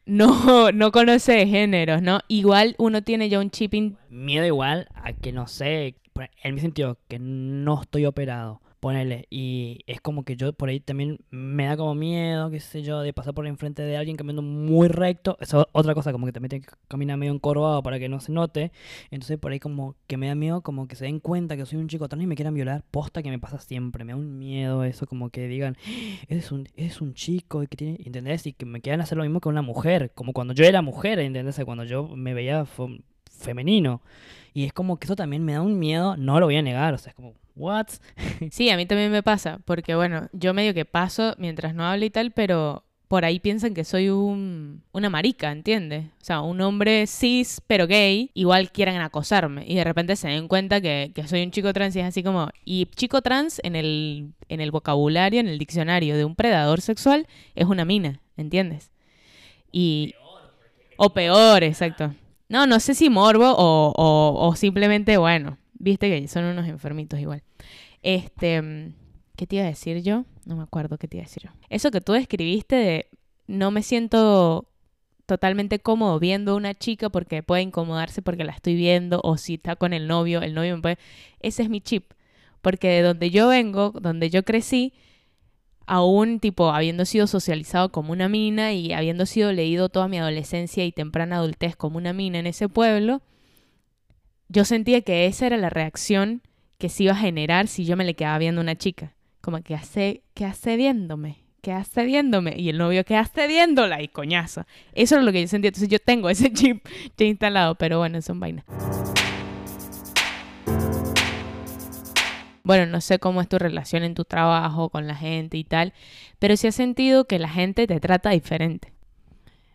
no, 0.06 0.72
no 0.72 0.92
conoce 0.92 1.46
géneros, 1.46 2.02
¿no? 2.02 2.20
Igual 2.28 2.74
uno 2.78 3.02
tiene 3.02 3.28
ya 3.28 3.38
un 3.40 3.50
chipping. 3.50 3.96
Miedo 4.08 4.46
igual 4.46 4.88
a 4.94 5.12
que 5.12 5.32
no 5.32 5.46
sé, 5.46 5.96
en 6.42 6.54
mi 6.54 6.60
sentido, 6.60 6.98
que 7.08 7.18
no 7.18 7.82
estoy 7.82 8.06
operado 8.06 8.60
ponele. 8.80 9.26
Y 9.30 9.80
es 9.86 10.00
como 10.00 10.24
que 10.24 10.36
yo 10.36 10.52
por 10.52 10.68
ahí 10.68 10.80
también 10.80 11.18
me 11.30 11.66
da 11.66 11.76
como 11.76 11.94
miedo, 11.94 12.50
qué 12.50 12.60
sé 12.60 12.82
yo, 12.82 13.00
de 13.00 13.12
pasar 13.12 13.34
por 13.34 13.46
enfrente 13.46 13.82
de 13.82 13.96
alguien 13.96 14.16
caminando 14.16 14.42
muy 14.42 14.88
recto. 14.88 15.36
Eso 15.40 15.60
es 15.60 15.66
otra 15.72 15.94
cosa, 15.94 16.12
como 16.12 16.26
que 16.26 16.32
también 16.32 16.50
tiene 16.50 16.66
que 16.66 16.72
caminar 16.88 17.18
medio 17.18 17.32
encorvado 17.32 17.82
para 17.82 17.98
que 17.98 18.08
no 18.08 18.20
se 18.20 18.32
note. 18.32 18.72
Entonces 19.10 19.38
por 19.38 19.52
ahí 19.52 19.60
como 19.60 19.96
que 20.06 20.16
me 20.16 20.28
da 20.28 20.34
miedo, 20.34 20.62
como 20.62 20.88
que 20.88 20.96
se 20.96 21.04
den 21.04 21.20
cuenta 21.20 21.56
que 21.56 21.66
soy 21.66 21.78
un 21.78 21.88
chico 21.88 22.08
trans 22.08 22.24
y 22.24 22.26
me 22.26 22.34
quieran 22.34 22.54
violar. 22.54 22.84
Posta 22.90 23.22
que 23.22 23.30
me 23.30 23.38
pasa 23.38 23.58
siempre. 23.58 24.04
Me 24.04 24.12
da 24.12 24.18
un 24.18 24.38
miedo 24.38 24.84
eso, 24.84 25.06
como 25.06 25.30
que 25.30 25.46
digan, 25.46 25.76
es 26.28 26.50
un, 26.50 26.68
es 26.76 27.00
un 27.00 27.14
chico 27.14 27.62
y 27.62 27.66
que 27.66 27.76
tiene, 27.76 27.98
¿entendés? 28.04 28.46
Y 28.46 28.52
que 28.52 28.66
me 28.66 28.80
quieran 28.80 29.00
hacer 29.00 29.18
lo 29.18 29.24
mismo 29.24 29.40
que 29.40 29.48
una 29.48 29.62
mujer. 29.62 30.12
Como 30.14 30.32
cuando 30.32 30.54
yo 30.54 30.64
era 30.64 30.82
mujer, 30.82 31.18
¿entendés? 31.18 31.60
Cuando 31.64 31.84
yo 31.84 32.08
me 32.08 32.34
veía 32.34 32.64
femenino. 33.40 34.02
Y 34.52 34.64
es 34.64 34.72
como 34.72 34.98
que 34.98 35.06
eso 35.06 35.16
también 35.16 35.44
me 35.44 35.52
da 35.52 35.62
un 35.62 35.78
miedo, 35.78 36.16
no 36.16 36.40
lo 36.40 36.46
voy 36.46 36.56
a 36.56 36.62
negar, 36.62 36.94
o 36.94 36.98
sea, 36.98 37.10
es 37.10 37.14
como, 37.14 37.34
¿what? 37.56 37.88
sí, 38.50 38.70
a 38.70 38.76
mí 38.76 38.86
también 38.86 39.12
me 39.12 39.22
pasa, 39.22 39.60
porque 39.64 39.94
bueno, 39.94 40.28
yo 40.32 40.54
medio 40.54 40.74
que 40.74 40.84
paso 40.84 41.34
mientras 41.38 41.74
no 41.74 41.84
hablo 41.84 42.04
y 42.04 42.10
tal, 42.10 42.32
pero 42.32 42.84
por 43.10 43.24
ahí 43.24 43.40
piensan 43.40 43.74
que 43.74 43.82
soy 43.82 44.08
un, 44.08 44.84
una 44.92 45.10
marica, 45.10 45.50
¿entiendes? 45.50 46.06
O 46.20 46.24
sea, 46.24 46.42
un 46.42 46.60
hombre 46.60 47.08
cis 47.08 47.60
pero 47.66 47.88
gay, 47.88 48.30
igual 48.34 48.70
quieran 48.70 49.00
acosarme 49.00 49.64
y 49.66 49.74
de 49.74 49.82
repente 49.82 50.14
se 50.14 50.28
den 50.28 50.46
cuenta 50.46 50.80
que, 50.80 51.10
que, 51.12 51.26
soy 51.26 51.42
un 51.42 51.50
chico 51.50 51.72
trans 51.72 51.96
y 51.96 52.00
es 52.00 52.06
así 52.06 52.22
como... 52.22 52.50
Y 52.64 52.86
chico 52.94 53.20
trans 53.20 53.60
en 53.64 53.74
el, 53.74 54.32
en 54.48 54.60
el 54.60 54.70
vocabulario, 54.70 55.40
en 55.40 55.48
el 55.48 55.58
diccionario 55.58 56.16
de 56.16 56.24
un 56.24 56.36
predador 56.36 56.80
sexual 56.80 57.26
es 57.56 57.66
una 57.66 57.84
mina, 57.84 58.20
¿entiendes? 58.36 58.92
Y... 59.72 60.14
O 60.96 61.10
peor, 61.10 61.64
exacto. 61.64 62.14
No, 62.48 62.66
no 62.66 62.78
sé 62.78 62.94
si 62.94 63.10
morbo 63.10 63.54
o, 63.56 63.92
o, 63.96 64.56
simplemente, 64.56 65.16
bueno, 65.16 65.56
viste 65.80 66.08
que 66.08 66.28
son 66.28 66.44
unos 66.44 66.68
enfermitos 66.68 67.18
igual. 67.18 67.42
Este, 68.02 68.92
¿qué 69.36 69.46
te 69.46 69.56
iba 69.56 69.64
a 69.64 69.68
decir 69.68 70.02
yo? 70.02 70.24
No 70.44 70.56
me 70.56 70.62
acuerdo 70.62 70.98
qué 70.98 71.08
te 71.08 71.16
iba 71.16 71.24
a 71.24 71.26
decir 71.26 71.44
yo. 71.44 71.50
Eso 71.68 71.90
que 71.90 72.00
tú 72.00 72.12
describiste 72.12 72.76
de 72.76 73.06
no 73.48 73.72
me 73.72 73.82
siento 73.82 74.68
totalmente 75.26 75.78
cómodo 75.80 76.18
viendo 76.18 76.52
a 76.52 76.56
una 76.56 76.74
chica 76.74 77.08
porque 77.08 77.42
puede 77.42 77.62
incomodarse 77.62 78.22
porque 78.22 78.44
la 78.44 78.52
estoy 78.52 78.74
viendo 78.74 79.20
o 79.24 79.36
si 79.36 79.54
está 79.54 79.76
con 79.76 79.92
el 79.92 80.06
novio, 80.06 80.42
el 80.42 80.54
novio 80.54 80.76
me 80.76 80.82
puede... 80.82 80.98
Ese 81.40 81.62
es 81.62 81.70
mi 81.70 81.80
chip. 81.80 82.12
Porque 82.60 82.88
de 82.88 83.02
donde 83.02 83.30
yo 83.30 83.48
vengo, 83.48 83.90
donde 83.90 84.28
yo 84.28 84.42
crecí, 84.44 84.92
aún 85.86 86.40
tipo 86.40 86.70
habiendo 86.70 87.04
sido 87.04 87.26
socializado 87.26 87.90
como 87.90 88.12
una 88.12 88.28
mina 88.28 88.72
y 88.72 88.92
habiendo 88.92 89.24
sido 89.24 89.52
leído 89.52 89.88
toda 89.88 90.08
mi 90.08 90.18
adolescencia 90.18 90.84
y 90.84 90.92
temprana 90.92 91.36
adultez 91.36 91.74
como 91.74 91.96
una 91.96 92.12
mina 92.12 92.38
en 92.38 92.46
ese 92.46 92.68
pueblo, 92.68 93.22
yo 94.50 94.64
sentía 94.64 95.00
que 95.00 95.26
esa 95.26 95.46
era 95.46 95.56
la 95.56 95.70
reacción 95.70 96.42
que 96.76 96.88
se 96.88 97.04
iba 97.04 97.12
a 97.12 97.16
generar 97.16 97.68
si 97.68 97.84
yo 97.84 97.96
me 97.96 98.04
le 98.04 98.14
quedaba 98.14 98.38
viendo 98.38 98.60
a 98.60 98.64
una 98.64 98.76
chica. 98.76 99.14
Como 99.40 99.62
que 99.62 99.74
hace, 99.74 100.22
que 100.34 100.44
hace 100.44 100.76
que 101.62 101.72
hace. 101.72 102.08
Y 102.08 102.68
el 102.68 102.76
novio 102.78 103.04
que 103.04 103.16
hace 103.16 103.48
y 104.02 104.08
coñazo. 104.08 104.66
Eso 104.92 105.18
es 105.18 105.24
lo 105.24 105.32
que 105.32 105.40
yo 105.40 105.48
sentía. 105.48 105.68
Entonces 105.68 105.88
yo 105.88 105.98
tengo 105.98 106.28
ese 106.28 106.52
chip 106.52 106.84
ya 107.16 107.24
instalado, 107.24 107.76
pero 107.76 107.98
bueno, 107.98 108.20
son 108.20 108.40
vainas. 108.40 108.64
bueno, 112.70 112.86
no 112.86 113.00
sé 113.00 113.18
cómo 113.18 113.40
es 113.40 113.48
tu 113.48 113.58
relación 113.58 114.04
en 114.04 114.14
tu 114.14 114.24
trabajo 114.24 114.90
con 114.90 115.08
la 115.08 115.16
gente 115.16 115.56
y 115.56 115.64
tal, 115.64 115.92
pero 116.38 116.56
sí 116.56 116.68
has 116.68 116.76
sentido 116.76 117.24
que 117.24 117.40
la 117.40 117.48
gente 117.48 117.88
te 117.88 117.98
trata 117.98 118.30
diferente. 118.30 118.92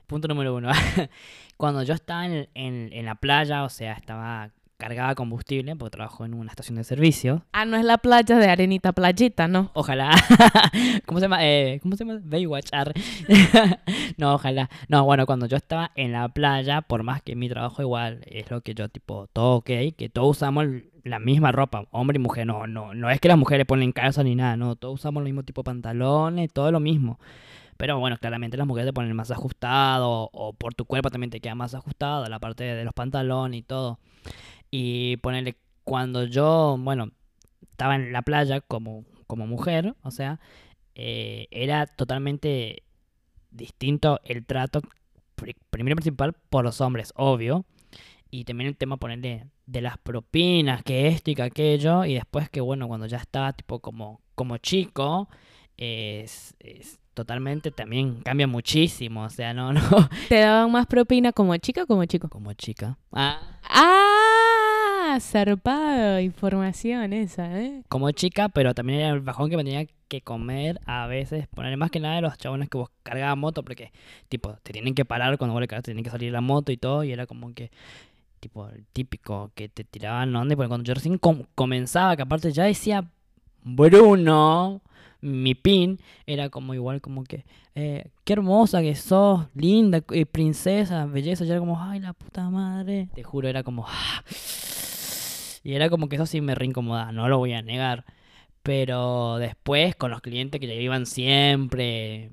Punto 0.07 0.29
número 0.29 0.55
uno. 0.55 0.71
Cuando 1.57 1.83
yo 1.83 1.93
estaba 1.93 2.25
en, 2.25 3.05
la 3.05 3.15
playa, 3.15 3.65
o 3.65 3.69
sea, 3.69 3.93
estaba 3.93 4.51
cargaba 4.77 5.15
combustible, 5.15 5.75
porque 5.75 5.91
trabajo 5.91 6.25
en 6.25 6.33
una 6.33 6.51
estación 6.51 6.75
de 6.77 6.83
servicio. 6.83 7.45
Ah, 7.53 7.65
no 7.65 7.77
es 7.77 7.85
la 7.85 7.97
playa 7.97 8.37
de 8.37 8.49
Arenita 8.49 8.93
Playita, 8.93 9.47
¿no? 9.47 9.71
Ojalá. 9.73 10.11
¿Cómo 11.05 11.19
se 11.19 11.25
llama? 11.25 11.45
Eh, 11.45 11.79
¿Cómo 11.81 11.95
se 11.95 12.05
llama? 12.05 12.19
Baywatch. 12.23 12.71
no, 14.17 14.33
ojalá. 14.33 14.69
No, 14.89 15.03
bueno, 15.05 15.25
cuando 15.25 15.45
yo 15.45 15.57
estaba 15.57 15.91
en 15.95 16.11
la 16.11 16.27
playa, 16.29 16.81
por 16.81 17.03
más 17.03 17.21
que 17.21 17.35
mi 17.35 17.49
trabajo 17.49 17.81
igual 17.81 18.21
es 18.27 18.49
lo 18.51 18.61
que 18.61 18.73
yo, 18.73 18.89
tipo, 18.89 19.27
todo 19.27 19.57
ok, 19.57 19.69
que 19.97 20.09
todos 20.11 20.37
usamos 20.37 20.65
la 21.03 21.19
misma 21.19 21.51
ropa, 21.51 21.85
hombre 21.91 22.17
y 22.17 22.19
mujer. 22.19 22.45
No, 22.45 22.67
no, 22.67 22.93
no 22.93 23.09
es 23.09 23.19
que 23.21 23.27
las 23.27 23.37
mujeres 23.37 23.65
ponen 23.65 23.91
calza 23.91 24.23
ni 24.23 24.35
nada, 24.35 24.57
no. 24.57 24.75
Todos 24.75 24.95
usamos 24.95 25.21
el 25.21 25.25
mismo 25.25 25.43
tipo 25.43 25.61
de 25.61 25.65
pantalones, 25.65 26.51
todo 26.51 26.71
lo 26.71 26.79
mismo. 26.79 27.19
Pero 27.77 27.99
bueno, 27.99 28.17
claramente 28.17 28.57
las 28.57 28.67
mujeres 28.67 28.89
te 28.89 28.93
ponen 28.93 29.15
más 29.15 29.31
ajustado, 29.31 30.29
o 30.31 30.53
por 30.53 30.73
tu 30.73 30.85
cuerpo 30.85 31.09
también 31.09 31.29
te 31.29 31.41
queda 31.41 31.55
más 31.55 31.75
ajustado, 31.75 32.25
la 32.27 32.39
parte 32.39 32.63
de 32.63 32.85
los 32.85 32.93
pantalones 32.93 33.59
y 33.59 33.63
todo. 33.63 33.99
Y 34.71 35.17
ponerle, 35.17 35.55
cuando 35.83 36.25
yo, 36.25 36.77
bueno, 36.79 37.11
estaba 37.71 37.95
en 37.95 38.11
la 38.13 38.21
playa 38.23 38.61
como, 38.61 39.05
como 39.27 39.47
mujer, 39.47 39.95
o 40.03 40.11
sea, 40.11 40.39
eh, 40.95 41.47
era 41.51 41.85
totalmente 41.87 42.83
distinto 43.51 44.19
el 44.23 44.45
trato, 44.45 44.81
pri- 45.35 45.55
primero 45.69 45.95
principal, 45.95 46.33
por 46.49 46.63
los 46.65 46.81
hombres, 46.81 47.13
obvio. 47.15 47.65
Y 48.31 48.43
también 48.45 48.69
el 48.69 48.77
tema 48.77 48.97
ponerle 48.97 49.47
de 49.65 49.81
las 49.81 49.97
propinas, 49.97 50.83
que 50.83 51.07
esto 51.07 51.31
y 51.31 51.35
que 51.35 51.43
aquello. 51.43 52.05
Y 52.05 52.15
después 52.15 52.49
que, 52.49 52.61
bueno, 52.61 52.87
cuando 52.87 53.07
ya 53.07 53.17
estaba 53.17 53.53
tipo 53.53 53.79
como, 53.79 54.21
como 54.35 54.57
chico, 54.57 55.29
es, 55.77 56.55
es 56.59 56.99
totalmente 57.13 57.71
también 57.71 58.21
cambia 58.23 58.47
muchísimo. 58.47 59.23
O 59.23 59.29
sea, 59.29 59.53
no, 59.53 59.71
no. 59.73 59.81
¿Te 60.29 60.39
daban 60.41 60.71
más 60.71 60.87
propina 60.87 61.31
como 61.31 61.55
chica 61.57 61.83
o 61.83 61.87
como 61.87 62.05
chico? 62.05 62.29
Como 62.29 62.53
chica. 62.53 62.97
Ah. 63.13 63.59
Ah, 63.63 64.04
zarpado, 65.19 66.19
información 66.19 67.13
esa, 67.13 67.59
¿eh? 67.61 67.83
como 67.89 68.11
chica, 68.11 68.49
pero 68.49 68.73
también 68.73 68.99
era 68.99 69.09
el 69.09 69.21
bajón 69.21 69.49
que 69.49 69.57
me 69.57 69.63
tenía 69.63 69.85
que 70.07 70.21
comer 70.21 70.79
a 70.85 71.07
veces, 71.07 71.47
ponerle 71.47 71.77
más 71.77 71.91
que 71.91 71.99
nada 71.99 72.15
de 72.15 72.21
los 72.21 72.37
chabones 72.37 72.69
que 72.69 72.77
vos 72.77 72.89
cargaban 73.03 73.39
moto, 73.39 73.63
porque, 73.63 73.91
tipo, 74.29 74.53
te 74.63 74.71
tienen 74.73 74.93
que 74.95 75.05
parar 75.05 75.37
cuando 75.37 75.53
vos 75.53 75.61
le 75.61 75.67
cargas, 75.67 75.83
te 75.83 75.91
tienen 75.91 76.03
que 76.03 76.09
salir 76.11 76.31
la 76.31 76.41
moto 76.41 76.71
y 76.71 76.77
todo, 76.77 77.03
y 77.03 77.11
era 77.11 77.25
como 77.25 77.53
que, 77.53 77.71
tipo, 78.39 78.67
el 78.69 78.85
típico 78.93 79.51
que 79.55 79.69
te 79.69 79.83
tiraban 79.83 80.29
y 80.51 80.55
porque 80.55 80.67
cuando 80.67 80.83
yo 80.83 80.93
recién 80.93 81.17
com- 81.17 81.43
comenzaba, 81.55 82.15
que 82.15 82.21
aparte 82.21 82.51
ya 82.51 82.65
decía 82.65 83.03
Bruno, 83.63 84.81
mi 85.21 85.55
pin, 85.55 85.99
era 86.27 86.49
como 86.49 86.73
igual, 86.75 87.01
como 87.01 87.23
que, 87.23 87.45
eh, 87.73 88.05
qué 88.23 88.33
hermosa 88.33 88.81
que 88.81 88.95
sos, 88.95 89.47
linda, 89.55 90.01
eh, 90.11 90.25
princesa, 90.27 91.05
belleza, 91.07 91.43
y 91.45 91.49
era 91.49 91.59
como, 91.59 91.81
ay, 91.81 91.99
la 91.99 92.13
puta 92.13 92.47
madre, 92.49 93.09
te 93.15 93.23
juro, 93.23 93.47
era 93.47 93.63
como, 93.63 93.85
ah, 93.89 94.23
y 95.65 95.73
era 95.75 95.89
como 95.89 96.09
que 96.09 96.15
eso 96.17 96.27
sí 96.27 96.41
me 96.41 96.53
reincomodaba, 96.55 97.11
no 97.11 97.27
lo 97.27 97.39
voy 97.39 97.53
a 97.53 97.63
negar. 97.63 98.05
Pero 98.63 99.37
después 99.37 99.95
con 99.95 100.11
los 100.11 100.21
clientes 100.21 100.61
que 100.61 100.81
iban 100.81 101.07
siempre, 101.07 102.31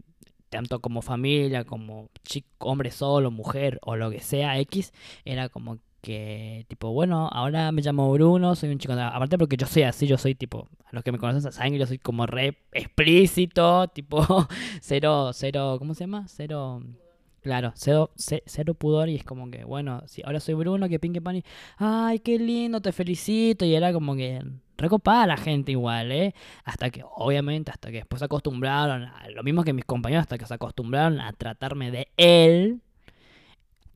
tanto 0.50 0.80
como 0.80 1.02
familia, 1.02 1.64
como 1.64 2.10
chico, 2.24 2.48
hombre 2.68 2.90
solo, 2.90 3.30
mujer 3.30 3.78
o 3.82 3.96
lo 3.96 4.10
que 4.10 4.20
sea, 4.20 4.58
X, 4.60 4.92
era 5.24 5.48
como 5.48 5.78
que 6.02 6.66
tipo, 6.68 6.92
bueno, 6.92 7.28
ahora 7.32 7.72
me 7.72 7.82
llamo 7.82 8.12
Bruno, 8.12 8.54
soy 8.54 8.70
un 8.70 8.78
chico, 8.78 8.92
aparte 8.94 9.38
porque 9.38 9.56
yo 9.56 9.66
soy 9.66 9.84
así, 9.84 10.06
yo 10.06 10.18
soy 10.18 10.34
tipo, 10.34 10.68
a 10.84 10.90
los 10.92 11.02
que 11.04 11.12
me 11.12 11.18
conocen 11.18 11.52
saben 11.52 11.72
que 11.72 11.78
yo 11.78 11.86
soy 11.86 11.98
como 11.98 12.26
re 12.26 12.58
explícito, 12.72 13.88
tipo, 13.94 14.48
cero, 14.82 15.30
cero, 15.32 15.76
¿cómo 15.78 15.94
se 15.94 16.00
llama? 16.04 16.26
Cero... 16.28 16.82
Claro, 17.42 17.72
cero, 17.74 18.12
ce- 18.16 18.42
cero 18.46 18.74
pudor 18.74 19.08
y 19.08 19.16
es 19.16 19.24
como 19.24 19.50
que, 19.50 19.64
bueno, 19.64 20.02
si 20.06 20.22
ahora 20.24 20.38
soy 20.40 20.54
Bruno, 20.54 20.88
que 20.88 21.00
pinque 21.00 21.20
pan 21.20 21.36
y, 21.36 21.44
ay, 21.76 22.20
qué 22.20 22.38
lindo, 22.38 22.80
te 22.80 22.92
felicito. 22.92 23.64
Y 23.64 23.74
era 23.74 23.92
como 23.92 24.14
que 24.14 24.40
recopada 24.78 25.26
la 25.26 25.36
gente 25.36 25.72
igual, 25.72 26.12
¿eh? 26.12 26.34
Hasta 26.64 26.90
que, 26.90 27.02
obviamente, 27.16 27.70
hasta 27.72 27.90
que 27.90 27.96
después 27.98 28.20
se 28.20 28.26
acostumbraron, 28.26 29.04
a, 29.04 29.28
lo 29.30 29.42
mismo 29.42 29.64
que 29.64 29.72
mis 29.72 29.84
compañeros, 29.84 30.22
hasta 30.22 30.38
que 30.38 30.46
se 30.46 30.54
acostumbraron 30.54 31.20
a 31.20 31.32
tratarme 31.32 31.90
de 31.90 32.08
él, 32.16 32.80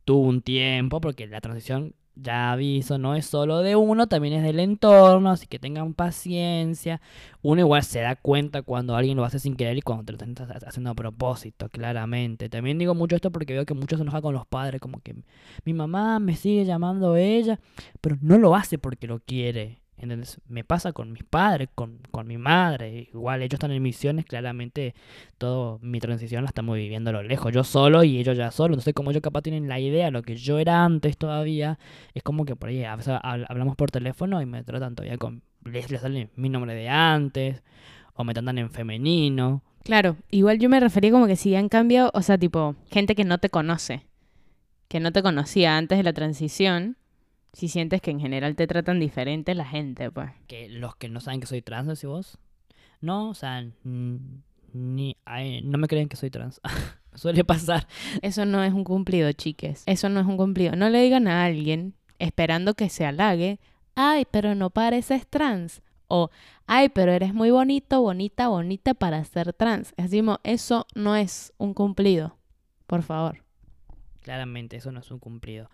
tuvo 0.05 0.29
un 0.29 0.43
tiempo, 0.43 1.01
porque 1.01 1.27
la 1.27 1.41
transición, 1.41 1.95
ya 2.17 2.53
aviso, 2.53 2.99
no 2.99 3.15
es 3.15 3.27
solo 3.27 3.59
de 3.61 3.77
uno, 3.77 4.09
también 4.09 4.35
es 4.35 4.43
del 4.43 4.59
entorno, 4.61 5.31
así 5.31 5.47
que 5.47 5.59
tengan 5.59 5.95
paciencia. 5.95 7.01
Uno 7.43 7.61
igual 7.61 7.83
se 7.85 8.01
da 8.01 8.17
cuenta 8.17 8.63
cuando 8.63 8.97
alguien 8.97 9.17
lo 9.17 9.25
hace 9.25 9.39
sin 9.39 9.55
querer 9.57 9.77
y 9.79 9.83
cuando 9.83 10.05
te 10.05 10.13
lo 10.13 10.19
están 10.19 10.51
ha- 10.51 10.67
haciendo 10.69 10.91
a 10.91 10.95
propósito, 10.95 11.69
claramente. 11.69 12.49
También 12.49 12.79
digo 12.79 12.95
mucho 12.95 13.17
esto 13.17 13.31
porque 13.31 13.53
veo 13.55 13.67
que 13.67 13.75
muchos 13.75 13.99
se 13.99 14.03
enojan 14.03 14.23
con 14.23 14.35
los 14.35 14.47
padres, 14.47 14.81
como 14.81 15.01
que 15.01 15.15
mi 15.65 15.75
mamá 15.75 16.19
me 16.19 16.37
sigue 16.37 16.65
llamando 16.65 17.17
ella, 17.17 17.61
pero 18.01 18.17
no 18.23 18.39
lo 18.39 18.55
hace 18.57 18.79
porque 18.79 19.07
lo 19.07 19.21
quiere. 19.21 19.81
¿Entendés? 19.99 20.41
Me 20.47 20.63
pasa 20.63 20.93
con 20.93 21.13
mis 21.13 21.25
padres, 21.25 21.69
con, 21.75 22.01
con 22.11 22.27
mi 22.27 22.37
madre. 22.37 23.09
Igual 23.13 23.41
ellos 23.41 23.55
están 23.55 23.71
en 23.71 23.83
misiones, 23.83 24.27
claramente 24.27 24.95
todo 25.39 25.79
mi 25.81 26.01
transición 26.01 26.45
la 26.45 26.49
estamos 26.49 26.77
viviendo 26.77 27.11
a 27.11 27.15
lo 27.15 27.23
lejos. 27.23 27.51
Yo 27.53 27.65
solo 27.65 28.05
y 28.05 28.19
ellos 28.19 28.37
ya 28.37 28.51
solo. 28.51 28.75
Entonces, 28.75 28.93
como 28.93 29.11
ellos 29.11 29.23
capaz 29.23 29.41
tienen 29.43 29.69
la 29.69 29.81
idea, 29.81 30.11
lo 30.11 30.21
que 30.23 30.37
yo 30.37 30.59
era 30.59 30.85
antes 30.85 31.17
todavía, 31.17 31.79
es 32.13 32.23
como 32.23 32.45
que 32.45 32.57
por 32.57 32.69
ahí 32.69 32.85
a 32.85 32.95
veces 32.95 33.15
habl- 33.15 33.47
hablamos 33.49 33.75
por 33.75 33.91
teléfono 33.91 34.43
y 34.43 34.47
me 34.47 34.63
tratan 34.63 34.95
todavía 34.95 35.17
con. 35.17 35.43
Les, 35.65 35.91
les 35.91 36.01
sale 36.01 36.31
mi 36.37 36.49
nombre 36.49 36.75
de 36.75 36.89
antes, 36.89 37.63
o 38.15 38.23
me 38.23 38.35
tratan 38.35 38.59
en 38.59 38.71
femenino. 38.71 39.63
Claro, 39.83 40.17
igual 40.31 40.59
yo 40.59 40.69
me 40.69 40.79
refería 40.79 41.11
como 41.11 41.27
que 41.27 41.37
si 41.37 41.55
han 41.57 41.69
cambiado, 41.69 42.11
o 42.13 42.21
sea, 42.23 42.37
tipo, 42.37 42.77
gente 42.91 43.15
que 43.15 43.25
no 43.25 43.39
te 43.39 43.51
conoce, 43.51 44.03
que 44.89 45.01
no 45.01 45.11
te 45.11 45.23
conocía 45.23 45.77
antes 45.77 45.97
de 45.97 46.05
la 46.05 46.13
transición, 46.13 46.97
si 47.57 47.69
sientes 47.69 48.03
que 48.03 48.11
en 48.11 48.21
general 48.21 48.55
te 48.55 48.67
tratan 48.67 49.01
diferente 49.01 49.55
la 49.55 49.65
gente, 49.65 50.11
pues. 50.11 50.31
Que 50.47 50.69
los 50.69 50.95
que 50.95 51.09
no 51.09 51.21
saben 51.21 51.41
que 51.41 51.47
soy 51.47 51.63
trans, 51.63 51.89
decís 51.89 52.05
vos. 52.05 52.39
No, 53.01 53.31
o 53.31 53.35
sea, 53.35 53.67
ni, 54.75 55.17
ay, 55.25 55.63
no 55.63 55.79
me 55.79 55.89
creen 55.89 56.11
que 56.11 56.17
soy 56.17 56.29
trans. 56.29 56.61
Suele 57.15 57.45
pasar. 57.45 57.89
Eso 58.21 58.45
no 58.45 58.63
es 58.63 58.75
un 58.75 58.85
cumplido, 58.85 59.33
chiques. 59.33 59.85
Eso 59.87 60.11
no 60.11 60.21
es 60.21 60.27
un 60.27 60.37
cumplido. 60.37 60.77
No 60.77 60.91
le 60.91 61.01
digan 61.01 61.29
a 61.29 61.47
alguien 61.47 61.95
esperando 62.19 62.75
que 62.75 62.91
se 62.91 63.07
halague, 63.07 63.59
ay, 63.95 64.27
pero 64.31 64.55
no 64.55 64.69
pareces 64.69 65.27
trans. 65.27 65.81
O, 66.09 66.29
ay, 66.67 66.91
pero 66.91 67.11
eres 67.13 67.33
muy 67.33 67.51
bonito, 67.51 68.03
bonita, 68.03 68.49
bonita 68.49 68.93
para 68.93 69.25
ser 69.25 69.55
trans. 69.55 69.95
Mo, 70.23 70.41
eso 70.45 70.87
no 70.95 71.17
es 71.17 71.55
un 71.57 71.73
cumplido. 71.73 72.37
Por 72.87 73.03
favor. 73.03 73.43
Claramente, 74.21 74.77
eso 74.77 74.93
no 74.93 75.01
es 75.01 75.11
un 75.11 75.21
cumplido. 75.21 75.71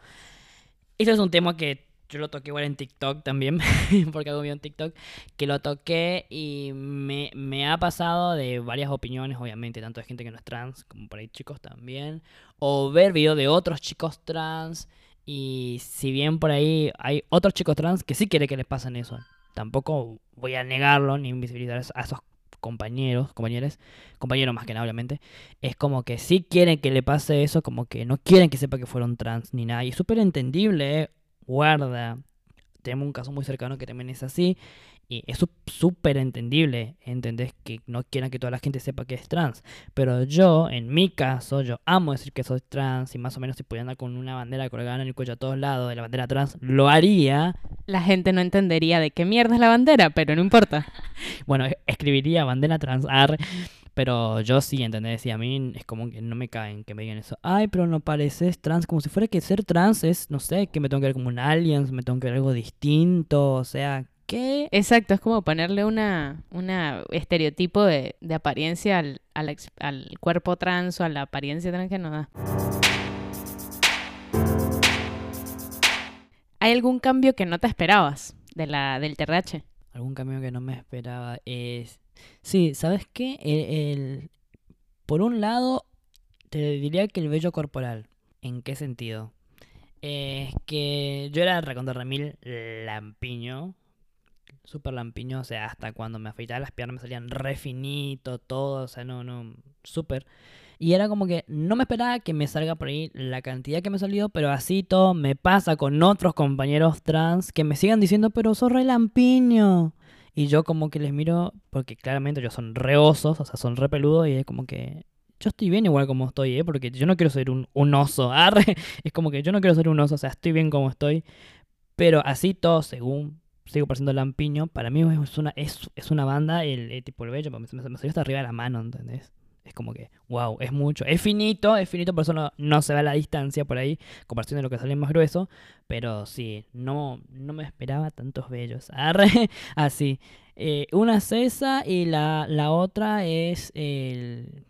Eso 0.98 1.10
es 1.10 1.18
un 1.18 1.30
tema 1.30 1.56
que 1.56 1.86
yo 2.12 2.18
lo 2.18 2.28
toqué 2.28 2.50
igual 2.50 2.64
en 2.64 2.76
TikTok 2.76 3.22
también, 3.22 3.58
porque 4.12 4.30
hago 4.30 4.42
video 4.42 4.52
en 4.52 4.60
TikTok, 4.60 4.94
que 5.36 5.46
lo 5.46 5.60
toqué 5.60 6.26
y 6.28 6.72
me, 6.74 7.30
me 7.34 7.68
ha 7.68 7.78
pasado 7.78 8.34
de 8.34 8.60
varias 8.60 8.90
opiniones, 8.90 9.38
obviamente, 9.40 9.80
tanto 9.80 10.00
de 10.00 10.06
gente 10.06 10.22
que 10.22 10.30
no 10.30 10.36
es 10.36 10.44
trans, 10.44 10.84
como 10.84 11.08
por 11.08 11.18
ahí 11.18 11.28
chicos 11.28 11.60
también, 11.60 12.22
o 12.58 12.92
ver 12.92 13.12
videos 13.12 13.36
de 13.36 13.48
otros 13.48 13.80
chicos 13.80 14.20
trans, 14.24 14.88
y 15.24 15.78
si 15.80 16.12
bien 16.12 16.38
por 16.38 16.50
ahí 16.50 16.90
hay 16.98 17.24
otros 17.30 17.54
chicos 17.54 17.76
trans 17.76 18.04
que 18.04 18.14
sí 18.14 18.28
quiere 18.28 18.46
que 18.46 18.56
les 18.56 18.66
pasen 18.66 18.96
eso, 18.96 19.18
tampoco 19.54 20.18
voy 20.36 20.54
a 20.54 20.64
negarlo 20.64 21.16
ni 21.16 21.30
invisibilizar 21.30 21.82
a 21.94 22.00
esos 22.02 22.20
compañeros, 22.62 23.32
compañeros, 23.34 23.78
compañeros 24.18 24.54
más 24.54 24.64
que 24.64 24.72
nada, 24.72 24.84
obviamente, 24.84 25.20
es 25.60 25.76
como 25.76 26.04
que 26.04 26.16
sí 26.16 26.46
quieren 26.48 26.78
que 26.78 26.92
le 26.92 27.02
pase 27.02 27.42
eso, 27.42 27.60
como 27.60 27.86
que 27.86 28.06
no 28.06 28.18
quieren 28.18 28.48
que 28.48 28.56
sepa 28.56 28.78
que 28.78 28.86
fueron 28.86 29.16
trans 29.16 29.52
ni 29.52 29.66
nada. 29.66 29.84
Y 29.84 29.88
es 29.88 29.96
súper 29.96 30.18
entendible, 30.18 31.00
¿eh? 31.02 31.10
guarda. 31.46 32.18
Tenemos 32.82 33.06
un 33.06 33.12
caso 33.12 33.32
muy 33.32 33.44
cercano 33.44 33.78
que 33.78 33.86
también 33.86 34.10
es 34.10 34.22
así. 34.22 34.56
Y 35.12 35.22
es 35.26 35.36
sú- 35.36 35.50
súper 35.66 36.16
entendible, 36.16 36.96
¿entendés? 37.04 37.52
Que 37.64 37.80
no 37.86 38.02
quieran 38.02 38.30
que 38.30 38.38
toda 38.38 38.50
la 38.50 38.58
gente 38.60 38.80
sepa 38.80 39.04
que 39.04 39.14
es 39.14 39.28
trans. 39.28 39.62
Pero 39.92 40.22
yo, 40.24 40.70
en 40.70 40.88
mi 40.88 41.10
caso, 41.10 41.60
yo 41.60 41.80
amo 41.84 42.12
decir 42.12 42.32
que 42.32 42.42
soy 42.44 42.60
trans. 42.66 43.14
Y 43.14 43.18
más 43.18 43.36
o 43.36 43.40
menos 43.40 43.56
si 43.56 43.62
pudiera 43.62 43.82
andar 43.82 43.98
con 43.98 44.16
una 44.16 44.34
bandera 44.36 44.70
colgada 44.70 44.94
en 45.02 45.08
el 45.08 45.14
cuello 45.14 45.34
a 45.34 45.36
todos 45.36 45.58
lados 45.58 45.90
de 45.90 45.96
la 45.96 46.02
bandera 46.02 46.26
trans, 46.26 46.56
lo 46.62 46.88
haría. 46.88 47.56
La 47.84 48.00
gente 48.00 48.32
no 48.32 48.40
entendería 48.40 49.00
de 49.00 49.10
qué 49.10 49.26
mierda 49.26 49.54
es 49.54 49.60
la 49.60 49.68
bandera, 49.68 50.08
pero 50.10 50.34
no 50.34 50.40
importa. 50.40 50.86
Bueno, 51.46 51.66
escribiría 51.86 52.44
bandera 52.44 52.78
trans, 52.78 53.06
arre, 53.08 53.36
pero 53.94 54.40
yo 54.40 54.60
sí, 54.60 54.82
¿entendés? 54.82 55.24
Y 55.26 55.30
a 55.30 55.38
mí 55.38 55.72
es 55.76 55.84
como 55.84 56.10
que 56.10 56.20
no 56.22 56.34
me 56.34 56.48
caen 56.48 56.82
que 56.84 56.94
me 56.94 57.02
digan 57.02 57.18
eso. 57.18 57.38
Ay, 57.42 57.68
pero 57.68 57.86
no 57.86 58.00
pareces 58.00 58.58
trans, 58.58 58.86
como 58.86 59.00
si 59.00 59.08
fuera 59.08 59.28
que 59.28 59.40
ser 59.40 59.64
trans 59.64 60.02
es, 60.04 60.30
no 60.30 60.40
sé, 60.40 60.68
que 60.68 60.80
me 60.80 60.88
tengo 60.88 61.00
que 61.00 61.06
ver 61.08 61.12
como 61.14 61.28
un 61.28 61.38
alien, 61.38 61.86
me 61.94 62.02
tengo 62.02 62.18
que 62.18 62.26
ver 62.28 62.36
algo 62.36 62.52
distinto, 62.52 63.52
o 63.54 63.64
sea, 63.64 64.06
¿qué? 64.36 64.68
Exacto, 64.72 65.14
es 65.14 65.20
como 65.20 65.42
ponerle 65.42 65.84
una, 65.84 66.42
una 66.50 67.04
estereotipo 67.10 67.82
de, 67.84 68.16
de 68.20 68.34
apariencia 68.34 68.98
al, 68.98 69.20
al, 69.34 69.48
ex- 69.50 69.70
al 69.78 70.08
cuerpo 70.20 70.56
trans 70.56 71.00
o 71.00 71.04
a 71.04 71.08
la 71.08 71.22
apariencia 71.22 71.70
trans 71.70 71.88
que 71.90 71.98
no 71.98 72.10
da. 72.10 72.30
¿Hay 76.60 76.72
algún 76.72 76.98
cambio 77.00 77.34
que 77.34 77.44
no 77.46 77.58
te 77.58 77.66
esperabas 77.66 78.36
de 78.54 78.66
la, 78.66 79.00
del 79.00 79.16
TRH? 79.16 79.62
Algún 79.92 80.14
cambio 80.14 80.40
que 80.40 80.50
no 80.50 80.60
me 80.60 80.74
esperaba 80.74 81.38
es... 81.44 81.98
Sí, 82.40 82.74
¿sabes 82.74 83.06
qué? 83.12 83.36
El, 83.42 83.98
el- 84.00 84.30
Por 85.06 85.22
un 85.22 85.40
lado, 85.40 85.84
te 86.50 86.58
diría 86.72 87.08
que 87.08 87.20
el 87.20 87.28
vello 87.28 87.52
corporal. 87.52 88.06
¿En 88.42 88.62
qué 88.62 88.76
sentido? 88.76 89.32
Es 90.02 90.54
que 90.66 91.30
yo 91.32 91.42
era 91.42 91.60
recontra 91.60 91.94
remil 91.94 92.36
lampiño. 92.42 93.74
Súper 94.64 94.92
lampiño, 94.92 95.40
o 95.40 95.44
sea, 95.44 95.66
hasta 95.66 95.92
cuando 95.92 96.18
me 96.18 96.30
afeitaba 96.30 96.60
las 96.60 96.70
piernas 96.70 96.94
me 96.94 97.00
salían 97.00 97.30
re 97.30 97.56
finito, 97.56 98.38
todo, 98.38 98.84
o 98.84 98.88
sea, 98.88 99.04
no, 99.04 99.24
no, 99.24 99.54
súper. 99.82 100.26
Y 100.78 100.94
era 100.94 101.08
como 101.08 101.26
que 101.26 101.44
no 101.48 101.76
me 101.76 101.84
esperaba 101.84 102.20
que 102.20 102.32
me 102.32 102.46
salga 102.46 102.74
por 102.74 102.88
ahí 102.88 103.10
la 103.14 103.42
cantidad 103.42 103.82
que 103.82 103.90
me 103.90 103.98
salió, 103.98 104.28
pero 104.28 104.50
así 104.50 104.82
todo 104.82 105.14
me 105.14 105.36
pasa 105.36 105.76
con 105.76 106.02
otros 106.02 106.34
compañeros 106.34 107.02
trans 107.02 107.52
que 107.52 107.64
me 107.64 107.76
sigan 107.76 108.00
diciendo, 108.00 108.30
pero 108.30 108.54
sos 108.54 108.72
re 108.72 108.84
lampiño. 108.84 109.94
Y 110.34 110.46
yo 110.46 110.64
como 110.64 110.90
que 110.90 110.98
les 110.98 111.12
miro, 111.12 111.52
porque 111.70 111.96
claramente 111.96 112.40
ellos 112.40 112.54
son 112.54 112.74
re 112.74 112.96
osos, 112.96 113.38
o 113.40 113.44
sea, 113.44 113.56
son 113.56 113.76
re 113.76 113.88
peludos, 113.88 114.28
y 114.28 114.32
es 114.32 114.44
como 114.44 114.66
que 114.66 115.04
yo 115.42 115.48
estoy 115.48 115.70
bien 115.70 115.84
igual 115.86 116.06
como 116.06 116.26
estoy, 116.26 116.58
¿eh? 116.58 116.64
Porque 116.64 116.90
yo 116.90 117.04
no 117.06 117.16
quiero 117.16 117.30
ser 117.30 117.50
un, 117.50 117.68
un 117.74 117.94
oso. 117.94 118.32
Arre. 118.32 118.76
Es 119.04 119.12
como 119.12 119.30
que 119.30 119.42
yo 119.42 119.52
no 119.52 119.60
quiero 119.60 119.74
ser 119.74 119.88
un 119.88 120.00
oso, 120.00 120.14
o 120.14 120.18
sea, 120.18 120.30
estoy 120.30 120.52
bien 120.52 120.70
como 120.70 120.88
estoy. 120.88 121.24
Pero 121.96 122.22
así 122.24 122.54
todo, 122.54 122.82
según 122.82 123.41
sigo 123.64 123.86
pareciendo 123.86 124.12
lampiño, 124.12 124.66
para 124.66 124.90
mí 124.90 125.02
es 125.22 125.38
una, 125.38 125.52
es, 125.56 125.90
es 125.94 126.10
una 126.10 126.24
banda, 126.24 126.64
el, 126.64 127.02
tipo 127.04 127.24
el 127.24 127.30
bello, 127.30 127.50
me, 127.50 127.66
salió 127.66 128.08
hasta 128.08 128.20
arriba 128.20 128.40
de 128.40 128.46
la 128.46 128.52
mano, 128.52 128.80
¿entendés? 128.80 129.32
Es 129.64 129.74
como 129.74 129.94
que, 129.94 130.10
wow, 130.28 130.56
es 130.60 130.72
mucho. 130.72 131.04
Es 131.04 131.20
finito, 131.20 131.76
es 131.76 131.88
finito, 131.88 132.12
por 132.12 132.22
eso 132.22 132.32
no, 132.32 132.52
no 132.56 132.82
se 132.82 132.94
ve 132.94 133.02
la 133.02 133.12
distancia 133.12 133.64
por 133.64 133.78
ahí, 133.78 133.98
comparación 134.26 134.58
de 134.58 134.62
lo 134.62 134.70
que 134.70 134.78
sale 134.78 134.96
más 134.96 135.10
grueso. 135.10 135.48
Pero 135.86 136.26
sí, 136.26 136.64
no, 136.72 137.20
no 137.30 137.52
me 137.52 137.62
esperaba 137.62 138.10
tantos 138.10 138.50
bellos. 138.50 138.90
Así. 139.76 140.18
Eh, 140.56 140.86
una 140.92 141.18
es 141.18 141.30
esa 141.32 141.82
y 141.86 142.06
la, 142.06 142.46
la 142.48 142.72
otra 142.72 143.24
es 143.24 143.70
el 143.74 144.66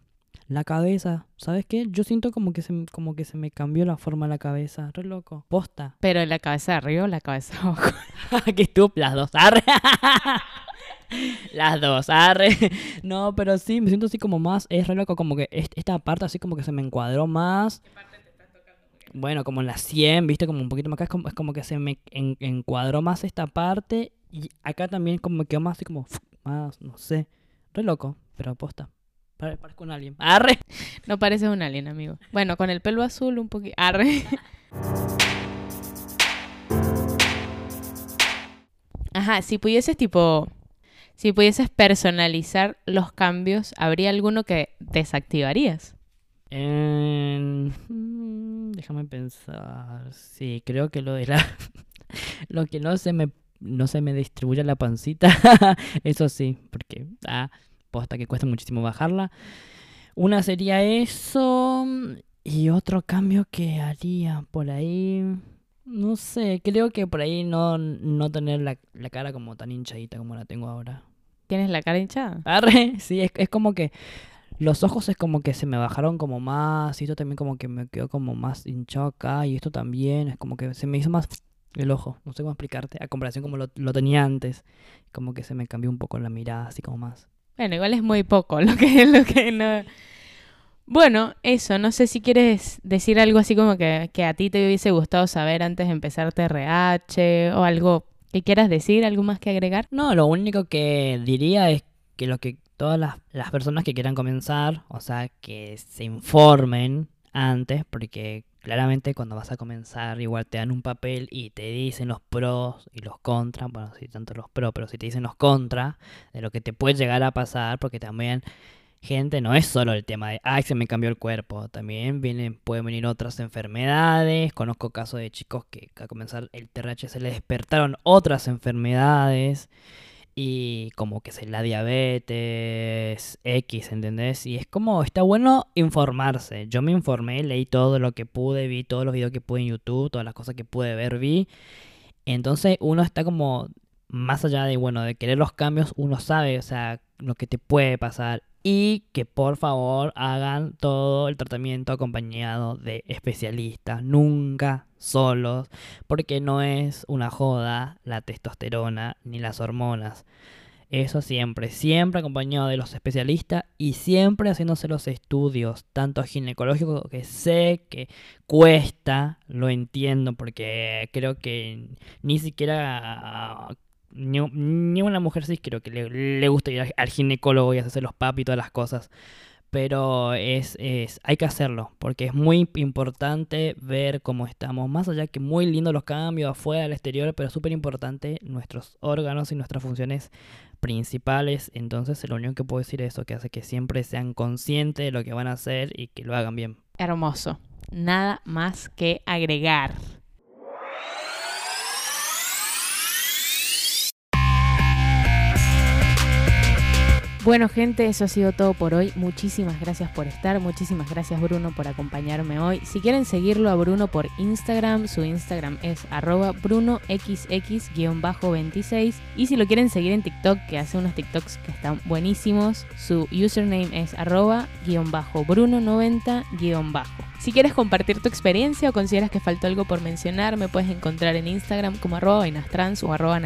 la 0.53 0.64
cabeza, 0.64 1.26
¿sabes 1.36 1.66
qué? 1.66 1.86
Yo 1.90 2.05
siento 2.05 2.32
como 2.32 2.53
que 2.53 2.62
se, 2.62 2.86
como 2.90 3.14
que 3.14 3.24
se 3.24 3.36
me 3.36 3.50
cambió 3.50 3.84
la 3.84 3.96
forma 3.96 4.26
de 4.26 4.30
la 4.30 4.38
cabeza, 4.38 4.90
re 4.92 5.05
loco. 5.05 5.44
Posta. 5.48 5.96
Pero 6.00 6.24
la 6.26 6.38
cabeza 6.38 6.72
de 6.72 6.78
arriba 6.78 7.05
o 7.05 7.07
la 7.07 7.20
cabeza 7.20 7.55
de 7.55 7.61
abajo. 7.61 7.90
Qué 8.57 8.62
estúpido, 8.62 9.07
las 9.07 9.14
dos, 9.14 9.30
arre. 9.34 9.62
las 11.53 11.80
dos, 11.80 12.11
arre. 12.11 12.57
No, 13.03 13.34
pero 13.34 13.59
sí, 13.59 13.80
me 13.80 13.88
siento 13.88 14.07
así 14.07 14.18
como 14.18 14.38
más, 14.38 14.66
es 14.70 14.86
re 14.86 14.94
loco, 14.94 15.16
como 15.16 15.36
que 15.36 15.48
esta 15.50 15.98
parte 15.98 16.24
así 16.24 16.38
como 16.38 16.57
que 16.57 16.62
se 16.62 16.72
me 16.72 16.82
encuadró 16.82 17.26
más. 17.26 17.80
¿Qué 17.80 17.90
parte 17.90 18.18
te 18.18 18.30
estás 18.30 18.53
tocando? 18.53 18.80
Bueno, 19.14 19.44
como 19.44 19.61
en 19.61 19.66
la 19.66 19.76
100, 19.76 20.26
viste, 20.26 20.46
como 20.46 20.61
un 20.61 20.68
poquito 20.68 20.88
más 20.88 20.96
acá, 20.96 21.05
es 21.05 21.11
como, 21.11 21.28
es 21.28 21.34
como 21.34 21.53
que 21.53 21.64
se 21.64 21.78
me 21.78 21.98
encuadró 22.40 23.03
más 23.03 23.24
esta 23.24 23.46
parte. 23.46 24.12
Y 24.30 24.48
acá 24.62 24.88
también 24.88 25.18
como 25.18 25.36
me 25.36 25.46
quedó 25.46 25.61
más 25.61 25.76
así 25.76 25.84
como, 25.84 26.07
más, 26.44 26.80
no 26.80 26.96
sé, 26.96 27.26
re 27.74 27.82
loco, 27.82 28.16
pero 28.36 28.55
posta. 28.55 28.88
Parezco 29.43 29.82
un 29.82 29.90
alien. 29.90 30.14
Arre. 30.18 30.59
No 31.07 31.18
pareces 31.18 31.49
un 31.49 31.62
alien, 31.62 31.88
amigo. 31.88 32.16
Bueno, 32.30 32.57
con 32.57 32.70
el 32.70 32.80
pelo 32.80 33.03
azul 33.03 33.40
un 33.40 33.49
poquito. 33.49 33.74
Arre. 33.76 34.22
Ajá, 39.12 39.43
si 39.43 39.59
pudieses 39.59 39.97
tipo... 39.97 40.47
Si 41.16 41.32
pudieses 41.32 41.68
personalizar 41.68 42.78
los 42.86 43.11
cambios, 43.12 43.74
¿habría 43.76 44.11
alguno 44.11 44.45
que 44.45 44.70
desactivarías? 44.78 45.97
Mm, 46.51 47.68
déjame 48.72 49.05
pensar. 49.05 50.12
Sí, 50.12 50.62
creo 50.64 50.90
que 50.90 51.03
lo 51.03 51.14
de 51.14 51.26
la... 51.26 51.45
lo 52.49 52.66
que 52.66 52.78
no 52.78 52.97
se 52.97 53.12
me 53.12 53.28
no 53.59 53.86
se 53.86 54.01
me 54.01 54.12
distribuye 54.12 54.64
la 54.64 54.76
pancita. 54.76 55.28
Eso 56.05 56.28
sí, 56.28 56.59
porque 56.70 57.07
ah, 57.26 57.51
posta 57.93 58.18
que 58.18 58.26
cuesta 58.26 58.47
muchísimo 58.47 58.82
bajarla. 58.82 59.30
Una 60.16 60.43
sería 60.43 60.82
eso. 60.82 61.86
Y 62.43 62.70
otro 62.70 63.03
cambio 63.03 63.47
que 63.51 63.80
haría 63.80 64.45
por 64.51 64.70
ahí. 64.70 65.22
No 65.84 66.16
sé, 66.16 66.61
creo 66.64 66.90
que 66.90 67.07
por 67.07 67.20
ahí 67.20 67.45
no, 67.45 67.78
no 67.78 68.30
tener 68.30 68.61
la, 68.61 68.76
cara 69.11 69.32
como 69.32 69.57
tan 69.57 69.70
hinchadita 69.70 70.18
como 70.18 70.34
la 70.34 70.45
tengo 70.45 70.68
ahora. 70.68 71.03
¿Tienes 71.47 71.70
la 71.70 71.82
cara 71.82 71.99
hinchada? 71.99 72.40
Arre, 72.45 72.95
sí, 72.99 73.20
es, 73.20 73.30
es 73.34 73.49
como 73.49 73.74
que 73.74 73.93
los 74.59 74.84
ojos 74.84 75.09
es 75.09 75.16
como 75.16 75.43
que 75.43 75.55
se 75.55 75.66
me 75.66 75.76
bajaron 75.76 76.18
como 76.18 76.40
más. 76.40 77.01
Y 77.01 77.05
esto 77.05 77.16
también 77.16 77.36
como 77.36 77.57
que 77.57 77.68
me 77.68 77.88
quedó 77.88 78.09
como 78.09 78.34
más 78.34 78.66
hinchado 78.66 79.07
acá. 79.07 79.47
Y 79.47 79.57
esto 79.57 79.70
también 79.70 80.28
es 80.28 80.36
como 80.36 80.57
que 80.57 80.74
se 80.74 80.86
me 80.86 80.99
hizo 80.99 81.11
más 81.11 81.28
el 81.74 81.90
ojo. 81.90 82.18
No 82.24 82.32
sé 82.32 82.43
cómo 82.43 82.53
explicarte. 82.53 82.99
A 83.03 83.09
comparación 83.09 83.43
como 83.43 83.57
lo, 83.57 83.68
lo 83.74 83.93
tenía 83.93 84.24
antes. 84.24 84.64
Como 85.12 85.34
que 85.34 85.43
se 85.43 85.55
me 85.55 85.66
cambió 85.66 85.90
un 85.90 85.99
poco 85.99 86.18
la 86.18 86.30
mirada, 86.30 86.68
así 86.68 86.82
como 86.82 86.99
más. 86.99 87.28
Bueno, 87.57 87.74
igual 87.74 87.94
es 87.94 88.03
muy 88.03 88.22
poco 88.22 88.61
lo 88.61 88.76
que, 88.76 89.07
lo 89.07 89.24
que 89.24 89.53
no... 89.53 89.82
Bueno, 90.84 91.34
eso, 91.42 91.78
no 91.78 91.92
sé 91.92 92.07
si 92.07 92.20
quieres 92.20 92.80
decir 92.82 93.18
algo 93.20 93.38
así 93.38 93.55
como 93.55 93.78
que, 93.78 94.11
que 94.12 94.24
a 94.24 94.34
ti 94.34 94.50
te 94.50 94.66
hubiese 94.66 94.90
gustado 94.90 95.26
saber 95.26 95.62
antes 95.62 95.86
de 95.86 95.92
empezar 95.92 96.32
TRH 96.32 97.55
o 97.57 97.64
algo 97.64 98.05
que 98.32 98.42
quieras 98.42 98.68
decir, 98.68 99.05
algo 99.05 99.22
más 99.22 99.38
que 99.38 99.50
agregar. 99.50 99.86
No, 99.90 100.14
lo 100.14 100.26
único 100.26 100.64
que 100.64 101.20
diría 101.24 101.70
es 101.70 101.84
que 102.16 102.26
lo 102.26 102.38
que 102.38 102.57
todas 102.76 102.98
las, 102.98 103.16
las 103.30 103.50
personas 103.50 103.84
que 103.84 103.94
quieran 103.94 104.14
comenzar, 104.14 104.82
o 104.88 105.00
sea, 105.00 105.28
que 105.40 105.78
se 105.78 106.05
informen 106.05 107.09
antes, 107.32 107.84
porque 107.88 108.44
claramente 108.62 109.14
cuando 109.14 109.36
vas 109.36 109.52
a 109.52 109.56
comenzar 109.56 110.20
igual 110.20 110.46
te 110.46 110.58
dan 110.58 110.70
un 110.70 110.82
papel 110.82 111.28
y 111.30 111.50
te 111.50 111.70
dicen 111.70 112.08
los 112.08 112.20
pros 112.20 112.88
y 112.92 113.00
los 113.00 113.18
contras, 113.18 113.70
bueno, 113.70 113.92
si 113.98 114.08
tanto 114.08 114.34
los 114.34 114.48
pros, 114.48 114.72
pero 114.74 114.88
si 114.88 114.98
te 114.98 115.06
dicen 115.06 115.24
los 115.24 115.34
contras 115.34 115.96
de 116.32 116.40
lo 116.40 116.50
que 116.50 116.60
te 116.60 116.72
puede 116.72 116.94
llegar 116.94 117.22
a 117.22 117.32
pasar, 117.32 117.78
porque 117.78 118.00
también 118.00 118.42
gente 119.02 119.40
no 119.40 119.54
es 119.54 119.66
solo 119.66 119.92
el 119.92 120.04
tema 120.04 120.30
de, 120.30 120.40
ay, 120.44 120.62
se 120.62 120.76
me 120.76 120.86
cambió 120.86 121.10
el 121.10 121.16
cuerpo, 121.16 121.68
también 121.68 122.20
vienen, 122.20 122.54
pueden 122.62 122.84
venir 122.84 123.04
otras 123.04 123.40
enfermedades, 123.40 124.52
conozco 124.52 124.90
casos 124.90 125.18
de 125.18 125.30
chicos 125.30 125.64
que 125.70 125.90
a 125.96 126.06
comenzar 126.06 126.48
el 126.52 126.68
TRH 126.68 127.08
se 127.08 127.20
les 127.20 127.32
despertaron 127.32 127.96
otras 128.04 128.46
enfermedades 128.46 129.68
y 130.35 130.91
como 130.97 131.20
que 131.20 131.30
es 131.30 131.49
la 131.49 131.62
diabetes 131.62 133.39
X, 133.45 133.93
¿entendés? 133.93 134.47
Y 134.47 134.57
es 134.57 134.66
como, 134.66 135.03
está 135.03 135.22
bueno 135.22 135.68
informarse. 135.74 136.68
Yo 136.68 136.83
me 136.83 136.93
informé, 136.93 137.43
leí 137.43 137.66
todo 137.66 137.99
lo 137.99 138.12
que 138.12 138.26
pude, 138.26 138.66
vi 138.68 138.85
todos 138.85 139.05
los 139.05 139.14
videos 139.14 139.33
que 139.33 139.41
pude 139.41 139.62
en 139.62 139.68
YouTube, 139.68 140.11
todas 140.11 140.24
las 140.24 140.35
cosas 140.35 140.55
que 140.55 140.64
pude 140.64 140.95
ver, 140.95 141.18
vi. 141.18 141.49
Entonces 142.26 142.76
uno 142.80 143.03
está 143.03 143.24
como, 143.24 143.68
más 144.09 144.45
allá 144.45 144.64
de, 144.64 144.76
bueno, 144.76 145.03
de 145.03 145.14
querer 145.16 145.39
los 145.39 145.53
cambios, 145.53 145.93
uno 145.97 146.20
sabe, 146.20 146.59
o 146.59 146.62
sea, 146.62 147.01
lo 147.18 147.35
que 147.35 147.47
te 147.47 147.59
puede 147.59 147.99
pasar 147.99 148.43
y 148.62 149.04
que 149.12 149.24
por 149.24 149.56
favor 149.56 150.12
hagan 150.14 150.74
todo 150.74 151.28
el 151.28 151.36
tratamiento 151.36 151.92
acompañado 151.92 152.76
de 152.76 153.04
especialistas, 153.06 154.02
nunca 154.02 154.86
solos, 154.98 155.68
porque 156.06 156.40
no 156.40 156.62
es 156.62 157.04
una 157.08 157.30
joda 157.30 157.98
la 158.04 158.20
testosterona 158.20 159.16
ni 159.24 159.40
las 159.40 159.60
hormonas. 159.60 160.24
Eso 160.90 161.22
siempre, 161.22 161.70
siempre 161.70 162.20
acompañado 162.20 162.68
de 162.68 162.76
los 162.76 162.92
especialistas 162.92 163.64
y 163.78 163.94
siempre 163.94 164.50
haciéndose 164.50 164.88
los 164.88 165.08
estudios, 165.08 165.86
tanto 165.94 166.22
ginecológicos 166.22 167.04
que 167.10 167.24
sé 167.24 167.86
que 167.88 168.08
cuesta, 168.46 169.38
lo 169.48 169.70
entiendo, 169.70 170.34
porque 170.34 171.08
creo 171.10 171.38
que 171.38 171.88
ni 172.20 172.38
siquiera 172.38 173.68
ni, 174.12 174.40
una 175.02 175.20
mujer 175.20 175.44
sí 175.44 175.58
creo 175.58 175.80
que 175.80 175.90
le, 175.90 176.10
le 176.10 176.48
gusta 176.48 176.70
ir 176.70 176.92
al 176.96 177.08
ginecólogo 177.08 177.74
y 177.74 177.78
hacerse 177.78 178.00
los 178.00 178.12
papi 178.12 178.42
y 178.42 178.44
todas 178.44 178.58
las 178.58 178.70
cosas. 178.70 179.10
Pero 179.72 180.34
es, 180.34 180.76
es, 180.78 181.18
hay 181.24 181.38
que 181.38 181.46
hacerlo, 181.46 181.92
porque 181.98 182.26
es 182.26 182.34
muy 182.34 182.68
importante 182.74 183.74
ver 183.80 184.20
cómo 184.20 184.46
estamos. 184.46 184.86
Más 184.90 185.08
allá 185.08 185.26
que 185.26 185.40
muy 185.40 185.64
lindo 185.64 185.94
los 185.94 186.04
cambios 186.04 186.50
afuera, 186.50 186.84
al 186.84 186.92
exterior, 186.92 187.32
pero 187.32 187.48
súper 187.48 187.72
importante 187.72 188.38
nuestros 188.42 188.98
órganos 189.00 189.50
y 189.50 189.54
nuestras 189.54 189.82
funciones 189.82 190.30
principales. 190.80 191.70
Entonces, 191.72 192.28
lo 192.28 192.36
único 192.36 192.52
que 192.52 192.64
puedo 192.64 192.80
decir 192.80 193.00
es 193.00 193.14
eso, 193.14 193.24
que 193.24 193.32
hace 193.32 193.48
que 193.48 193.62
siempre 193.62 194.04
sean 194.04 194.34
conscientes 194.34 195.06
de 195.06 195.10
lo 195.10 195.24
que 195.24 195.32
van 195.32 195.46
a 195.46 195.52
hacer 195.52 195.98
y 195.98 196.08
que 196.08 196.22
lo 196.22 196.36
hagan 196.36 196.54
bien. 196.54 196.76
Hermoso. 196.98 197.58
Nada 197.90 198.42
más 198.44 198.90
que 198.90 199.22
agregar. 199.24 199.94
Bueno 207.45 207.68
gente, 207.68 208.07
eso 208.07 208.24
ha 208.24 208.28
sido 208.28 208.53
todo 208.53 208.72
por 208.72 208.95
hoy. 208.95 209.12
Muchísimas 209.16 209.80
gracias 209.80 210.09
por 210.12 210.28
estar, 210.28 210.61
muchísimas 210.61 211.11
gracias 211.11 211.40
Bruno 211.40 211.72
por 211.74 211.88
acompañarme 211.88 212.61
hoy. 212.61 212.80
Si 212.84 213.01
quieren 213.01 213.24
seguirlo 213.24 213.68
a 213.68 213.74
Bruno 213.74 214.07
por 214.07 214.28
Instagram, 214.38 215.09
su 215.09 215.24
Instagram 215.24 215.76
es 215.82 216.07
arroba 216.11 216.53
brunoxx-26 216.53 219.14
y 219.36 219.49
si 219.49 219.57
lo 219.57 219.66
quieren 219.66 219.90
seguir 219.90 220.12
en 220.12 220.22
TikTok, 220.22 220.57
que 220.70 220.78
hace 220.78 220.99
unos 220.99 221.16
TikToks 221.16 221.59
que 221.59 221.72
están 221.72 222.01
buenísimos, 222.05 222.86
su 222.97 223.26
username 223.32 223.88
es 223.93 224.14
arroba 224.14 224.68
bruno90 224.86 226.45
Si 227.40 227.51
quieres 227.51 227.72
compartir 227.72 228.22
tu 228.22 228.28
experiencia 228.28 228.88
o 228.88 228.93
consideras 228.93 229.32
que 229.32 229.40
faltó 229.40 229.66
algo 229.66 229.84
por 229.84 230.01
mencionar, 230.01 230.57
me 230.57 230.68
puedes 230.68 230.90
encontrar 230.90 231.34
en 231.34 231.49
Instagram 231.49 231.99
como 231.99 232.14
arroba 232.14 232.47
o 233.03 233.12
arroba. 233.12 233.40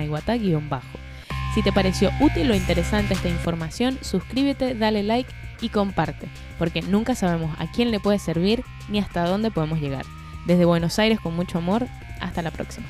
Si 1.56 1.62
te 1.62 1.72
pareció 1.72 2.10
útil 2.20 2.50
o 2.50 2.54
interesante 2.54 3.14
esta 3.14 3.30
información, 3.30 3.96
suscríbete, 4.02 4.74
dale 4.74 5.02
like 5.02 5.32
y 5.62 5.70
comparte, 5.70 6.28
porque 6.58 6.82
nunca 6.82 7.14
sabemos 7.14 7.56
a 7.58 7.66
quién 7.72 7.90
le 7.90 7.98
puede 7.98 8.18
servir 8.18 8.62
ni 8.90 8.98
hasta 8.98 9.24
dónde 9.24 9.50
podemos 9.50 9.80
llegar. 9.80 10.04
Desde 10.44 10.66
Buenos 10.66 10.98
Aires 10.98 11.18
con 11.18 11.34
mucho 11.34 11.56
amor. 11.56 11.86
Hasta 12.20 12.42
la 12.42 12.50
próxima. 12.50 12.84